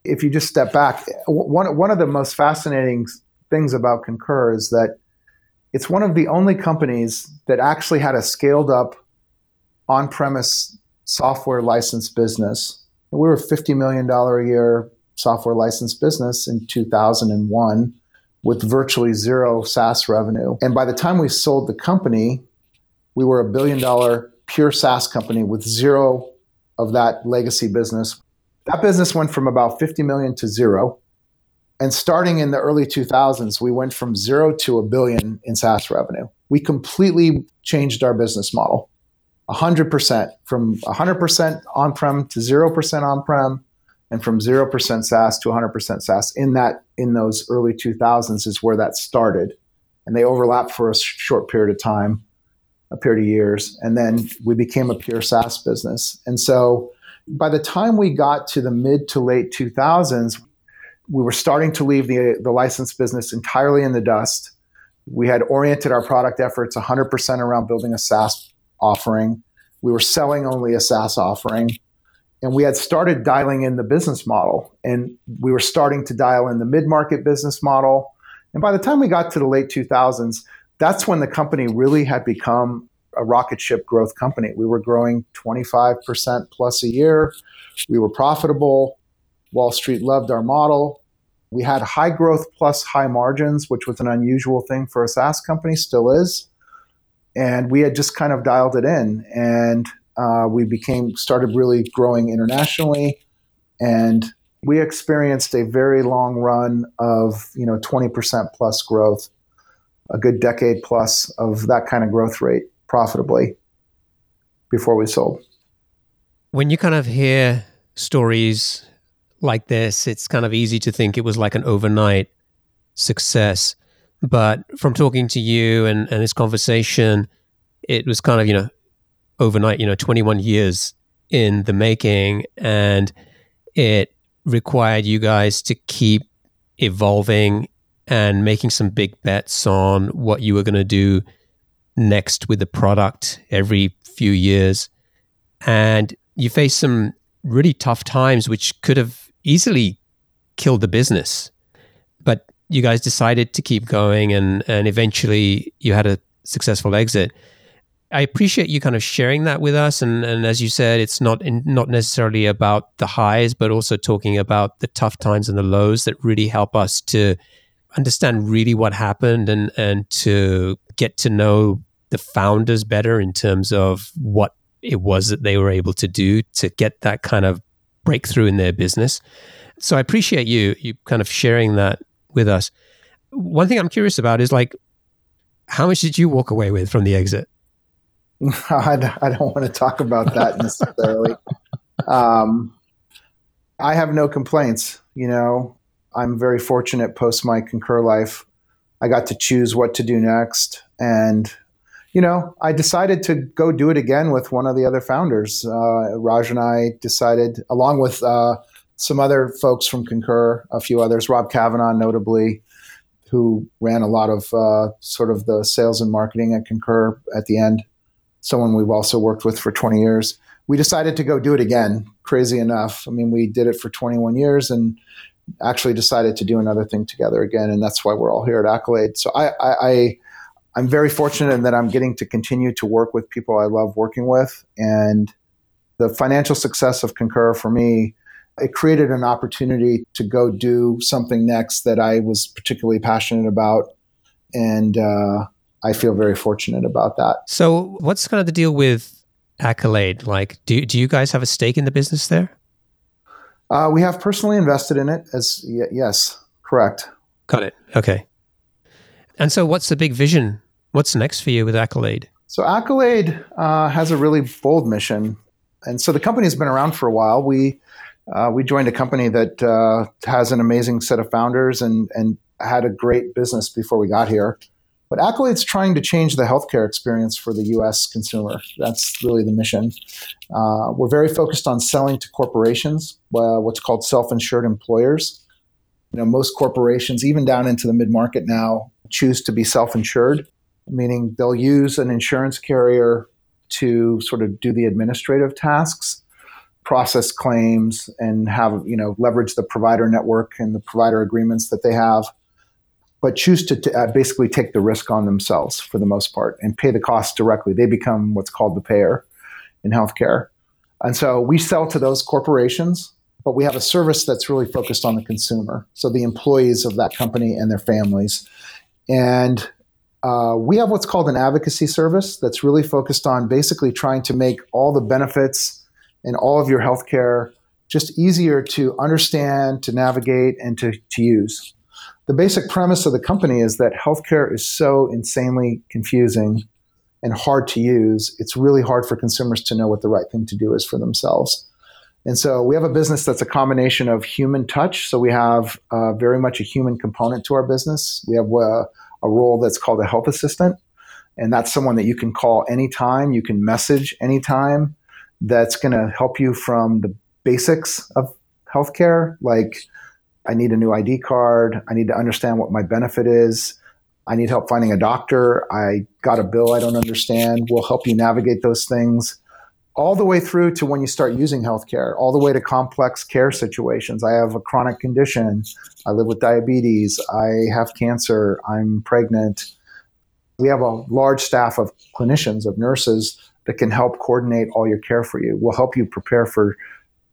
if 0.04 0.24
you 0.24 0.30
just 0.30 0.48
step 0.48 0.72
back, 0.72 1.06
one, 1.28 1.76
one 1.78 1.92
of 1.92 2.00
the 2.00 2.08
most 2.08 2.36
fascinating 2.36 3.06
things 3.50 3.74
about 3.74 4.04
Concur 4.04 4.54
is 4.54 4.70
that 4.70 4.98
it's 5.74 5.90
one 5.90 6.04
of 6.04 6.16
the 6.16 6.28
only 6.28 6.56
companies 6.56 7.30
that 7.48 7.60
actually 7.60 8.00
had 8.00 8.16
a 8.16 8.22
scaled 8.22 8.70
up 8.70 8.96
on 9.90 10.08
premise 10.08 10.78
software 11.06 11.62
license 11.62 12.10
business 12.10 12.82
we 13.12 13.20
were 13.20 13.34
a 13.34 13.38
$50 13.38 13.76
million 13.76 14.10
a 14.10 14.48
year 14.48 14.90
software 15.16 15.56
license 15.56 15.94
business 15.94 16.48
in 16.48 16.66
2001 16.68 17.94
with 18.44 18.64
virtually 18.68 19.14
zero 19.14 19.62
SaaS 19.62 20.10
revenue. 20.10 20.58
And 20.62 20.74
by 20.74 20.86
the 20.86 20.94
time 20.94 21.20
we 21.20 21.30
sold 21.30 21.68
the 21.68 21.74
company, 21.74 22.42
we 23.14 23.24
were 23.24 23.40
a 23.40 23.52
billion 23.52 23.80
dollar 23.80 24.34
pure 24.48 24.72
SaaS 24.72 25.08
company 25.08 25.44
with 25.44 25.62
zero 25.62 26.28
of 26.78 26.94
that 26.94 27.26
legacy 27.26 27.68
business. 27.68 28.20
That 28.66 28.82
business 28.82 29.16
went 29.16 29.32
from 29.32 29.48
about 29.48 29.80
50 29.80 30.04
million 30.04 30.36
to 30.36 30.48
zero. 30.48 31.00
And 31.80 31.94
starting 31.94 32.40
in 32.40 32.52
the 32.52 32.60
early 32.60 32.86
2000s, 32.86 33.60
we 33.60 33.72
went 33.72 33.94
from 33.94 34.16
zero 34.16 34.56
to 34.58 34.78
a 34.78 34.84
billion 34.84 35.40
in 35.44 35.56
SaaS 35.56 35.90
revenue. 35.90 36.28
We 36.50 36.60
completely 36.60 37.44
changed 37.64 38.04
our 38.04 38.14
business 38.14 38.54
model. 38.54 38.90
100% 39.50 40.32
from 40.46 40.78
100% 40.78 41.62
on-prem 41.76 42.28
to 42.28 42.40
0% 42.40 43.02
on-prem 43.04 43.64
and 44.12 44.24
from 44.24 44.40
0% 44.40 45.04
SaaS 45.04 45.40
to 45.40 45.50
100% 45.50 46.02
SaaS 46.02 46.34
in 46.36 46.54
that 46.54 46.84
in 46.98 47.14
those 47.14 47.50
early 47.50 47.74
2000s 47.74 48.46
is 48.46 48.62
where 48.62 48.78
that 48.78 48.96
started 48.96 49.54
and 50.06 50.16
they 50.16 50.24
overlapped 50.24 50.72
for 50.72 50.90
a 50.90 50.96
short 50.96 51.50
period 51.50 51.74
of 51.74 51.82
time 51.82 52.24
a 52.92 52.98
period 52.98 53.24
of 53.24 53.28
years 53.28 53.78
and 53.82 53.98
then 53.98 54.30
we 54.44 54.54
became 54.54 54.90
a 54.90 54.96
pure 54.96 55.22
SaaS 55.22 55.58
business 55.58 56.20
and 56.26 56.40
so 56.40 56.92
by 57.38 57.50
the 57.50 57.60
time 57.60 57.98
we 57.98 58.10
got 58.10 58.48
to 58.48 58.62
the 58.62 58.72
mid 58.72 59.08
to 59.08 59.20
late 59.20 59.52
2000s 59.52 60.42
we 61.10 61.24
were 61.24 61.32
starting 61.32 61.74
to 61.74 61.84
leave 61.84 62.08
the, 62.08 62.38
the 62.42 62.52
license 62.52 62.94
business 62.94 63.34
entirely 63.34 63.84
in 63.84 63.92
the 63.92 64.02
dust 64.02 64.52
we 65.06 65.28
had 65.28 65.42
oriented 65.44 65.92
our 65.92 66.04
product 66.04 66.40
efforts 66.40 66.76
100% 66.76 67.40
around 67.40 67.68
building 67.68 67.94
a 67.94 67.98
SaaS 67.98 68.52
offering. 68.80 69.44
We 69.82 69.92
were 69.92 70.00
selling 70.00 70.46
only 70.46 70.74
a 70.74 70.80
SaaS 70.80 71.18
offering. 71.18 71.72
And 72.44 72.54
we 72.54 72.64
had 72.64 72.76
started 72.76 73.24
dialing 73.24 73.64
in 73.64 73.76
the 73.76 73.84
business 73.84 74.26
model. 74.26 74.76
And 74.84 75.18
we 75.40 75.52
were 75.52 75.60
starting 75.60 76.06
to 76.06 76.14
dial 76.14 76.48
in 76.48 76.60
the 76.60 76.66
mid 76.66 76.88
market 76.88 77.24
business 77.24 77.62
model. 77.62 78.14
And 78.54 78.62
by 78.62 78.72
the 78.72 78.80
time 78.80 79.00
we 79.00 79.08
got 79.08 79.32
to 79.32 79.40
the 79.40 79.48
late 79.48 79.70
2000s, 79.70 80.44
that's 80.78 81.08
when 81.08 81.20
the 81.20 81.28
company 81.28 81.68
really 81.68 82.04
had 82.04 82.26
become 82.26 82.90
a 83.18 83.24
rocket 83.24 83.60
ship 83.62 83.86
growth 83.86 84.16
company. 84.16 84.50
We 84.56 84.66
were 84.66 84.80
growing 84.80 85.26
25% 85.34 86.52
plus 86.52 86.84
a 86.84 86.88
year. 86.88 87.34
We 87.90 88.00
were 88.00 88.10
profitable. 88.10 88.98
Wall 89.52 89.72
Street 89.72 90.02
loved 90.02 90.32
our 90.32 90.44
model. 90.44 91.02
We 91.52 91.64
had 91.64 91.82
high 91.82 92.12
growth 92.12 92.46
plus 92.58 92.84
high 92.84 93.08
margins, 93.08 93.70
which 93.70 93.86
was 93.86 94.00
an 94.00 94.08
unusual 94.08 94.62
thing 94.62 94.88
for 94.88 95.04
a 95.04 95.08
SaaS 95.08 95.42
company, 95.42 95.76
still 95.76 96.10
is 96.10 96.48
and 97.36 97.72
we 97.72 97.82
had 97.82 97.96
just 97.96 98.16
kind 98.16 98.34
of 98.34 98.44
dialed 98.44 98.76
it 98.76 98.86
in 98.86 99.26
and 99.34 99.88
uh, 100.18 100.48
we 100.50 100.66
became 100.66 101.16
started 101.16 101.56
really 101.56 101.84
growing 101.94 102.30
internationally 102.30 103.20
and 103.80 104.26
we 104.64 104.80
experienced 104.80 105.56
a 105.56 105.64
very 105.66 106.04
long 106.04 106.36
run 106.36 106.86
of 107.00 107.50
you 107.56 107.66
know 107.66 107.78
20% 107.80 108.48
plus 108.54 108.82
growth 108.82 109.30
a 110.12 110.18
good 110.18 110.40
decade 110.40 110.84
plus 110.84 111.30
of 111.38 111.68
that 111.68 111.86
kind 111.86 112.04
of 112.04 112.12
growth 112.12 112.42
rate 112.42 112.64
profitably 112.92 113.56
before 114.70 114.96
we 114.96 115.06
sold 115.06 115.42
when 116.52 116.70
you 116.70 116.78
kind 116.78 116.96
of 116.96 117.06
hear 117.06 117.64
stories 117.96 118.86
like 119.40 119.68
this 119.68 120.08
it's 120.08 120.28
kind 120.28 120.46
of 120.46 120.54
easy 120.54 120.80
to 120.80 120.92
think 120.92 121.18
it 121.18 121.24
was 121.24 121.38
like 121.38 121.56
an 121.56 121.64
overnight 121.64 122.30
success 122.94 123.76
but 124.22 124.64
from 124.80 124.94
talking 124.94 125.28
to 125.30 125.40
you 125.40 125.86
and, 125.86 126.12
and 126.12 126.22
this 126.22 126.34
conversation, 126.34 127.28
it 127.88 128.06
was 128.06 128.22
kind 128.22 128.40
of, 128.40 128.48
you 128.48 128.54
know, 128.54 128.70
overnight, 129.40 129.80
you 129.80 129.86
know, 129.86 129.96
21 129.96 130.40
years 130.40 130.94
in 131.30 131.64
the 131.64 131.74
making. 131.74 132.46
And 132.58 133.12
it 133.74 134.14
required 134.46 135.06
you 135.06 135.18
guys 135.18 135.62
to 135.64 135.76
keep 135.76 136.24
evolving 136.78 137.68
and 138.08 138.46
making 138.46 138.70
some 138.70 138.90
big 138.90 139.20
bets 139.24 139.66
on 139.66 140.10
what 140.10 140.42
you 140.42 140.54
were 140.54 140.64
going 140.64 140.76
to 140.76 140.84
do 140.84 141.22
next 142.10 142.50
with 142.50 142.60
the 142.60 142.66
product 142.66 143.42
every 143.52 143.96
few 144.04 144.32
years. 144.32 144.90
And 145.66 146.16
you 146.36 146.50
faced 146.50 146.78
some 146.78 147.14
really 147.44 147.74
tough 147.74 148.04
times, 148.04 148.48
which 148.50 148.80
could 148.82 148.98
have 148.98 149.32
easily 149.44 150.00
killed 150.58 150.82
the 150.82 150.88
business. 150.88 151.52
But 152.24 152.52
you 152.70 152.82
guys 152.82 153.02
decided 153.02 153.54
to 153.54 153.62
keep 153.62 153.86
going 153.86 154.32
and 154.34 154.64
and 154.68 154.88
eventually 154.88 155.74
you 155.80 155.94
had 155.94 156.08
a 156.08 156.18
successful 156.44 156.96
exit. 156.96 157.32
I 158.14 158.22
appreciate 158.22 158.68
you 158.68 158.82
kind 158.82 158.96
of 158.96 159.04
sharing 159.04 159.44
that 159.44 159.62
with 159.62 159.76
us 159.76 160.02
and 160.02 160.24
and 160.24 160.46
as 160.46 160.62
you 160.62 160.70
said 160.70 161.00
it's 161.00 161.20
not 161.20 161.42
in, 161.42 161.64
not 161.66 161.90
necessarily 161.90 162.46
about 162.46 162.98
the 162.98 163.08
highs 163.08 163.54
but 163.54 163.72
also 163.72 163.98
talking 163.98 164.38
about 164.38 164.80
the 164.80 164.88
tough 164.88 165.18
times 165.18 165.50
and 165.50 165.58
the 165.58 165.64
lows 165.64 166.06
that 166.06 166.16
really 166.24 166.48
help 166.48 166.76
us 166.76 167.02
to 167.02 167.36
understand 167.98 168.50
really 168.50 168.74
what 168.74 168.94
happened 168.94 169.50
and 169.50 169.72
and 169.78 170.10
to 170.10 170.78
get 170.96 171.18
to 171.18 171.30
know 171.30 171.84
the 172.12 172.18
founders 172.18 172.84
better 172.84 173.20
in 173.20 173.34
terms 173.34 173.74
of 173.74 174.12
what 174.22 174.56
it 174.82 175.02
was 175.02 175.30
that 175.30 175.44
they 175.44 175.58
were 175.58 175.70
able 175.70 175.94
to 175.94 176.08
do 176.08 176.42
to 176.54 176.70
get 176.70 177.02
that 177.02 177.24
kind 177.24 177.46
of 177.46 177.62
breakthrough 178.04 178.46
in 178.46 178.58
their 178.58 178.74
business. 178.74 179.22
So 179.80 179.98
I 179.98 180.00
appreciate 180.00 180.48
you 180.48 180.76
you 180.80 180.94
kind 181.06 181.22
of 181.22 181.30
sharing 181.30 181.76
that 181.76 182.00
with 182.34 182.48
us. 182.48 182.72
One 183.32 183.68
thing 183.68 183.80
I'm 183.80 183.90
curious 183.90 184.20
about 184.20 184.42
is 184.42 184.52
like, 184.52 184.76
how 185.68 185.88
much 185.88 186.02
did 186.02 186.18
you 186.18 186.30
walk 186.30 186.52
away 186.52 186.72
with 186.72 186.90
from 186.90 187.04
the 187.04 187.16
exit? 187.16 187.48
I, 188.70 188.98
don't 188.98 189.56
want 189.56 189.66
to 189.66 189.70
talk 189.70 190.00
about 190.00 190.34
that 190.34 190.58
necessarily. 190.58 191.36
um, 192.08 192.74
I 193.80 193.94
have 193.94 194.14
no 194.14 194.28
complaints. 194.28 195.00
You 195.14 195.28
know, 195.28 195.78
I'm 196.16 196.40
very 196.40 196.60
fortunate 196.60 197.16
post 197.16 197.46
my 197.46 197.62
concur 197.62 198.02
life. 198.02 198.46
I 199.00 199.08
got 199.08 199.28
to 199.28 199.36
choose 199.36 199.76
what 199.76 199.94
to 199.96 200.04
do 200.04 200.20
next. 200.20 200.84
And, 201.00 201.54
you 202.14 202.22
know, 202.22 202.54
I 202.62 202.74
decided 202.74 203.24
to 203.24 203.36
go 203.36 203.72
do 203.72 203.90
it 203.90 203.98
again 203.98 204.32
with 204.32 204.52
one 204.52 204.66
of 204.66 204.76
the 204.76 204.86
other 204.86 205.02
founders. 205.02 205.66
Uh, 205.66 206.18
Raj 206.18 206.50
and 206.50 206.60
I 206.60 206.92
decided, 207.00 207.60
along 207.70 208.00
with 208.00 208.22
uh, 208.22 208.58
some 208.98 209.20
other 209.20 209.54
folks 209.62 209.88
from 209.88 210.06
Concur, 210.06 210.66
a 210.72 210.82
few 210.82 211.02
others, 211.02 211.30
Rob 211.30 211.50
Kavanaugh, 211.50 211.94
notably, 211.94 212.62
who 213.30 213.66
ran 213.80 214.02
a 214.02 214.08
lot 214.08 214.30
of 214.30 214.54
uh, 214.54 214.90
sort 215.00 215.32
of 215.32 215.46
the 215.46 215.64
sales 215.64 216.02
and 216.02 216.12
marketing 216.12 216.54
at 216.54 216.66
Concur 216.66 217.20
at 217.36 217.46
the 217.46 217.58
end. 217.58 217.84
Someone 218.42 218.76
we've 218.76 218.90
also 218.90 219.18
worked 219.18 219.46
with 219.46 219.58
for 219.58 219.72
20 219.72 220.00
years. 220.00 220.38
We 220.68 220.76
decided 220.76 221.16
to 221.18 221.24
go 221.24 221.40
do 221.40 221.54
it 221.54 221.62
again. 221.62 222.06
Crazy 222.24 222.60
enough. 222.60 223.08
I 223.08 223.12
mean, 223.12 223.32
we 223.32 223.48
did 223.48 223.68
it 223.68 223.80
for 223.80 223.90
21 223.90 224.36
years 224.36 224.70
and 224.70 224.98
actually 225.64 225.94
decided 225.94 226.36
to 226.38 226.46
do 226.46 226.60
another 226.60 226.86
thing 226.86 227.06
together 227.06 227.42
again, 227.42 227.70
and 227.70 227.82
that's 227.82 228.04
why 228.04 228.14
we're 228.14 228.32
all 228.32 228.46
here 228.46 228.60
at 228.60 228.72
Accolade. 228.72 229.18
So 229.18 229.32
I, 229.34 229.50
I, 229.60 229.76
I 229.82 230.18
I'm 230.76 230.88
very 230.88 231.10
fortunate 231.10 231.54
in 231.54 231.64
that 231.64 231.74
I'm 231.74 231.90
getting 231.90 232.16
to 232.16 232.26
continue 232.26 232.74
to 232.76 232.86
work 232.86 233.14
with 233.14 233.30
people 233.30 233.60
I 233.60 233.66
love 233.66 233.96
working 233.98 234.28
with, 234.28 234.64
and 234.78 235.34
the 235.98 236.10
financial 236.10 236.56
success 236.56 237.04
of 237.04 237.16
Concur 237.16 237.54
for 237.54 237.70
me 237.70 238.16
it 238.58 238.74
created 238.74 239.12
an 239.12 239.24
opportunity 239.24 240.06
to 240.14 240.24
go 240.24 240.52
do 240.52 240.98
something 241.02 241.46
next 241.46 241.82
that 241.82 242.00
I 242.00 242.20
was 242.20 242.48
particularly 242.48 243.00
passionate 243.00 243.48
about. 243.48 243.90
And 244.54 244.98
uh, 244.98 245.46
I 245.84 245.94
feel 245.94 246.14
very 246.14 246.36
fortunate 246.36 246.86
about 246.86 247.16
that. 247.18 247.38
So, 247.48 247.98
what's 248.00 248.28
kind 248.28 248.40
of 248.40 248.46
the 248.46 248.52
deal 248.52 248.72
with 248.72 249.24
Accolade? 249.60 250.28
Like, 250.28 250.60
do, 250.66 250.86
do 250.86 251.00
you 251.00 251.08
guys 251.08 251.32
have 251.32 251.42
a 251.42 251.46
stake 251.46 251.78
in 251.78 251.86
the 251.86 251.92
business 251.92 252.28
there? 252.28 252.56
Uh, 253.70 253.90
we 253.92 254.02
have 254.02 254.20
personally 254.20 254.58
invested 254.58 254.98
in 254.98 255.08
it 255.08 255.26
as 255.34 255.64
y- 255.66 255.88
yes, 255.92 256.44
correct. 256.64 257.08
Got 257.48 257.64
it. 257.64 257.74
Okay. 257.96 258.26
And 259.42 259.52
so, 259.52 259.66
what's 259.66 259.90
the 259.90 259.96
big 259.96 260.14
vision? 260.14 260.62
What's 260.92 261.16
next 261.16 261.42
for 261.42 261.50
you 261.50 261.66
with 261.66 261.76
Accolade? 261.76 262.30
So, 262.46 262.64
Accolade 262.64 263.44
uh, 263.58 263.90
has 263.90 264.12
a 264.12 264.16
really 264.16 264.42
bold 264.62 264.88
mission. 264.88 265.36
And 265.84 266.00
so, 266.00 266.12
the 266.12 266.20
company 266.20 266.46
has 266.46 266.54
been 266.54 266.68
around 266.68 266.92
for 266.92 267.10
a 267.10 267.12
while. 267.12 267.42
We 267.42 267.80
uh, 268.32 268.52
we 268.54 268.64
joined 268.64 268.88
a 268.88 268.92
company 268.92 269.30
that 269.30 269.64
uh, 269.64 270.12
has 270.30 270.52
an 270.52 270.60
amazing 270.60 271.02
set 271.02 271.18
of 271.18 271.32
founders 271.32 271.82
and, 271.82 272.08
and 272.14 272.38
had 272.60 272.86
a 272.86 272.90
great 272.90 273.34
business 273.34 273.68
before 273.68 273.98
we 273.98 274.08
got 274.08 274.30
here. 274.30 274.60
But 275.10 275.20
Accolade's 275.20 275.64
trying 275.64 275.96
to 275.96 276.02
change 276.02 276.36
the 276.36 276.44
healthcare 276.44 276.86
experience 276.86 277.36
for 277.36 277.52
the 277.52 277.64
US 277.78 278.06
consumer. 278.06 278.62
That's 278.78 279.24
really 279.24 279.44
the 279.44 279.52
mission. 279.52 279.92
Uh, 280.54 280.92
we're 280.96 281.10
very 281.10 281.34
focused 281.34 281.66
on 281.66 281.80
selling 281.80 282.20
to 282.20 282.30
corporations, 282.30 283.18
uh, 283.36 283.58
what's 283.58 283.80
called 283.80 284.04
self 284.04 284.32
insured 284.32 284.66
employers. 284.66 285.44
You 286.14 286.20
know, 286.20 286.26
most 286.26 286.52
corporations, 286.52 287.26
even 287.26 287.44
down 287.44 287.68
into 287.68 287.88
the 287.88 287.94
mid 287.94 288.12
market 288.12 288.44
now, 288.46 288.92
choose 289.12 289.42
to 289.44 289.52
be 289.52 289.64
self 289.64 289.96
insured, 289.96 290.48
meaning 290.88 291.36
they'll 291.38 291.56
use 291.56 292.00
an 292.00 292.10
insurance 292.10 292.58
carrier 292.58 293.28
to 293.70 294.20
sort 294.22 294.42
of 294.42 294.60
do 294.60 294.74
the 294.74 294.86
administrative 294.86 295.56
tasks 295.56 296.22
process 296.84 297.32
claims 297.32 298.10
and 298.18 298.50
have 298.50 298.82
you 298.86 298.98
know 298.98 299.16
leverage 299.20 299.54
the 299.54 299.64
provider 299.64 300.10
network 300.10 300.54
and 300.58 300.74
the 300.74 300.80
provider 300.80 301.22
agreements 301.22 301.70
that 301.70 301.84
they 301.84 301.94
have 301.94 302.26
but 303.22 303.36
choose 303.36 303.64
to, 303.64 303.80
to 303.80 303.94
uh, 303.96 304.12
basically 304.12 304.50
take 304.50 304.74
the 304.74 304.80
risk 304.80 305.12
on 305.12 305.26
themselves 305.26 305.80
for 305.80 306.00
the 306.00 306.08
most 306.08 306.34
part 306.34 306.58
and 306.62 306.76
pay 306.76 306.90
the 306.90 307.00
costs 307.00 307.36
directly. 307.36 307.72
They 307.72 307.86
become 307.86 308.34
what's 308.34 308.50
called 308.50 308.76
the 308.76 308.82
payer 308.82 309.24
in 309.84 309.92
healthcare. 309.92 310.48
And 311.02 311.16
so 311.16 311.40
we 311.40 311.60
sell 311.60 311.86
to 311.86 312.00
those 312.00 312.24
corporations 312.24 313.14
but 313.44 313.56
we 313.56 313.64
have 313.64 313.76
a 313.76 313.82
service 313.82 314.26
that's 314.26 314.50
really 314.50 314.66
focused 314.66 315.06
on 315.06 315.16
the 315.16 315.24
consumer. 315.24 315.88
So 315.94 316.10
the 316.10 316.24
employees 316.24 316.86
of 316.86 316.96
that 316.98 317.16
company 317.16 317.56
and 317.56 317.72
their 317.72 317.80
families 317.80 318.48
and 319.10 319.70
uh, 320.24 320.56
we 320.58 320.78
have 320.78 320.90
what's 320.90 321.06
called 321.06 321.28
an 321.30 321.36
advocacy 321.36 321.88
service 321.88 322.38
that's 322.38 322.64
really 322.64 322.84
focused 322.84 323.26
on 323.26 323.48
basically 323.48 323.92
trying 323.92 324.22
to 324.22 324.34
make 324.34 324.60
all 324.72 324.94
the 324.94 325.02
benefits 325.02 325.84
and 326.24 326.36
all 326.36 326.62
of 326.62 326.70
your 326.70 326.80
healthcare 326.80 327.52
just 327.88 328.18
easier 328.18 328.62
to 328.62 328.98
understand, 329.00 329.84
to 329.84 329.92
navigate, 329.92 330.56
and 330.60 330.78
to, 330.78 330.94
to 331.10 331.22
use. 331.22 331.74
The 332.28 332.34
basic 332.34 332.70
premise 332.70 333.06
of 333.06 333.12
the 333.12 333.20
company 333.20 333.62
is 333.62 333.78
that 333.78 333.94
healthcare 333.94 334.54
is 334.54 334.66
so 334.66 335.12
insanely 335.12 335.82
confusing 335.90 336.64
and 337.24 337.34
hard 337.34 337.68
to 337.70 337.82
use. 337.82 338.36
It's 338.40 338.56
really 338.56 338.82
hard 338.82 339.06
for 339.06 339.16
consumers 339.16 339.62
to 339.64 339.76
know 339.76 339.88
what 339.88 340.02
the 340.02 340.08
right 340.08 340.26
thing 340.32 340.46
to 340.46 340.56
do 340.56 340.74
is 340.74 340.86
for 340.86 340.98
themselves. 340.98 341.68
And 342.26 342.38
so 342.38 342.62
we 342.62 342.76
have 342.76 342.84
a 342.84 342.90
business 342.90 343.26
that's 343.26 343.42
a 343.42 343.46
combination 343.46 344.08
of 344.08 344.24
human 344.24 344.68
touch. 344.68 345.10
So 345.10 345.18
we 345.18 345.32
have 345.32 345.80
uh, 345.90 346.14
very 346.14 346.40
much 346.40 346.60
a 346.60 346.64
human 346.64 346.98
component 346.98 347.46
to 347.46 347.56
our 347.56 347.64
business. 347.64 348.24
We 348.28 348.36
have 348.36 348.46
uh, 348.46 348.86
a 349.24 349.30
role 349.30 349.60
that's 349.60 349.78
called 349.78 350.00
a 350.02 350.06
health 350.06 350.28
assistant, 350.28 350.78
and 351.38 351.52
that's 351.52 351.74
someone 351.74 351.96
that 351.96 352.06
you 352.06 352.16
can 352.16 352.34
call 352.34 352.66
anytime, 352.70 353.32
you 353.32 353.42
can 353.42 353.64
message 353.64 354.16
anytime 354.22 354.96
that's 355.42 355.76
going 355.76 355.92
to 355.92 356.14
help 356.16 356.40
you 356.40 356.54
from 356.54 357.02
the 357.02 357.14
basics 357.44 358.10
of 358.16 358.34
healthcare, 358.72 359.38
like 359.42 359.76
I 360.48 360.54
need 360.54 360.72
a 360.72 360.78
new 360.78 360.94
ID 360.94 361.20
card, 361.20 361.82
I 361.90 361.94
need 361.94 362.08
to 362.08 362.16
understand 362.16 362.60
what 362.60 362.72
my 362.72 362.84
benefit 362.84 363.28
is, 363.28 363.76
I 364.28 364.36
need 364.36 364.50
help 364.50 364.70
finding 364.70 364.92
a 364.92 364.98
doctor, 364.98 365.66
I 365.74 366.06
got 366.22 366.40
a 366.40 366.44
bill 366.44 366.74
I 366.74 366.80
don't 366.80 366.96
understand. 366.96 367.68
We'll 367.70 367.84
help 367.84 368.06
you 368.06 368.16
navigate 368.16 368.62
those 368.62 368.86
things. 368.86 369.38
All 369.96 370.16
the 370.16 370.26
way 370.26 370.40
through 370.40 370.76
to 370.76 370.86
when 370.86 371.02
you 371.02 371.08
start 371.08 371.34
using 371.34 371.64
healthcare, 371.64 372.16
all 372.18 372.32
the 372.32 372.40
way 372.40 372.54
to 372.54 372.62
complex 372.62 373.24
care 373.24 373.52
situations. 373.52 374.24
I 374.24 374.32
have 374.32 374.56
a 374.56 374.60
chronic 374.60 375.00
condition. 375.00 375.64
I 376.06 376.12
live 376.12 376.28
with 376.28 376.40
diabetes. 376.40 377.20
I 377.34 377.74
have 377.74 377.94
cancer. 377.96 378.62
I'm 378.68 379.02
pregnant. 379.04 379.66
We 380.60 380.70
have 380.70 380.82
a 380.82 381.04
large 381.10 381.42
staff 381.42 381.78
of 381.78 381.92
clinicians, 382.18 382.66
of 382.66 382.78
nurses 382.78 383.38
that 383.66 383.74
can 383.74 383.92
help 383.92 384.20
coordinate 384.20 384.70
all 384.74 384.88
your 384.88 385.00
care 385.00 385.24
for 385.24 385.44
you. 385.44 385.58
We'll 385.60 385.76
help 385.76 385.98
you 385.98 386.06
prepare 386.06 386.46
for 386.46 386.78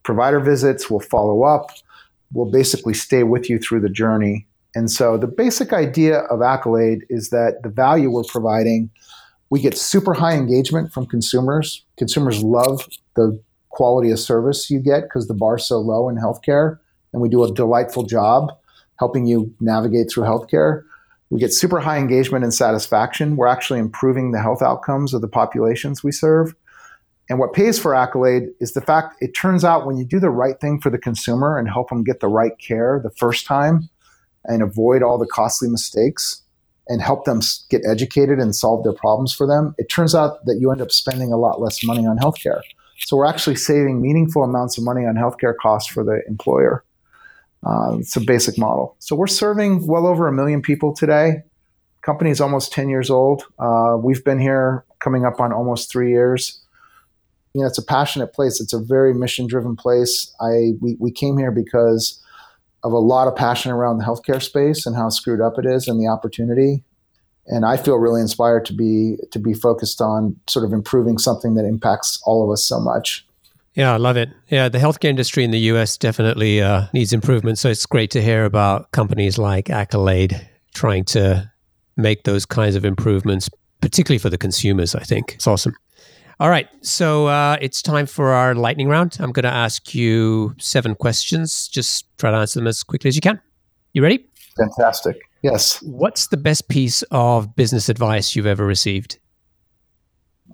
provider 0.03 0.39
visits, 0.39 0.89
we'll 0.89 0.99
follow 0.99 1.43
up, 1.43 1.71
we'll 2.33 2.49
basically 2.49 2.93
stay 2.93 3.23
with 3.23 3.49
you 3.49 3.59
through 3.59 3.81
the 3.81 3.89
journey. 3.89 4.47
And 4.75 4.89
so 4.89 5.17
the 5.17 5.27
basic 5.27 5.73
idea 5.73 6.19
of 6.31 6.41
Accolade 6.41 7.05
is 7.09 7.29
that 7.29 7.61
the 7.63 7.69
value 7.69 8.11
we're 8.11 8.23
providing, 8.23 8.89
we 9.49 9.59
get 9.59 9.77
super 9.77 10.13
high 10.13 10.35
engagement 10.35 10.91
from 10.91 11.05
consumers. 11.05 11.83
Consumers 11.97 12.43
love 12.43 12.87
the 13.15 13.41
quality 13.69 14.11
of 14.11 14.19
service 14.19 14.69
you 14.69 14.79
get 14.79 15.03
because 15.03 15.27
the 15.27 15.33
bar's 15.33 15.65
so 15.65 15.79
low 15.79 16.09
in 16.09 16.15
healthcare, 16.15 16.79
and 17.13 17.21
we 17.21 17.29
do 17.29 17.43
a 17.43 17.53
delightful 17.53 18.03
job 18.03 18.51
helping 18.99 19.25
you 19.25 19.53
navigate 19.59 20.11
through 20.11 20.25
healthcare. 20.25 20.83
We 21.29 21.39
get 21.39 21.53
super 21.53 21.79
high 21.79 21.97
engagement 21.97 22.43
and 22.43 22.53
satisfaction. 22.53 23.35
We're 23.35 23.47
actually 23.47 23.79
improving 23.79 24.31
the 24.31 24.41
health 24.41 24.61
outcomes 24.61 25.13
of 25.13 25.21
the 25.21 25.27
populations 25.27 26.03
we 26.03 26.11
serve. 26.11 26.53
And 27.29 27.37
what 27.37 27.53
pays 27.53 27.77
for 27.77 27.93
Accolade 27.93 28.49
is 28.59 28.73
the 28.73 28.81
fact 28.81 29.15
it 29.21 29.35
turns 29.35 29.63
out 29.63 29.85
when 29.85 29.97
you 29.97 30.03
do 30.03 30.19
the 30.19 30.31
right 30.31 30.59
thing 30.59 30.81
for 30.81 30.89
the 30.89 30.97
consumer 30.97 31.59
and 31.59 31.69
help 31.69 31.89
them 31.89 32.03
get 32.03 32.19
the 32.19 32.27
right 32.27 32.57
care 32.57 32.99
the 33.03 33.11
first 33.11 33.45
time 33.45 33.89
and 34.45 34.63
avoid 34.63 35.03
all 35.03 35.19
the 35.19 35.27
costly 35.27 35.69
mistakes 35.69 36.41
and 36.89 37.01
help 37.01 37.25
them 37.25 37.39
get 37.69 37.81
educated 37.87 38.39
and 38.39 38.55
solve 38.55 38.83
their 38.83 38.93
problems 38.93 39.31
for 39.31 39.47
them, 39.47 39.75
it 39.77 39.89
turns 39.89 40.15
out 40.15 40.43
that 40.45 40.57
you 40.59 40.71
end 40.71 40.81
up 40.81 40.91
spending 40.91 41.31
a 41.31 41.37
lot 41.37 41.61
less 41.61 41.83
money 41.83 42.05
on 42.05 42.17
healthcare. 42.17 42.61
So 42.97 43.15
we're 43.15 43.27
actually 43.27 43.55
saving 43.55 44.01
meaningful 44.01 44.43
amounts 44.43 44.77
of 44.77 44.83
money 44.83 45.05
on 45.05 45.15
healthcare 45.15 45.53
costs 45.55 45.89
for 45.89 46.03
the 46.03 46.21
employer. 46.27 46.83
Uh, 47.65 47.97
it's 47.99 48.15
a 48.15 48.21
basic 48.21 48.57
model. 48.57 48.95
So 48.99 49.15
we're 49.15 49.27
serving 49.27 49.85
well 49.85 50.07
over 50.07 50.27
a 50.27 50.33
million 50.33 50.61
people 50.61 50.93
today. 50.93 51.43
Company 52.01 52.31
is 52.31 52.41
almost 52.41 52.71
10 52.71 52.89
years 52.89 53.09
old. 53.09 53.43
Uh, 53.59 53.97
we've 54.01 54.23
been 54.23 54.39
here 54.39 54.83
coming 54.99 55.25
up 55.25 55.39
on 55.39 55.53
almost 55.53 55.91
three 55.91 56.09
years. 56.09 56.59
You 57.53 57.61
know, 57.61 57.67
it's 57.67 57.77
a 57.77 57.85
passionate 57.85 58.33
place. 58.33 58.59
It's 58.59 58.73
a 58.73 58.79
very 58.79 59.13
mission 59.13 59.47
driven 59.47 59.75
place. 59.75 60.33
I 60.41 60.73
we, 60.81 60.95
we 60.99 61.11
came 61.11 61.37
here 61.37 61.51
because 61.51 62.21
of 62.83 62.91
a 62.91 62.99
lot 62.99 63.27
of 63.27 63.35
passion 63.35 63.71
around 63.71 63.97
the 63.97 64.03
healthcare 64.03 64.41
space 64.41 64.85
and 64.85 64.95
how 64.95 65.09
screwed 65.09 65.41
up 65.41 65.57
it 65.57 65.65
is 65.65 65.87
and 65.87 65.99
the 65.99 66.07
opportunity. 66.07 66.83
And 67.47 67.65
I 67.65 67.77
feel 67.77 67.95
really 67.95 68.21
inspired 68.21 68.65
to 68.65 68.73
be 68.73 69.17
to 69.31 69.39
be 69.39 69.53
focused 69.53 70.01
on 70.01 70.39
sort 70.47 70.65
of 70.65 70.71
improving 70.71 71.17
something 71.17 71.55
that 71.55 71.65
impacts 71.65 72.21
all 72.23 72.43
of 72.43 72.51
us 72.51 72.63
so 72.63 72.79
much. 72.79 73.25
Yeah, 73.73 73.93
I 73.93 73.97
love 73.97 74.17
it. 74.17 74.29
Yeah, 74.49 74.69
the 74.69 74.77
healthcare 74.77 75.09
industry 75.09 75.43
in 75.43 75.51
the 75.51 75.59
US 75.71 75.97
definitely 75.97 76.61
uh, 76.61 76.87
needs 76.93 77.13
improvement. 77.13 77.57
So 77.57 77.69
it's 77.69 77.85
great 77.85 78.11
to 78.11 78.21
hear 78.21 78.45
about 78.45 78.91
companies 78.91 79.37
like 79.37 79.69
Accolade 79.69 80.47
trying 80.73 81.05
to 81.05 81.51
make 81.97 82.23
those 82.23 82.45
kinds 82.45 82.75
of 82.75 82.85
improvements, 82.85 83.49
particularly 83.81 84.19
for 84.19 84.29
the 84.29 84.37
consumers, 84.37 84.95
I 84.95 85.03
think. 85.03 85.33
It's 85.35 85.47
awesome. 85.47 85.75
All 86.39 86.49
right. 86.49 86.69
So 86.81 87.27
uh, 87.27 87.57
it's 87.59 87.81
time 87.81 88.05
for 88.05 88.29
our 88.29 88.55
lightning 88.55 88.87
round. 88.87 89.17
I'm 89.19 89.33
going 89.33 89.43
to 89.43 89.53
ask 89.53 89.93
you 89.93 90.55
seven 90.57 90.95
questions. 90.95 91.67
Just 91.67 92.05
try 92.17 92.31
to 92.31 92.37
answer 92.37 92.59
them 92.59 92.67
as 92.67 92.81
quickly 92.81 93.09
as 93.09 93.15
you 93.15 93.21
can. 93.21 93.41
You 93.93 94.01
ready? 94.01 94.25
Fantastic. 94.57 95.17
Yes. 95.41 95.81
What's 95.81 96.27
the 96.27 96.37
best 96.37 96.69
piece 96.69 97.01
of 97.11 97.55
business 97.55 97.89
advice 97.89 98.35
you've 98.35 98.45
ever 98.45 98.65
received? 98.65 99.19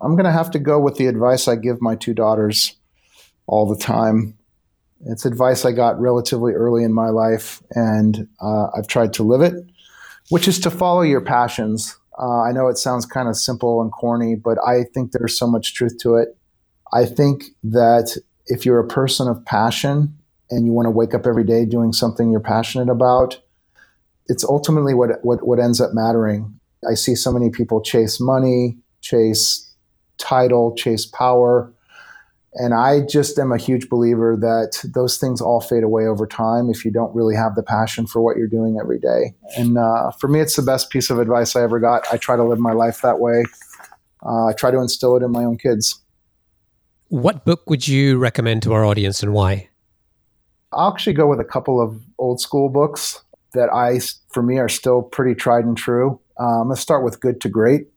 I'm 0.01 0.15
going 0.15 0.25
to 0.25 0.31
have 0.31 0.51
to 0.51 0.59
go 0.59 0.79
with 0.79 0.95
the 0.95 1.07
advice 1.07 1.47
I 1.47 1.55
give 1.55 1.81
my 1.81 1.95
two 1.95 2.13
daughters 2.13 2.75
all 3.47 3.67
the 3.67 3.81
time. 3.81 4.37
It's 5.05 5.25
advice 5.25 5.65
I 5.65 5.71
got 5.71 5.99
relatively 5.99 6.53
early 6.53 6.83
in 6.83 6.93
my 6.93 7.09
life, 7.09 7.61
and 7.71 8.27
uh, 8.41 8.67
I've 8.75 8.87
tried 8.87 9.13
to 9.13 9.23
live 9.23 9.41
it, 9.41 9.53
which 10.29 10.47
is 10.47 10.59
to 10.61 10.71
follow 10.71 11.01
your 11.01 11.21
passions. 11.21 11.95
Uh, 12.17 12.41
I 12.41 12.51
know 12.51 12.67
it 12.67 12.77
sounds 12.77 13.05
kind 13.05 13.27
of 13.27 13.35
simple 13.35 13.81
and 13.81 13.91
corny, 13.91 14.35
but 14.35 14.57
I 14.65 14.83
think 14.93 15.11
there's 15.11 15.37
so 15.37 15.47
much 15.47 15.73
truth 15.73 15.97
to 16.01 16.15
it. 16.15 16.37
I 16.93 17.05
think 17.05 17.45
that 17.63 18.15
if 18.47 18.65
you're 18.65 18.79
a 18.79 18.87
person 18.87 19.27
of 19.27 19.43
passion 19.45 20.17
and 20.49 20.65
you 20.65 20.71
want 20.71 20.85
to 20.85 20.91
wake 20.91 21.13
up 21.13 21.25
every 21.25 21.43
day 21.43 21.65
doing 21.65 21.91
something 21.91 22.31
you're 22.31 22.39
passionate 22.39 22.89
about, 22.89 23.41
it's 24.27 24.43
ultimately 24.43 24.93
what, 24.93 25.23
what, 25.23 25.45
what 25.45 25.59
ends 25.59 25.81
up 25.81 25.91
mattering. 25.93 26.59
I 26.89 26.93
see 26.93 27.15
so 27.15 27.31
many 27.31 27.49
people 27.49 27.81
chase 27.81 28.19
money, 28.19 28.77
chase 29.01 29.73
title, 30.17 30.73
chase 30.75 31.05
power. 31.05 31.73
And 32.57 32.73
I 32.73 33.01
just 33.01 33.37
am 33.37 33.51
a 33.51 33.57
huge 33.57 33.89
believer 33.89 34.37
that 34.39 34.81
those 34.93 35.17
things 35.17 35.41
all 35.41 35.59
fade 35.59 35.83
away 35.83 36.07
over 36.07 36.25
time 36.25 36.69
if 36.69 36.85
you 36.85 36.91
don't 36.91 37.13
really 37.13 37.35
have 37.35 37.55
the 37.55 37.63
passion 37.63 38.07
for 38.07 38.21
what 38.21 38.37
you're 38.37 38.47
doing 38.47 38.77
every 38.79 38.97
day. 38.97 39.33
And 39.57 39.77
uh, 39.77 40.11
for 40.11 40.29
me, 40.29 40.39
it's 40.39 40.55
the 40.55 40.61
best 40.61 40.89
piece 40.89 41.09
of 41.09 41.19
advice 41.19 41.55
I 41.55 41.63
ever 41.63 41.79
got. 41.79 42.05
I 42.13 42.17
try 42.17 42.37
to 42.37 42.43
live 42.43 42.59
my 42.59 42.71
life 42.71 43.01
that 43.01 43.19
way. 43.19 43.43
Uh, 44.25 44.47
I 44.47 44.53
try 44.53 44.71
to 44.71 44.79
instill 44.79 45.17
it 45.17 45.23
in 45.23 45.31
my 45.31 45.43
own 45.43 45.57
kids. 45.57 45.99
What 47.09 47.43
book 47.45 47.69
would 47.69 47.87
you 47.87 48.17
recommend 48.17 48.63
to 48.63 48.73
our 48.73 48.85
audience 48.85 49.21
and 49.21 49.33
why? 49.33 49.69
I'll 50.71 50.91
actually 50.91 51.13
go 51.13 51.27
with 51.27 51.39
a 51.39 51.45
couple 51.45 51.81
of 51.81 52.01
old 52.17 52.39
school 52.39 52.69
books 52.69 53.21
that 53.53 53.69
I, 53.71 53.99
for 54.31 54.41
me, 54.41 54.59
are 54.59 54.69
still 54.69 55.01
pretty 55.01 55.35
tried 55.35 55.65
and 55.65 55.77
true. 55.77 56.19
Uh, 56.39 56.61
I'm 56.61 56.67
going 56.67 56.75
to 56.75 56.81
start 56.81 57.03
with 57.03 57.19
Good 57.19 57.41
to 57.41 57.49
Great, 57.49 57.87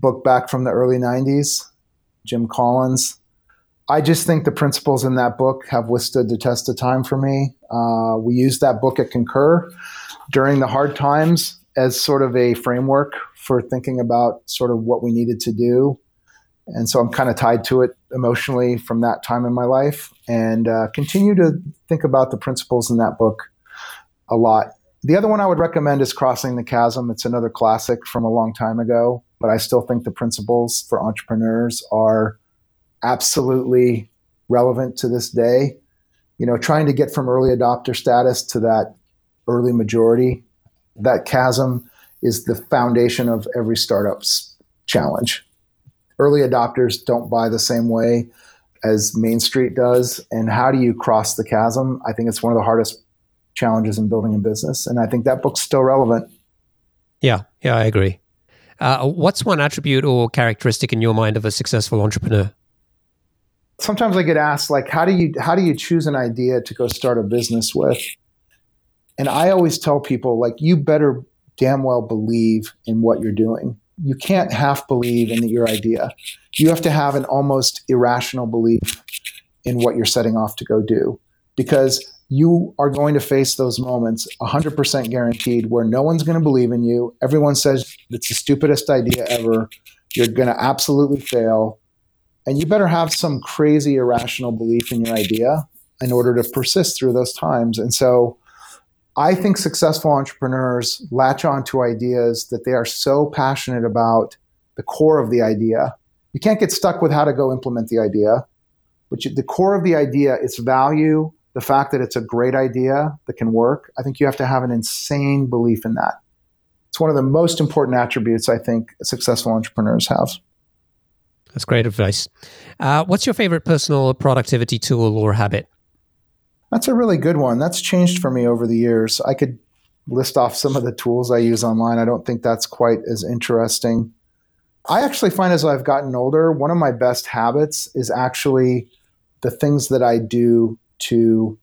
book 0.00 0.22
back 0.22 0.48
from 0.48 0.64
the 0.64 0.70
early 0.70 0.96
90s, 0.96 1.64
Jim 2.24 2.46
Collins. 2.46 3.18
I 3.88 4.00
just 4.00 4.26
think 4.26 4.44
the 4.44 4.52
principles 4.52 5.04
in 5.04 5.16
that 5.16 5.36
book 5.36 5.64
have 5.68 5.88
withstood 5.88 6.30
the 6.30 6.38
test 6.38 6.68
of 6.68 6.76
time 6.76 7.04
for 7.04 7.18
me. 7.18 7.54
Uh, 7.70 8.16
we 8.18 8.34
used 8.34 8.62
that 8.62 8.80
book 8.80 8.98
at 8.98 9.10
Concur 9.10 9.70
during 10.32 10.60
the 10.60 10.66
hard 10.66 10.96
times 10.96 11.58
as 11.76 12.00
sort 12.00 12.22
of 12.22 12.34
a 12.34 12.54
framework 12.54 13.12
for 13.36 13.60
thinking 13.60 14.00
about 14.00 14.40
sort 14.46 14.70
of 14.70 14.78
what 14.84 15.02
we 15.02 15.12
needed 15.12 15.38
to 15.40 15.52
do. 15.52 15.98
And 16.68 16.88
so 16.88 16.98
I'm 16.98 17.10
kind 17.10 17.28
of 17.28 17.36
tied 17.36 17.62
to 17.64 17.82
it 17.82 17.90
emotionally 18.14 18.78
from 18.78 19.02
that 19.02 19.22
time 19.22 19.44
in 19.44 19.52
my 19.52 19.64
life 19.64 20.10
and 20.26 20.66
uh, 20.66 20.86
continue 20.94 21.34
to 21.34 21.52
think 21.88 22.04
about 22.04 22.30
the 22.30 22.38
principles 22.38 22.90
in 22.90 22.96
that 22.98 23.18
book 23.18 23.42
a 24.30 24.36
lot. 24.36 24.68
The 25.02 25.16
other 25.16 25.28
one 25.28 25.40
I 25.40 25.46
would 25.46 25.58
recommend 25.58 26.00
is 26.00 26.14
Crossing 26.14 26.56
the 26.56 26.64
Chasm. 26.64 27.10
It's 27.10 27.26
another 27.26 27.50
classic 27.50 28.06
from 28.06 28.24
a 28.24 28.30
long 28.30 28.54
time 28.54 28.78
ago, 28.78 29.22
but 29.38 29.50
I 29.50 29.58
still 29.58 29.82
think 29.82 30.04
the 30.04 30.10
principles 30.10 30.86
for 30.88 31.02
entrepreneurs 31.02 31.86
are 31.92 32.38
absolutely 33.04 34.10
relevant 34.48 34.96
to 34.98 35.08
this 35.08 35.30
day. 35.30 35.76
You 36.38 36.46
know, 36.46 36.58
trying 36.58 36.86
to 36.86 36.92
get 36.92 37.12
from 37.14 37.28
early 37.28 37.54
adopter 37.56 37.94
status 37.94 38.42
to 38.44 38.60
that 38.60 38.94
early 39.46 39.72
majority, 39.72 40.42
that 40.96 41.26
chasm 41.26 41.88
is 42.22 42.44
the 42.44 42.56
foundation 42.56 43.28
of 43.28 43.46
every 43.56 43.76
startup's 43.76 44.56
challenge. 44.86 45.46
Early 46.18 46.40
adopters 46.40 47.04
don't 47.04 47.28
buy 47.28 47.48
the 47.48 47.58
same 47.58 47.88
way 47.88 48.28
as 48.82 49.16
Main 49.16 49.40
Street 49.40 49.74
does. 49.74 50.24
And 50.30 50.50
how 50.50 50.70
do 50.70 50.78
you 50.78 50.94
cross 50.94 51.34
the 51.34 51.44
chasm? 51.44 52.00
I 52.06 52.12
think 52.12 52.28
it's 52.28 52.42
one 52.42 52.52
of 52.52 52.56
the 52.56 52.64
hardest 52.64 53.02
challenges 53.54 53.98
in 53.98 54.08
building 54.08 54.34
a 54.34 54.38
business. 54.38 54.86
And 54.86 54.98
I 54.98 55.06
think 55.06 55.24
that 55.24 55.42
book's 55.42 55.60
still 55.60 55.82
relevant. 55.82 56.30
Yeah, 57.20 57.42
yeah, 57.62 57.76
I 57.76 57.84
agree. 57.84 58.20
Uh, 58.80 59.08
what's 59.08 59.44
one 59.44 59.60
attribute 59.60 60.04
or 60.04 60.28
characteristic 60.28 60.92
in 60.92 61.00
your 61.00 61.14
mind 61.14 61.36
of 61.36 61.44
a 61.44 61.50
successful 61.50 62.02
entrepreneur? 62.02 62.52
Sometimes 63.80 64.16
I 64.16 64.22
get 64.22 64.36
asked 64.36 64.70
like, 64.70 64.88
how 64.88 65.04
do 65.04 65.12
you 65.12 65.32
how 65.38 65.54
do 65.54 65.62
you 65.62 65.74
choose 65.74 66.06
an 66.06 66.16
idea 66.16 66.60
to 66.60 66.74
go 66.74 66.88
start 66.88 67.18
a 67.18 67.22
business 67.22 67.74
with? 67.74 67.98
And 69.18 69.28
I 69.28 69.50
always 69.50 69.78
tell 69.78 70.00
people 70.00 70.40
like, 70.40 70.54
you 70.58 70.76
better 70.76 71.22
damn 71.56 71.82
well 71.82 72.02
believe 72.02 72.72
in 72.86 73.00
what 73.00 73.20
you're 73.20 73.32
doing. 73.32 73.78
You 74.02 74.16
can't 74.16 74.52
half 74.52 74.88
believe 74.88 75.30
in 75.30 75.48
your 75.48 75.68
idea. 75.68 76.10
You 76.54 76.68
have 76.68 76.80
to 76.82 76.90
have 76.90 77.14
an 77.14 77.24
almost 77.26 77.82
irrational 77.88 78.46
belief 78.46 79.02
in 79.64 79.78
what 79.78 79.94
you're 79.94 80.04
setting 80.04 80.36
off 80.36 80.56
to 80.56 80.64
go 80.64 80.82
do 80.82 81.18
because 81.56 82.04
you 82.28 82.74
are 82.78 82.90
going 82.90 83.14
to 83.14 83.20
face 83.20 83.54
those 83.54 83.78
moments 83.78 84.26
100% 84.40 85.10
guaranteed 85.10 85.70
where 85.70 85.84
no 85.84 86.02
one's 86.02 86.22
going 86.24 86.38
to 86.38 86.42
believe 86.42 86.72
in 86.72 86.82
you. 86.82 87.14
Everyone 87.22 87.54
says 87.54 87.96
it's 88.10 88.28
the 88.28 88.34
stupidest 88.34 88.90
idea 88.90 89.24
ever. 89.28 89.68
You're 90.16 90.26
going 90.26 90.48
to 90.48 90.60
absolutely 90.60 91.20
fail 91.20 91.78
and 92.46 92.58
you 92.58 92.66
better 92.66 92.86
have 92.86 93.12
some 93.12 93.40
crazy 93.40 93.96
irrational 93.96 94.52
belief 94.52 94.92
in 94.92 95.04
your 95.04 95.14
idea 95.14 95.68
in 96.00 96.12
order 96.12 96.34
to 96.34 96.48
persist 96.50 96.98
through 96.98 97.12
those 97.12 97.32
times. 97.32 97.78
And 97.78 97.94
so 97.94 98.36
I 99.16 99.34
think 99.34 99.56
successful 99.56 100.10
entrepreneurs 100.10 101.06
latch 101.10 101.44
on 101.44 101.64
to 101.64 101.82
ideas 101.82 102.48
that 102.48 102.64
they 102.64 102.72
are 102.72 102.84
so 102.84 103.26
passionate 103.26 103.84
about 103.84 104.36
the 104.76 104.82
core 104.82 105.20
of 105.20 105.30
the 105.30 105.40
idea. 105.40 105.94
You 106.32 106.40
can't 106.40 106.58
get 106.58 106.72
stuck 106.72 107.00
with 107.00 107.12
how 107.12 107.24
to 107.24 107.32
go 107.32 107.52
implement 107.52 107.88
the 107.88 108.00
idea, 108.00 108.44
but 109.08 109.24
you, 109.24 109.32
the 109.32 109.44
core 109.44 109.74
of 109.74 109.84
the 109.84 109.94
idea, 109.94 110.34
its 110.34 110.58
value, 110.58 111.32
the 111.54 111.60
fact 111.60 111.92
that 111.92 112.00
it's 112.00 112.16
a 112.16 112.20
great 112.20 112.56
idea 112.56 113.16
that 113.26 113.34
can 113.34 113.52
work. 113.52 113.92
I 113.96 114.02
think 114.02 114.18
you 114.18 114.26
have 114.26 114.36
to 114.38 114.46
have 114.46 114.64
an 114.64 114.72
insane 114.72 115.46
belief 115.46 115.84
in 115.84 115.94
that. 115.94 116.14
It's 116.88 116.98
one 116.98 117.10
of 117.10 117.16
the 117.16 117.22
most 117.22 117.60
important 117.60 117.96
attributes 117.96 118.48
I 118.48 118.58
think 118.58 118.90
successful 119.02 119.52
entrepreneurs 119.52 120.08
have. 120.08 120.30
That's 121.54 121.64
great 121.64 121.86
advice. 121.86 122.28
Uh, 122.80 123.04
what's 123.04 123.26
your 123.26 123.34
favorite 123.34 123.64
personal 123.64 124.12
productivity 124.12 124.78
tool 124.78 125.16
or 125.16 125.32
habit? 125.32 125.68
That's 126.72 126.88
a 126.88 126.94
really 126.94 127.16
good 127.16 127.36
one. 127.36 127.60
That's 127.60 127.80
changed 127.80 128.20
for 128.20 128.30
me 128.30 128.46
over 128.46 128.66
the 128.66 128.76
years. 128.76 129.20
I 129.20 129.34
could 129.34 129.58
list 130.08 130.36
off 130.36 130.56
some 130.56 130.74
of 130.74 130.82
the 130.82 130.92
tools 130.92 131.30
I 131.30 131.38
use 131.38 131.62
online. 131.62 131.98
I 131.98 132.04
don't 132.04 132.26
think 132.26 132.42
that's 132.42 132.66
quite 132.66 132.98
as 133.10 133.22
interesting. 133.22 134.12
I 134.88 135.02
actually 135.02 135.30
find 135.30 135.52
as 135.52 135.64
I've 135.64 135.84
gotten 135.84 136.16
older, 136.16 136.50
one 136.50 136.72
of 136.72 136.76
my 136.76 136.90
best 136.90 137.26
habits 137.26 137.88
is 137.94 138.10
actually 138.10 138.88
the 139.42 139.50
things 139.50 139.88
that 139.88 140.02
I 140.02 140.18
do 140.18 140.76
to 140.98 141.56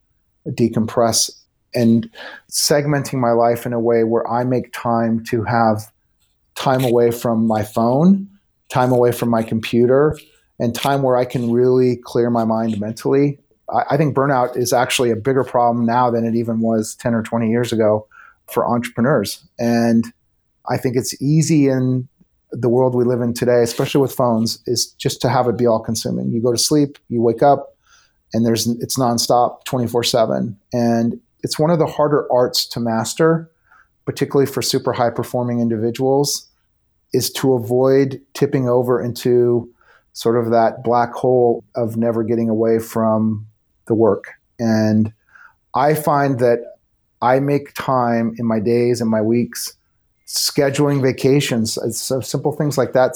decompress 0.47 1.29
and 1.75 2.09
segmenting 2.49 3.19
my 3.19 3.31
life 3.31 3.65
in 3.65 3.73
a 3.73 3.79
way 3.79 4.05
where 4.05 4.27
I 4.29 4.45
make 4.45 4.71
time 4.71 5.23
to 5.25 5.43
have 5.43 5.91
time 6.55 6.83
away 6.83 7.11
from 7.11 7.45
my 7.45 7.63
phone 7.63 8.29
time 8.71 8.91
away 8.91 9.11
from 9.11 9.29
my 9.29 9.43
computer, 9.43 10.17
and 10.59 10.73
time 10.73 11.01
where 11.03 11.17
I 11.17 11.25
can 11.25 11.51
really 11.51 11.97
clear 11.97 12.29
my 12.29 12.45
mind 12.45 12.79
mentally. 12.79 13.39
I, 13.69 13.83
I 13.91 13.97
think 13.97 14.15
burnout 14.15 14.57
is 14.57 14.73
actually 14.73 15.11
a 15.11 15.15
bigger 15.15 15.43
problem 15.43 15.85
now 15.85 16.09
than 16.09 16.25
it 16.25 16.35
even 16.35 16.61
was 16.61 16.95
10 16.95 17.13
or 17.13 17.21
20 17.21 17.49
years 17.49 17.73
ago 17.73 18.07
for 18.47 18.67
entrepreneurs. 18.67 19.45
And 19.59 20.05
I 20.69 20.77
think 20.77 20.95
it's 20.95 21.19
easy 21.21 21.67
in 21.67 22.07
the 22.51 22.69
world 22.69 22.95
we 22.95 23.03
live 23.03 23.21
in 23.21 23.33
today, 23.33 23.61
especially 23.63 24.01
with 24.01 24.13
phones, 24.13 24.61
is 24.65 24.87
just 24.93 25.21
to 25.21 25.29
have 25.29 25.47
it 25.47 25.57
be 25.57 25.65
all 25.65 25.79
consuming. 25.79 26.31
You 26.31 26.41
go 26.41 26.51
to 26.51 26.57
sleep, 26.57 26.97
you 27.09 27.21
wake 27.21 27.41
up, 27.41 27.75
and 28.33 28.45
there's 28.45 28.67
it's 28.67 28.97
nonstop 28.97 29.63
24 29.65 30.03
7. 30.03 30.57
And 30.73 31.19
it's 31.43 31.57
one 31.57 31.71
of 31.71 31.79
the 31.79 31.85
harder 31.85 32.31
arts 32.31 32.65
to 32.67 32.79
master, 32.79 33.49
particularly 34.05 34.51
for 34.51 34.61
super 34.61 34.93
high 34.93 35.09
performing 35.09 35.59
individuals 35.59 36.50
is 37.13 37.31
to 37.31 37.53
avoid 37.53 38.21
tipping 38.33 38.67
over 38.69 39.01
into 39.01 39.69
sort 40.13 40.37
of 40.37 40.51
that 40.51 40.83
black 40.83 41.13
hole 41.13 41.63
of 41.75 41.97
never 41.97 42.23
getting 42.23 42.49
away 42.49 42.79
from 42.79 43.45
the 43.87 43.93
work. 43.93 44.33
And 44.59 45.13
I 45.75 45.93
find 45.93 46.39
that 46.39 46.59
I 47.21 47.39
make 47.39 47.73
time 47.73 48.35
in 48.37 48.45
my 48.45 48.59
days 48.59 49.01
and 49.01 49.09
my 49.09 49.21
weeks 49.21 49.77
scheduling 50.27 51.01
vacations. 51.01 51.77
So 51.97 52.21
simple 52.21 52.51
things 52.51 52.77
like 52.77 52.93
that. 52.93 53.15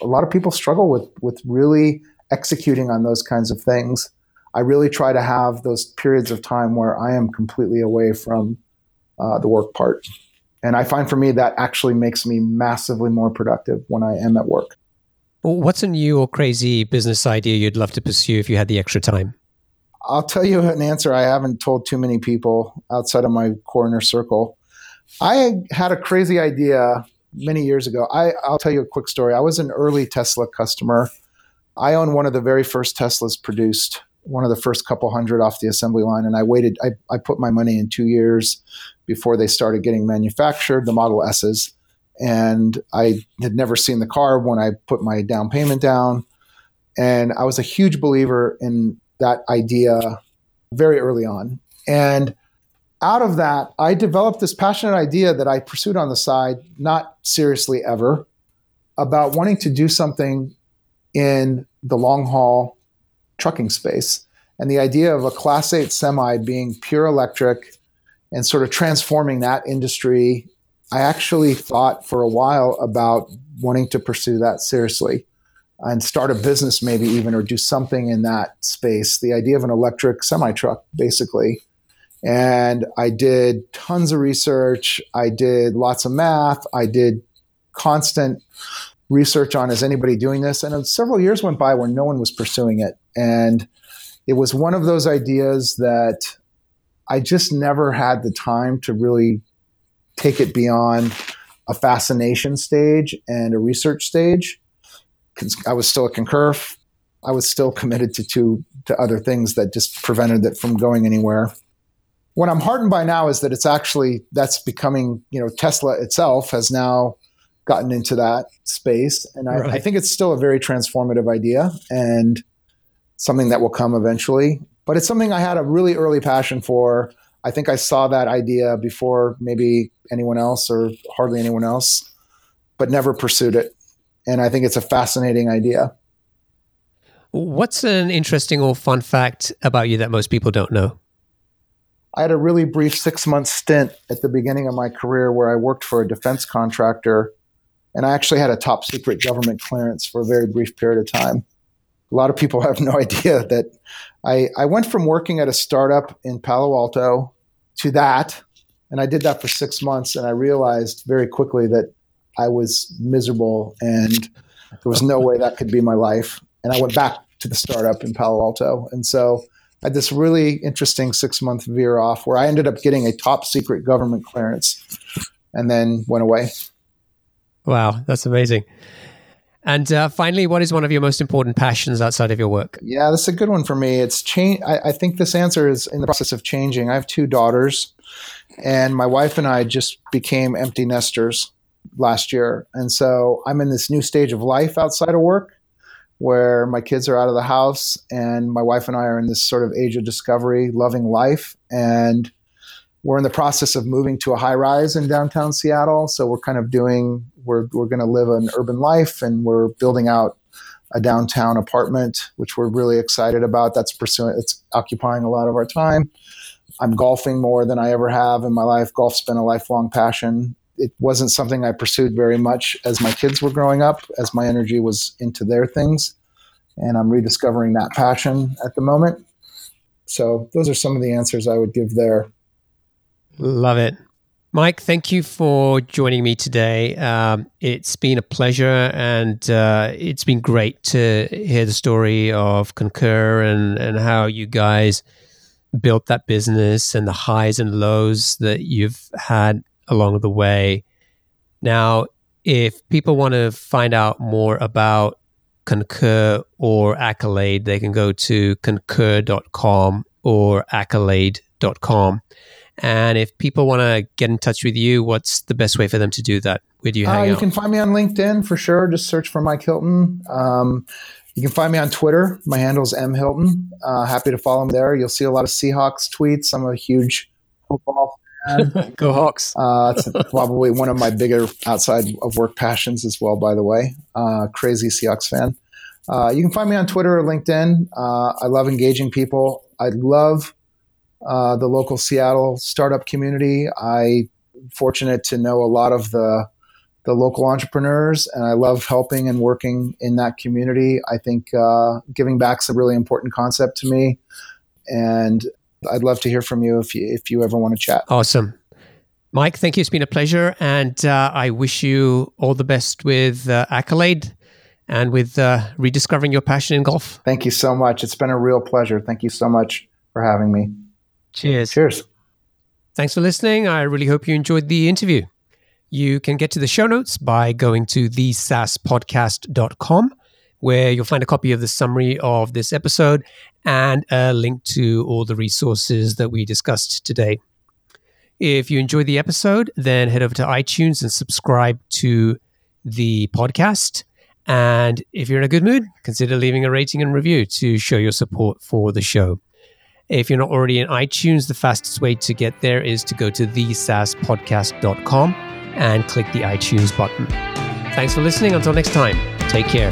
A 0.00 0.06
lot 0.06 0.24
of 0.24 0.30
people 0.30 0.50
struggle 0.50 0.88
with 0.90 1.08
with 1.20 1.40
really 1.44 2.02
executing 2.30 2.90
on 2.90 3.02
those 3.02 3.22
kinds 3.22 3.50
of 3.50 3.60
things. 3.60 4.10
I 4.54 4.60
really 4.60 4.88
try 4.88 5.12
to 5.12 5.22
have 5.22 5.62
those 5.62 5.84
periods 5.84 6.30
of 6.30 6.42
time 6.42 6.74
where 6.74 6.98
I 6.98 7.14
am 7.14 7.28
completely 7.28 7.80
away 7.80 8.12
from 8.12 8.58
uh, 9.18 9.38
the 9.38 9.48
work 9.48 9.74
part. 9.74 10.06
And 10.62 10.76
I 10.76 10.84
find 10.84 11.08
for 11.08 11.16
me 11.16 11.30
that 11.32 11.54
actually 11.56 11.94
makes 11.94 12.26
me 12.26 12.40
massively 12.40 13.10
more 13.10 13.30
productive 13.30 13.84
when 13.88 14.02
I 14.02 14.16
am 14.16 14.36
at 14.36 14.46
work. 14.46 14.76
What's 15.42 15.82
a 15.82 15.86
new 15.86 16.18
or 16.18 16.26
crazy 16.26 16.84
business 16.84 17.26
idea 17.26 17.56
you'd 17.56 17.76
love 17.76 17.92
to 17.92 18.00
pursue 18.00 18.38
if 18.38 18.50
you 18.50 18.56
had 18.56 18.68
the 18.68 18.78
extra 18.78 19.00
time? 19.00 19.34
I'll 20.02 20.22
tell 20.22 20.44
you 20.44 20.60
an 20.60 20.82
answer 20.82 21.12
I 21.12 21.22
haven't 21.22 21.60
told 21.60 21.86
too 21.86 21.98
many 21.98 22.18
people 22.18 22.82
outside 22.90 23.24
of 23.24 23.30
my 23.30 23.50
corner 23.64 24.00
circle. 24.00 24.58
I 25.20 25.54
had 25.70 25.92
a 25.92 25.96
crazy 25.96 26.38
idea 26.38 27.04
many 27.32 27.62
years 27.62 27.86
ago. 27.86 28.08
I, 28.12 28.32
I'll 28.44 28.58
tell 28.58 28.72
you 28.72 28.80
a 28.80 28.86
quick 28.86 29.08
story. 29.08 29.34
I 29.34 29.40
was 29.40 29.58
an 29.58 29.70
early 29.70 30.06
Tesla 30.06 30.46
customer. 30.48 31.08
I 31.76 31.94
own 31.94 32.14
one 32.14 32.26
of 32.26 32.32
the 32.32 32.40
very 32.40 32.64
first 32.64 32.96
Teslas 32.96 33.40
produced, 33.40 34.02
one 34.22 34.44
of 34.44 34.50
the 34.50 34.60
first 34.60 34.86
couple 34.86 35.10
hundred 35.10 35.40
off 35.40 35.60
the 35.60 35.68
assembly 35.68 36.02
line. 36.02 36.24
And 36.24 36.36
I 36.36 36.42
waited, 36.42 36.76
I, 36.82 36.90
I 37.12 37.18
put 37.18 37.38
my 37.38 37.50
money 37.50 37.78
in 37.78 37.88
two 37.88 38.06
years 38.06 38.60
before 39.08 39.36
they 39.36 39.48
started 39.48 39.82
getting 39.82 40.06
manufactured, 40.06 40.86
the 40.86 40.92
Model 40.92 41.24
S's. 41.24 41.72
And 42.20 42.80
I 42.92 43.24
had 43.42 43.56
never 43.56 43.74
seen 43.74 43.98
the 43.98 44.06
car 44.06 44.38
when 44.38 44.60
I 44.60 44.72
put 44.86 45.02
my 45.02 45.22
down 45.22 45.48
payment 45.48 45.80
down. 45.80 46.24
And 46.96 47.32
I 47.32 47.44
was 47.44 47.58
a 47.58 47.62
huge 47.62 48.00
believer 48.00 48.56
in 48.60 49.00
that 49.18 49.40
idea 49.48 50.20
very 50.74 51.00
early 51.00 51.24
on. 51.24 51.58
And 51.88 52.34
out 53.00 53.22
of 53.22 53.36
that, 53.36 53.68
I 53.78 53.94
developed 53.94 54.40
this 54.40 54.54
passionate 54.54 54.94
idea 54.94 55.32
that 55.32 55.48
I 55.48 55.60
pursued 55.60 55.96
on 55.96 56.08
the 56.08 56.16
side, 56.16 56.58
not 56.76 57.16
seriously 57.22 57.82
ever, 57.84 58.26
about 58.98 59.34
wanting 59.34 59.56
to 59.58 59.70
do 59.70 59.88
something 59.88 60.54
in 61.14 61.66
the 61.82 61.96
long 61.96 62.26
haul 62.26 62.76
trucking 63.38 63.70
space. 63.70 64.26
And 64.58 64.68
the 64.68 64.80
idea 64.80 65.14
of 65.14 65.24
a 65.24 65.30
Class 65.30 65.72
8 65.72 65.92
semi 65.92 66.36
being 66.38 66.74
pure 66.82 67.06
electric 67.06 67.77
and 68.32 68.46
sort 68.46 68.62
of 68.62 68.70
transforming 68.70 69.40
that 69.40 69.66
industry, 69.66 70.48
I 70.92 71.00
actually 71.00 71.54
thought 71.54 72.06
for 72.06 72.22
a 72.22 72.28
while 72.28 72.78
about 72.80 73.30
wanting 73.60 73.88
to 73.90 73.98
pursue 73.98 74.38
that 74.38 74.60
seriously 74.60 75.26
and 75.80 76.02
start 76.02 76.30
a 76.30 76.34
business, 76.34 76.82
maybe 76.82 77.06
even, 77.06 77.34
or 77.34 77.42
do 77.42 77.56
something 77.56 78.08
in 78.08 78.22
that 78.22 78.56
space. 78.64 79.20
The 79.20 79.32
idea 79.32 79.56
of 79.56 79.64
an 79.64 79.70
electric 79.70 80.24
semi 80.24 80.52
truck, 80.52 80.84
basically. 80.94 81.62
And 82.24 82.84
I 82.96 83.10
did 83.10 83.72
tons 83.72 84.10
of 84.10 84.18
research. 84.18 85.00
I 85.14 85.30
did 85.30 85.74
lots 85.74 86.04
of 86.04 86.12
math. 86.12 86.66
I 86.74 86.86
did 86.86 87.22
constant 87.72 88.42
research 89.08 89.54
on 89.54 89.70
is 89.70 89.82
anybody 89.82 90.16
doing 90.16 90.42
this? 90.42 90.62
And 90.62 90.86
several 90.86 91.20
years 91.20 91.42
went 91.42 91.58
by 91.58 91.74
where 91.74 91.88
no 91.88 92.04
one 92.04 92.18
was 92.18 92.30
pursuing 92.30 92.80
it. 92.80 92.98
And 93.16 93.68
it 94.26 94.34
was 94.34 94.52
one 94.52 94.74
of 94.74 94.84
those 94.84 95.06
ideas 95.06 95.76
that 95.76 96.36
I 97.10 97.20
just 97.20 97.52
never 97.52 97.92
had 97.92 98.22
the 98.22 98.30
time 98.30 98.80
to 98.82 98.92
really 98.92 99.40
take 100.16 100.40
it 100.40 100.52
beyond 100.52 101.12
a 101.68 101.74
fascination 101.74 102.56
stage 102.56 103.14
and 103.26 103.54
a 103.54 103.58
research 103.58 104.04
stage. 104.04 104.60
I 105.66 105.72
was 105.72 105.88
still 105.88 106.06
a 106.06 106.10
concur. 106.10 106.54
I 107.24 107.32
was 107.32 107.48
still 107.48 107.70
committed 107.70 108.14
to, 108.14 108.26
to, 108.28 108.64
to 108.86 108.96
other 108.96 109.18
things 109.18 109.54
that 109.54 109.72
just 109.72 110.02
prevented 110.02 110.44
it 110.44 110.56
from 110.56 110.76
going 110.76 111.06
anywhere. 111.06 111.52
What 112.34 112.48
I'm 112.48 112.60
heartened 112.60 112.90
by 112.90 113.04
now 113.04 113.28
is 113.28 113.40
that 113.40 113.52
it's 113.52 113.66
actually 113.66 114.24
that's 114.32 114.62
becoming, 114.62 115.22
you 115.30 115.40
know, 115.40 115.48
Tesla 115.48 116.00
itself 116.00 116.50
has 116.50 116.70
now 116.70 117.16
gotten 117.64 117.92
into 117.92 118.16
that 118.16 118.46
space. 118.64 119.26
And 119.34 119.48
I, 119.48 119.58
right. 119.58 119.70
I 119.70 119.78
think 119.78 119.96
it's 119.96 120.10
still 120.10 120.32
a 120.32 120.38
very 120.38 120.58
transformative 120.58 121.32
idea 121.32 121.70
and 121.90 122.42
something 123.16 123.48
that 123.50 123.60
will 123.60 123.70
come 123.70 123.94
eventually. 123.94 124.60
But 124.88 124.96
it's 124.96 125.06
something 125.06 125.34
I 125.34 125.40
had 125.40 125.58
a 125.58 125.62
really 125.62 125.96
early 125.96 126.18
passion 126.18 126.62
for. 126.62 127.12
I 127.44 127.50
think 127.50 127.68
I 127.68 127.76
saw 127.76 128.08
that 128.08 128.26
idea 128.26 128.78
before 128.78 129.36
maybe 129.38 129.92
anyone 130.10 130.38
else 130.38 130.70
or 130.70 130.90
hardly 131.14 131.40
anyone 131.40 131.62
else, 131.62 132.10
but 132.78 132.90
never 132.90 133.12
pursued 133.12 133.54
it. 133.54 133.76
And 134.26 134.40
I 134.40 134.48
think 134.48 134.64
it's 134.64 134.76
a 134.76 134.80
fascinating 134.80 135.50
idea. 135.50 135.94
What's 137.32 137.84
an 137.84 138.10
interesting 138.10 138.62
or 138.62 138.74
fun 138.74 139.02
fact 139.02 139.52
about 139.60 139.90
you 139.90 139.98
that 139.98 140.10
most 140.10 140.28
people 140.28 140.50
don't 140.50 140.72
know? 140.72 140.98
I 142.14 142.22
had 142.22 142.30
a 142.30 142.38
really 142.38 142.64
brief 142.64 142.96
six 142.96 143.26
month 143.26 143.48
stint 143.48 143.92
at 144.08 144.22
the 144.22 144.28
beginning 144.30 144.68
of 144.68 144.74
my 144.74 144.88
career 144.88 145.30
where 145.30 145.50
I 145.50 145.56
worked 145.56 145.84
for 145.84 146.00
a 146.00 146.08
defense 146.08 146.46
contractor 146.46 147.34
and 147.94 148.06
I 148.06 148.14
actually 148.14 148.40
had 148.40 148.48
a 148.48 148.56
top 148.56 148.86
secret 148.86 149.22
government 149.22 149.60
clearance 149.60 150.06
for 150.06 150.22
a 150.22 150.24
very 150.24 150.46
brief 150.46 150.78
period 150.78 150.98
of 150.98 151.12
time. 151.12 151.44
A 152.10 152.14
lot 152.14 152.30
of 152.30 152.36
people 152.36 152.62
have 152.62 152.80
no 152.80 152.92
idea 152.98 153.44
that 153.48 153.66
I, 154.28 154.50
I 154.58 154.66
went 154.66 154.84
from 154.84 155.06
working 155.06 155.40
at 155.40 155.48
a 155.48 155.52
startup 155.54 156.18
in 156.22 156.38
Palo 156.38 156.74
Alto 156.76 157.32
to 157.78 157.90
that. 157.92 158.42
And 158.90 159.00
I 159.00 159.06
did 159.06 159.22
that 159.22 159.40
for 159.40 159.48
six 159.48 159.82
months. 159.82 160.16
And 160.16 160.26
I 160.26 160.30
realized 160.30 161.04
very 161.06 161.26
quickly 161.26 161.66
that 161.68 161.92
I 162.38 162.48
was 162.48 162.94
miserable 163.00 163.74
and 163.80 164.28
there 164.70 164.90
was 164.90 165.02
no 165.02 165.18
way 165.18 165.38
that 165.38 165.56
could 165.56 165.70
be 165.70 165.80
my 165.80 165.94
life. 165.94 166.40
And 166.62 166.74
I 166.74 166.80
went 166.80 166.94
back 166.94 167.16
to 167.38 167.48
the 167.48 167.54
startup 167.54 168.04
in 168.04 168.12
Palo 168.12 168.42
Alto. 168.42 168.88
And 168.92 169.06
so 169.06 169.44
I 169.82 169.86
had 169.86 169.94
this 169.94 170.12
really 170.12 170.54
interesting 170.56 171.12
six 171.14 171.40
month 171.40 171.64
veer 171.64 171.98
off 171.98 172.26
where 172.26 172.36
I 172.36 172.48
ended 172.48 172.66
up 172.66 172.82
getting 172.82 173.06
a 173.06 173.12
top 173.12 173.46
secret 173.46 173.84
government 173.84 174.26
clearance 174.26 174.84
and 175.54 175.70
then 175.70 176.04
went 176.06 176.22
away. 176.22 176.50
Wow, 177.64 178.02
that's 178.06 178.26
amazing. 178.26 178.64
And 179.68 179.92
uh, 179.92 180.08
finally, 180.08 180.46
what 180.46 180.62
is 180.62 180.72
one 180.72 180.82
of 180.82 180.90
your 180.90 181.02
most 181.02 181.20
important 181.20 181.54
passions 181.54 182.00
outside 182.00 182.30
of 182.30 182.38
your 182.38 182.48
work? 182.48 182.78
Yeah, 182.80 183.10
that's 183.10 183.28
a 183.28 183.32
good 183.32 183.50
one 183.50 183.64
for 183.64 183.76
me. 183.76 184.00
It's 184.00 184.22
change. 184.22 184.62
I, 184.66 184.78
I 184.86 184.92
think 184.92 185.18
this 185.18 185.34
answer 185.34 185.68
is 185.68 185.86
in 185.86 186.00
the 186.00 186.06
process 186.06 186.32
of 186.32 186.42
changing. 186.42 186.88
I 186.88 186.94
have 186.94 187.06
two 187.06 187.26
daughters, 187.26 187.92
and 188.64 188.96
my 188.96 189.04
wife 189.04 189.36
and 189.36 189.46
I 189.46 189.64
just 189.64 189.98
became 190.10 190.56
empty 190.56 190.86
nesters 190.86 191.52
last 191.98 192.32
year, 192.32 192.66
and 192.72 192.90
so 192.90 193.42
I'm 193.46 193.60
in 193.60 193.68
this 193.68 193.90
new 193.90 194.00
stage 194.00 194.32
of 194.32 194.40
life 194.40 194.78
outside 194.78 195.14
of 195.14 195.20
work, 195.20 195.52
where 196.16 196.64
my 196.64 196.80
kids 196.80 197.06
are 197.06 197.18
out 197.18 197.28
of 197.28 197.34
the 197.34 197.42
house, 197.42 197.98
and 198.10 198.50
my 198.50 198.62
wife 198.62 198.88
and 198.88 198.96
I 198.96 199.00
are 199.00 199.18
in 199.18 199.26
this 199.26 199.42
sort 199.42 199.64
of 199.64 199.74
age 199.78 199.96
of 199.96 200.04
discovery, 200.04 200.70
loving 200.72 201.04
life, 201.04 201.58
and 201.70 202.32
we're 203.08 203.16
in 203.16 203.24
the 203.24 203.30
process 203.30 203.74
of 203.74 203.86
moving 203.86 204.18
to 204.18 204.34
a 204.34 204.36
high 204.36 204.52
rise 204.52 204.94
in 204.94 205.08
downtown 205.08 205.50
Seattle. 205.50 206.08
So 206.08 206.26
we're 206.26 206.40
kind 206.40 206.58
of 206.58 206.70
doing, 206.70 207.24
we're, 207.42 207.66
we're 207.72 207.86
going 207.86 208.00
to 208.00 208.04
live 208.04 208.28
an 208.28 208.50
urban 208.54 208.80
life 208.80 209.22
and 209.22 209.44
we're 209.44 209.68
building 209.68 210.08
out 210.08 210.36
a 210.92 211.00
downtown 211.00 211.56
apartment, 211.56 212.30
which 212.36 212.58
we're 212.58 212.68
really 212.68 212.98
excited 212.98 213.42
about. 213.42 213.72
That's 213.72 213.94
pursuing, 213.94 214.34
it's 214.38 214.62
occupying 214.74 215.24
a 215.24 215.30
lot 215.30 215.48
of 215.48 215.54
our 215.54 215.64
time. 215.64 216.10
I'm 216.80 216.94
golfing 216.94 217.40
more 217.40 217.64
than 217.64 217.78
I 217.78 217.92
ever 217.92 218.10
have 218.10 218.44
in 218.44 218.52
my 218.52 218.62
life. 218.62 218.92
Golf's 218.92 219.22
been 219.22 219.38
a 219.38 219.44
lifelong 219.44 219.88
passion. 219.88 220.54
It 220.76 220.92
wasn't 221.00 221.30
something 221.30 221.64
I 221.64 221.72
pursued 221.72 222.14
very 222.14 222.36
much 222.36 222.76
as 222.84 223.00
my 223.00 223.12
kids 223.12 223.40
were 223.40 223.48
growing 223.48 223.80
up, 223.80 224.02
as 224.18 224.34
my 224.34 224.46
energy 224.46 224.80
was 224.80 225.16
into 225.18 225.46
their 225.46 225.64
things. 225.64 226.14
And 226.76 226.98
I'm 226.98 227.08
rediscovering 227.08 227.72
that 227.72 227.92
passion 227.92 228.54
at 228.66 228.74
the 228.74 228.82
moment. 228.82 229.24
So, 230.04 230.50
those 230.52 230.68
are 230.68 230.74
some 230.74 230.94
of 230.94 231.00
the 231.00 231.14
answers 231.14 231.48
I 231.48 231.56
would 231.56 231.72
give 231.72 231.94
there. 231.94 232.30
Love 233.38 233.78
it. 233.78 233.96
Mike, 234.52 234.80
thank 234.80 235.12
you 235.12 235.22
for 235.22 235.80
joining 235.80 236.24
me 236.24 236.34
today. 236.34 236.96
Um, 236.96 237.50
it's 237.60 237.96
been 237.96 238.16
a 238.16 238.22
pleasure 238.22 238.90
and 238.94 239.48
uh, 239.50 239.92
it's 239.94 240.24
been 240.24 240.40
great 240.40 240.82
to 240.84 241.28
hear 241.30 241.66
the 241.66 241.72
story 241.72 242.32
of 242.32 242.74
Concur 242.74 243.42
and, 243.42 243.78
and 243.78 243.98
how 243.98 244.24
you 244.24 244.46
guys 244.46 245.02
built 245.78 246.06
that 246.06 246.26
business 246.26 246.94
and 246.94 247.06
the 247.06 247.12
highs 247.12 247.58
and 247.58 247.78
lows 247.78 248.36
that 248.38 248.60
you've 248.60 249.10
had 249.14 249.62
along 249.86 250.20
the 250.20 250.30
way. 250.30 250.82
Now, 251.60 252.06
if 252.42 252.86
people 252.88 253.16
want 253.16 253.34
to 253.34 253.52
find 253.52 253.92
out 253.92 254.18
more 254.18 254.56
about 254.62 255.18
Concur 255.66 256.42
or 256.56 256.96
Accolade, 256.96 257.66
they 257.66 257.78
can 257.78 257.92
go 257.92 258.12
to 258.12 258.56
concur.com 258.56 260.04
or 260.22 260.64
accolade.com. 260.72 262.22
And 262.80 263.18
if 263.18 263.36
people 263.38 263.66
want 263.66 263.80
to 263.80 264.06
get 264.16 264.30
in 264.30 264.38
touch 264.38 264.64
with 264.64 264.76
you, 264.76 265.02
what's 265.02 265.42
the 265.42 265.54
best 265.54 265.78
way 265.78 265.88
for 265.88 265.98
them 265.98 266.10
to 266.10 266.22
do 266.22 266.40
that 266.40 266.62
with 266.82 266.96
you? 266.96 267.06
hang 267.06 267.20
Uh, 267.20 267.24
you 267.24 267.36
can 267.36 267.50
find 267.50 267.72
me 267.72 267.78
on 267.78 267.90
LinkedIn 267.90 268.46
for 268.46 268.56
sure. 268.56 268.88
Just 268.88 269.06
search 269.06 269.28
for 269.28 269.40
Mike 269.40 269.62
Hilton. 269.62 270.22
Um, 270.30 270.86
you 271.34 271.42
can 271.42 271.50
find 271.50 271.72
me 271.72 271.78
on 271.78 271.90
Twitter. 271.90 272.40
My 272.46 272.58
handle 272.58 272.82
is 272.82 272.92
M 272.92 273.14
Hilton. 273.14 273.70
Uh, 273.84 274.04
happy 274.04 274.30
to 274.30 274.38
follow 274.38 274.64
me 274.64 274.72
there. 274.72 274.94
You'll 274.94 275.08
see 275.08 275.24
a 275.24 275.30
lot 275.30 275.44
of 275.44 275.50
Seahawks 275.50 276.08
tweets. 276.10 276.52
I'm 276.52 276.66
a 276.66 276.74
huge 276.74 277.30
football 277.68 278.18
fan. 278.46 278.92
Go 278.96 279.12
Hawks. 279.12 279.54
Uh, 279.56 279.94
it's 279.96 280.08
probably 280.30 280.70
one 280.70 280.88
of 280.88 280.98
my 280.98 281.10
bigger 281.10 281.46
outside 281.66 282.04
of 282.22 282.36
work 282.36 282.56
passions 282.56 283.04
as 283.04 283.18
well, 283.20 283.36
by 283.36 283.54
the 283.54 283.62
way. 283.62 283.94
Uh, 284.14 284.48
crazy 284.52 284.88
Seahawks 284.88 285.28
fan. 285.28 285.56
Uh, 286.08 286.30
you 286.30 286.42
can 286.42 286.50
find 286.50 286.70
me 286.70 286.76
on 286.76 286.86
Twitter 286.86 287.18
or 287.18 287.22
LinkedIn. 287.22 287.88
Uh, 287.96 288.32
I 288.40 288.46
love 288.46 288.66
engaging 288.66 289.10
people. 289.10 289.64
I 289.78 289.90
love 289.90 290.54
uh, 291.26 291.56
the 291.56 291.66
local 291.66 291.96
Seattle 291.96 292.56
startup 292.56 293.06
community. 293.06 293.66
I 293.76 294.28
fortunate 294.72 295.24
to 295.24 295.38
know 295.38 295.62
a 295.62 295.66
lot 295.66 295.92
of 295.92 296.10
the 296.10 296.46
the 297.04 297.14
local 297.14 297.46
entrepreneurs, 297.46 298.26
and 298.34 298.44
I 298.44 298.52
love 298.52 298.84
helping 298.84 299.28
and 299.28 299.40
working 299.40 299.96
in 299.98 300.16
that 300.16 300.36
community. 300.36 301.00
I 301.10 301.16
think 301.16 301.54
uh, 301.54 302.00
giving 302.12 302.36
back 302.36 302.58
is 302.60 302.68
a 302.68 302.74
really 302.74 302.94
important 302.94 303.32
concept 303.32 303.78
to 303.78 303.88
me, 303.88 304.18
and 304.88 305.44
I'd 305.90 306.02
love 306.02 306.20
to 306.20 306.28
hear 306.28 306.42
from 306.42 306.62
you 306.62 306.78
if 306.78 306.94
you 306.94 307.06
if 307.12 307.30
you 307.30 307.42
ever 307.42 307.56
want 307.56 307.78
to 307.78 307.80
chat. 307.80 308.04
Awesome. 308.08 308.54
Mike, 309.32 309.58
thank 309.58 309.76
you. 309.76 309.82
It's 309.82 309.90
been 309.90 310.02
a 310.02 310.06
pleasure. 310.06 310.54
And 310.58 311.04
uh, 311.04 311.30
I 311.34 311.50
wish 311.50 311.82
you 311.82 312.32
all 312.38 312.54
the 312.54 312.64
best 312.64 313.04
with 313.04 313.48
uh, 313.48 313.66
Accolade 313.70 314.34
and 314.88 315.12
with 315.12 315.38
uh, 315.38 315.68
rediscovering 315.76 316.32
your 316.32 316.40
passion 316.40 316.76
in 316.76 316.82
golf. 316.82 317.20
Thank 317.24 317.44
you 317.44 317.50
so 317.50 317.74
much. 317.74 318.02
It's 318.02 318.14
been 318.14 318.30
a 318.30 318.38
real 318.38 318.60
pleasure. 318.60 319.00
Thank 319.00 319.22
you 319.22 319.28
so 319.28 319.48
much 319.48 319.86
for 320.12 320.24
having 320.24 320.50
me. 320.50 320.70
Cheers. 321.38 321.70
Cheers. 321.70 322.02
Thanks 322.96 323.14
for 323.14 323.20
listening. 323.20 323.68
I 323.68 323.82
really 323.82 324.06
hope 324.06 324.26
you 324.26 324.34
enjoyed 324.34 324.68
the 324.68 324.88
interview. 324.88 325.22
You 325.88 326.18
can 326.18 326.36
get 326.36 326.50
to 326.50 326.58
the 326.58 326.66
show 326.66 326.88
notes 326.88 327.16
by 327.16 327.52
going 327.52 327.86
to 327.86 328.10
thesaaspodcast.com, 328.10 330.14
where 330.58 330.90
you'll 330.90 331.04
find 331.04 331.22
a 331.22 331.26
copy 331.26 331.52
of 331.52 331.60
the 331.60 331.68
summary 331.68 332.18
of 332.18 332.54
this 332.54 332.72
episode 332.72 333.22
and 333.64 334.04
a 334.10 334.32
link 334.32 334.64
to 334.64 335.06
all 335.06 335.24
the 335.24 335.36
resources 335.36 336.16
that 336.16 336.30
we 336.30 336.44
discussed 336.44 337.06
today. 337.06 337.38
If 338.40 338.68
you 338.68 338.80
enjoyed 338.80 339.06
the 339.06 339.18
episode, 339.18 339.70
then 339.76 340.08
head 340.08 340.24
over 340.24 340.34
to 340.34 340.44
iTunes 340.44 341.02
and 341.02 341.12
subscribe 341.12 341.78
to 341.90 342.36
the 342.84 343.28
podcast. 343.28 344.02
And 344.46 345.04
if 345.12 345.28
you're 345.28 345.38
in 345.38 345.44
a 345.44 345.48
good 345.48 345.62
mood, 345.62 345.84
consider 346.02 346.36
leaving 346.36 346.64
a 346.64 346.70
rating 346.70 347.00
and 347.00 347.14
review 347.14 347.46
to 347.46 347.78
show 347.78 347.96
your 347.96 348.12
support 348.12 348.60
for 348.60 348.90
the 348.90 349.02
show. 349.02 349.40
If 350.08 350.30
you're 350.30 350.38
not 350.38 350.50
already 350.50 350.78
in 350.78 350.88
iTunes, 350.88 351.48
the 351.48 351.54
fastest 351.54 352.00
way 352.00 352.14
to 352.14 352.32
get 352.32 352.60
there 352.60 352.80
is 352.80 353.04
to 353.04 353.14
go 353.14 353.28
to 353.30 353.46
thesaaspodcast.com 353.46 355.34
and 355.74 356.08
click 356.08 356.26
the 356.32 356.40
iTunes 356.40 356.96
button. 356.96 357.26
Thanks 357.94 358.14
for 358.14 358.22
listening. 358.22 358.54
Until 358.54 358.72
next 358.72 358.92
time, 358.92 359.16
take 359.48 359.66
care. 359.66 359.90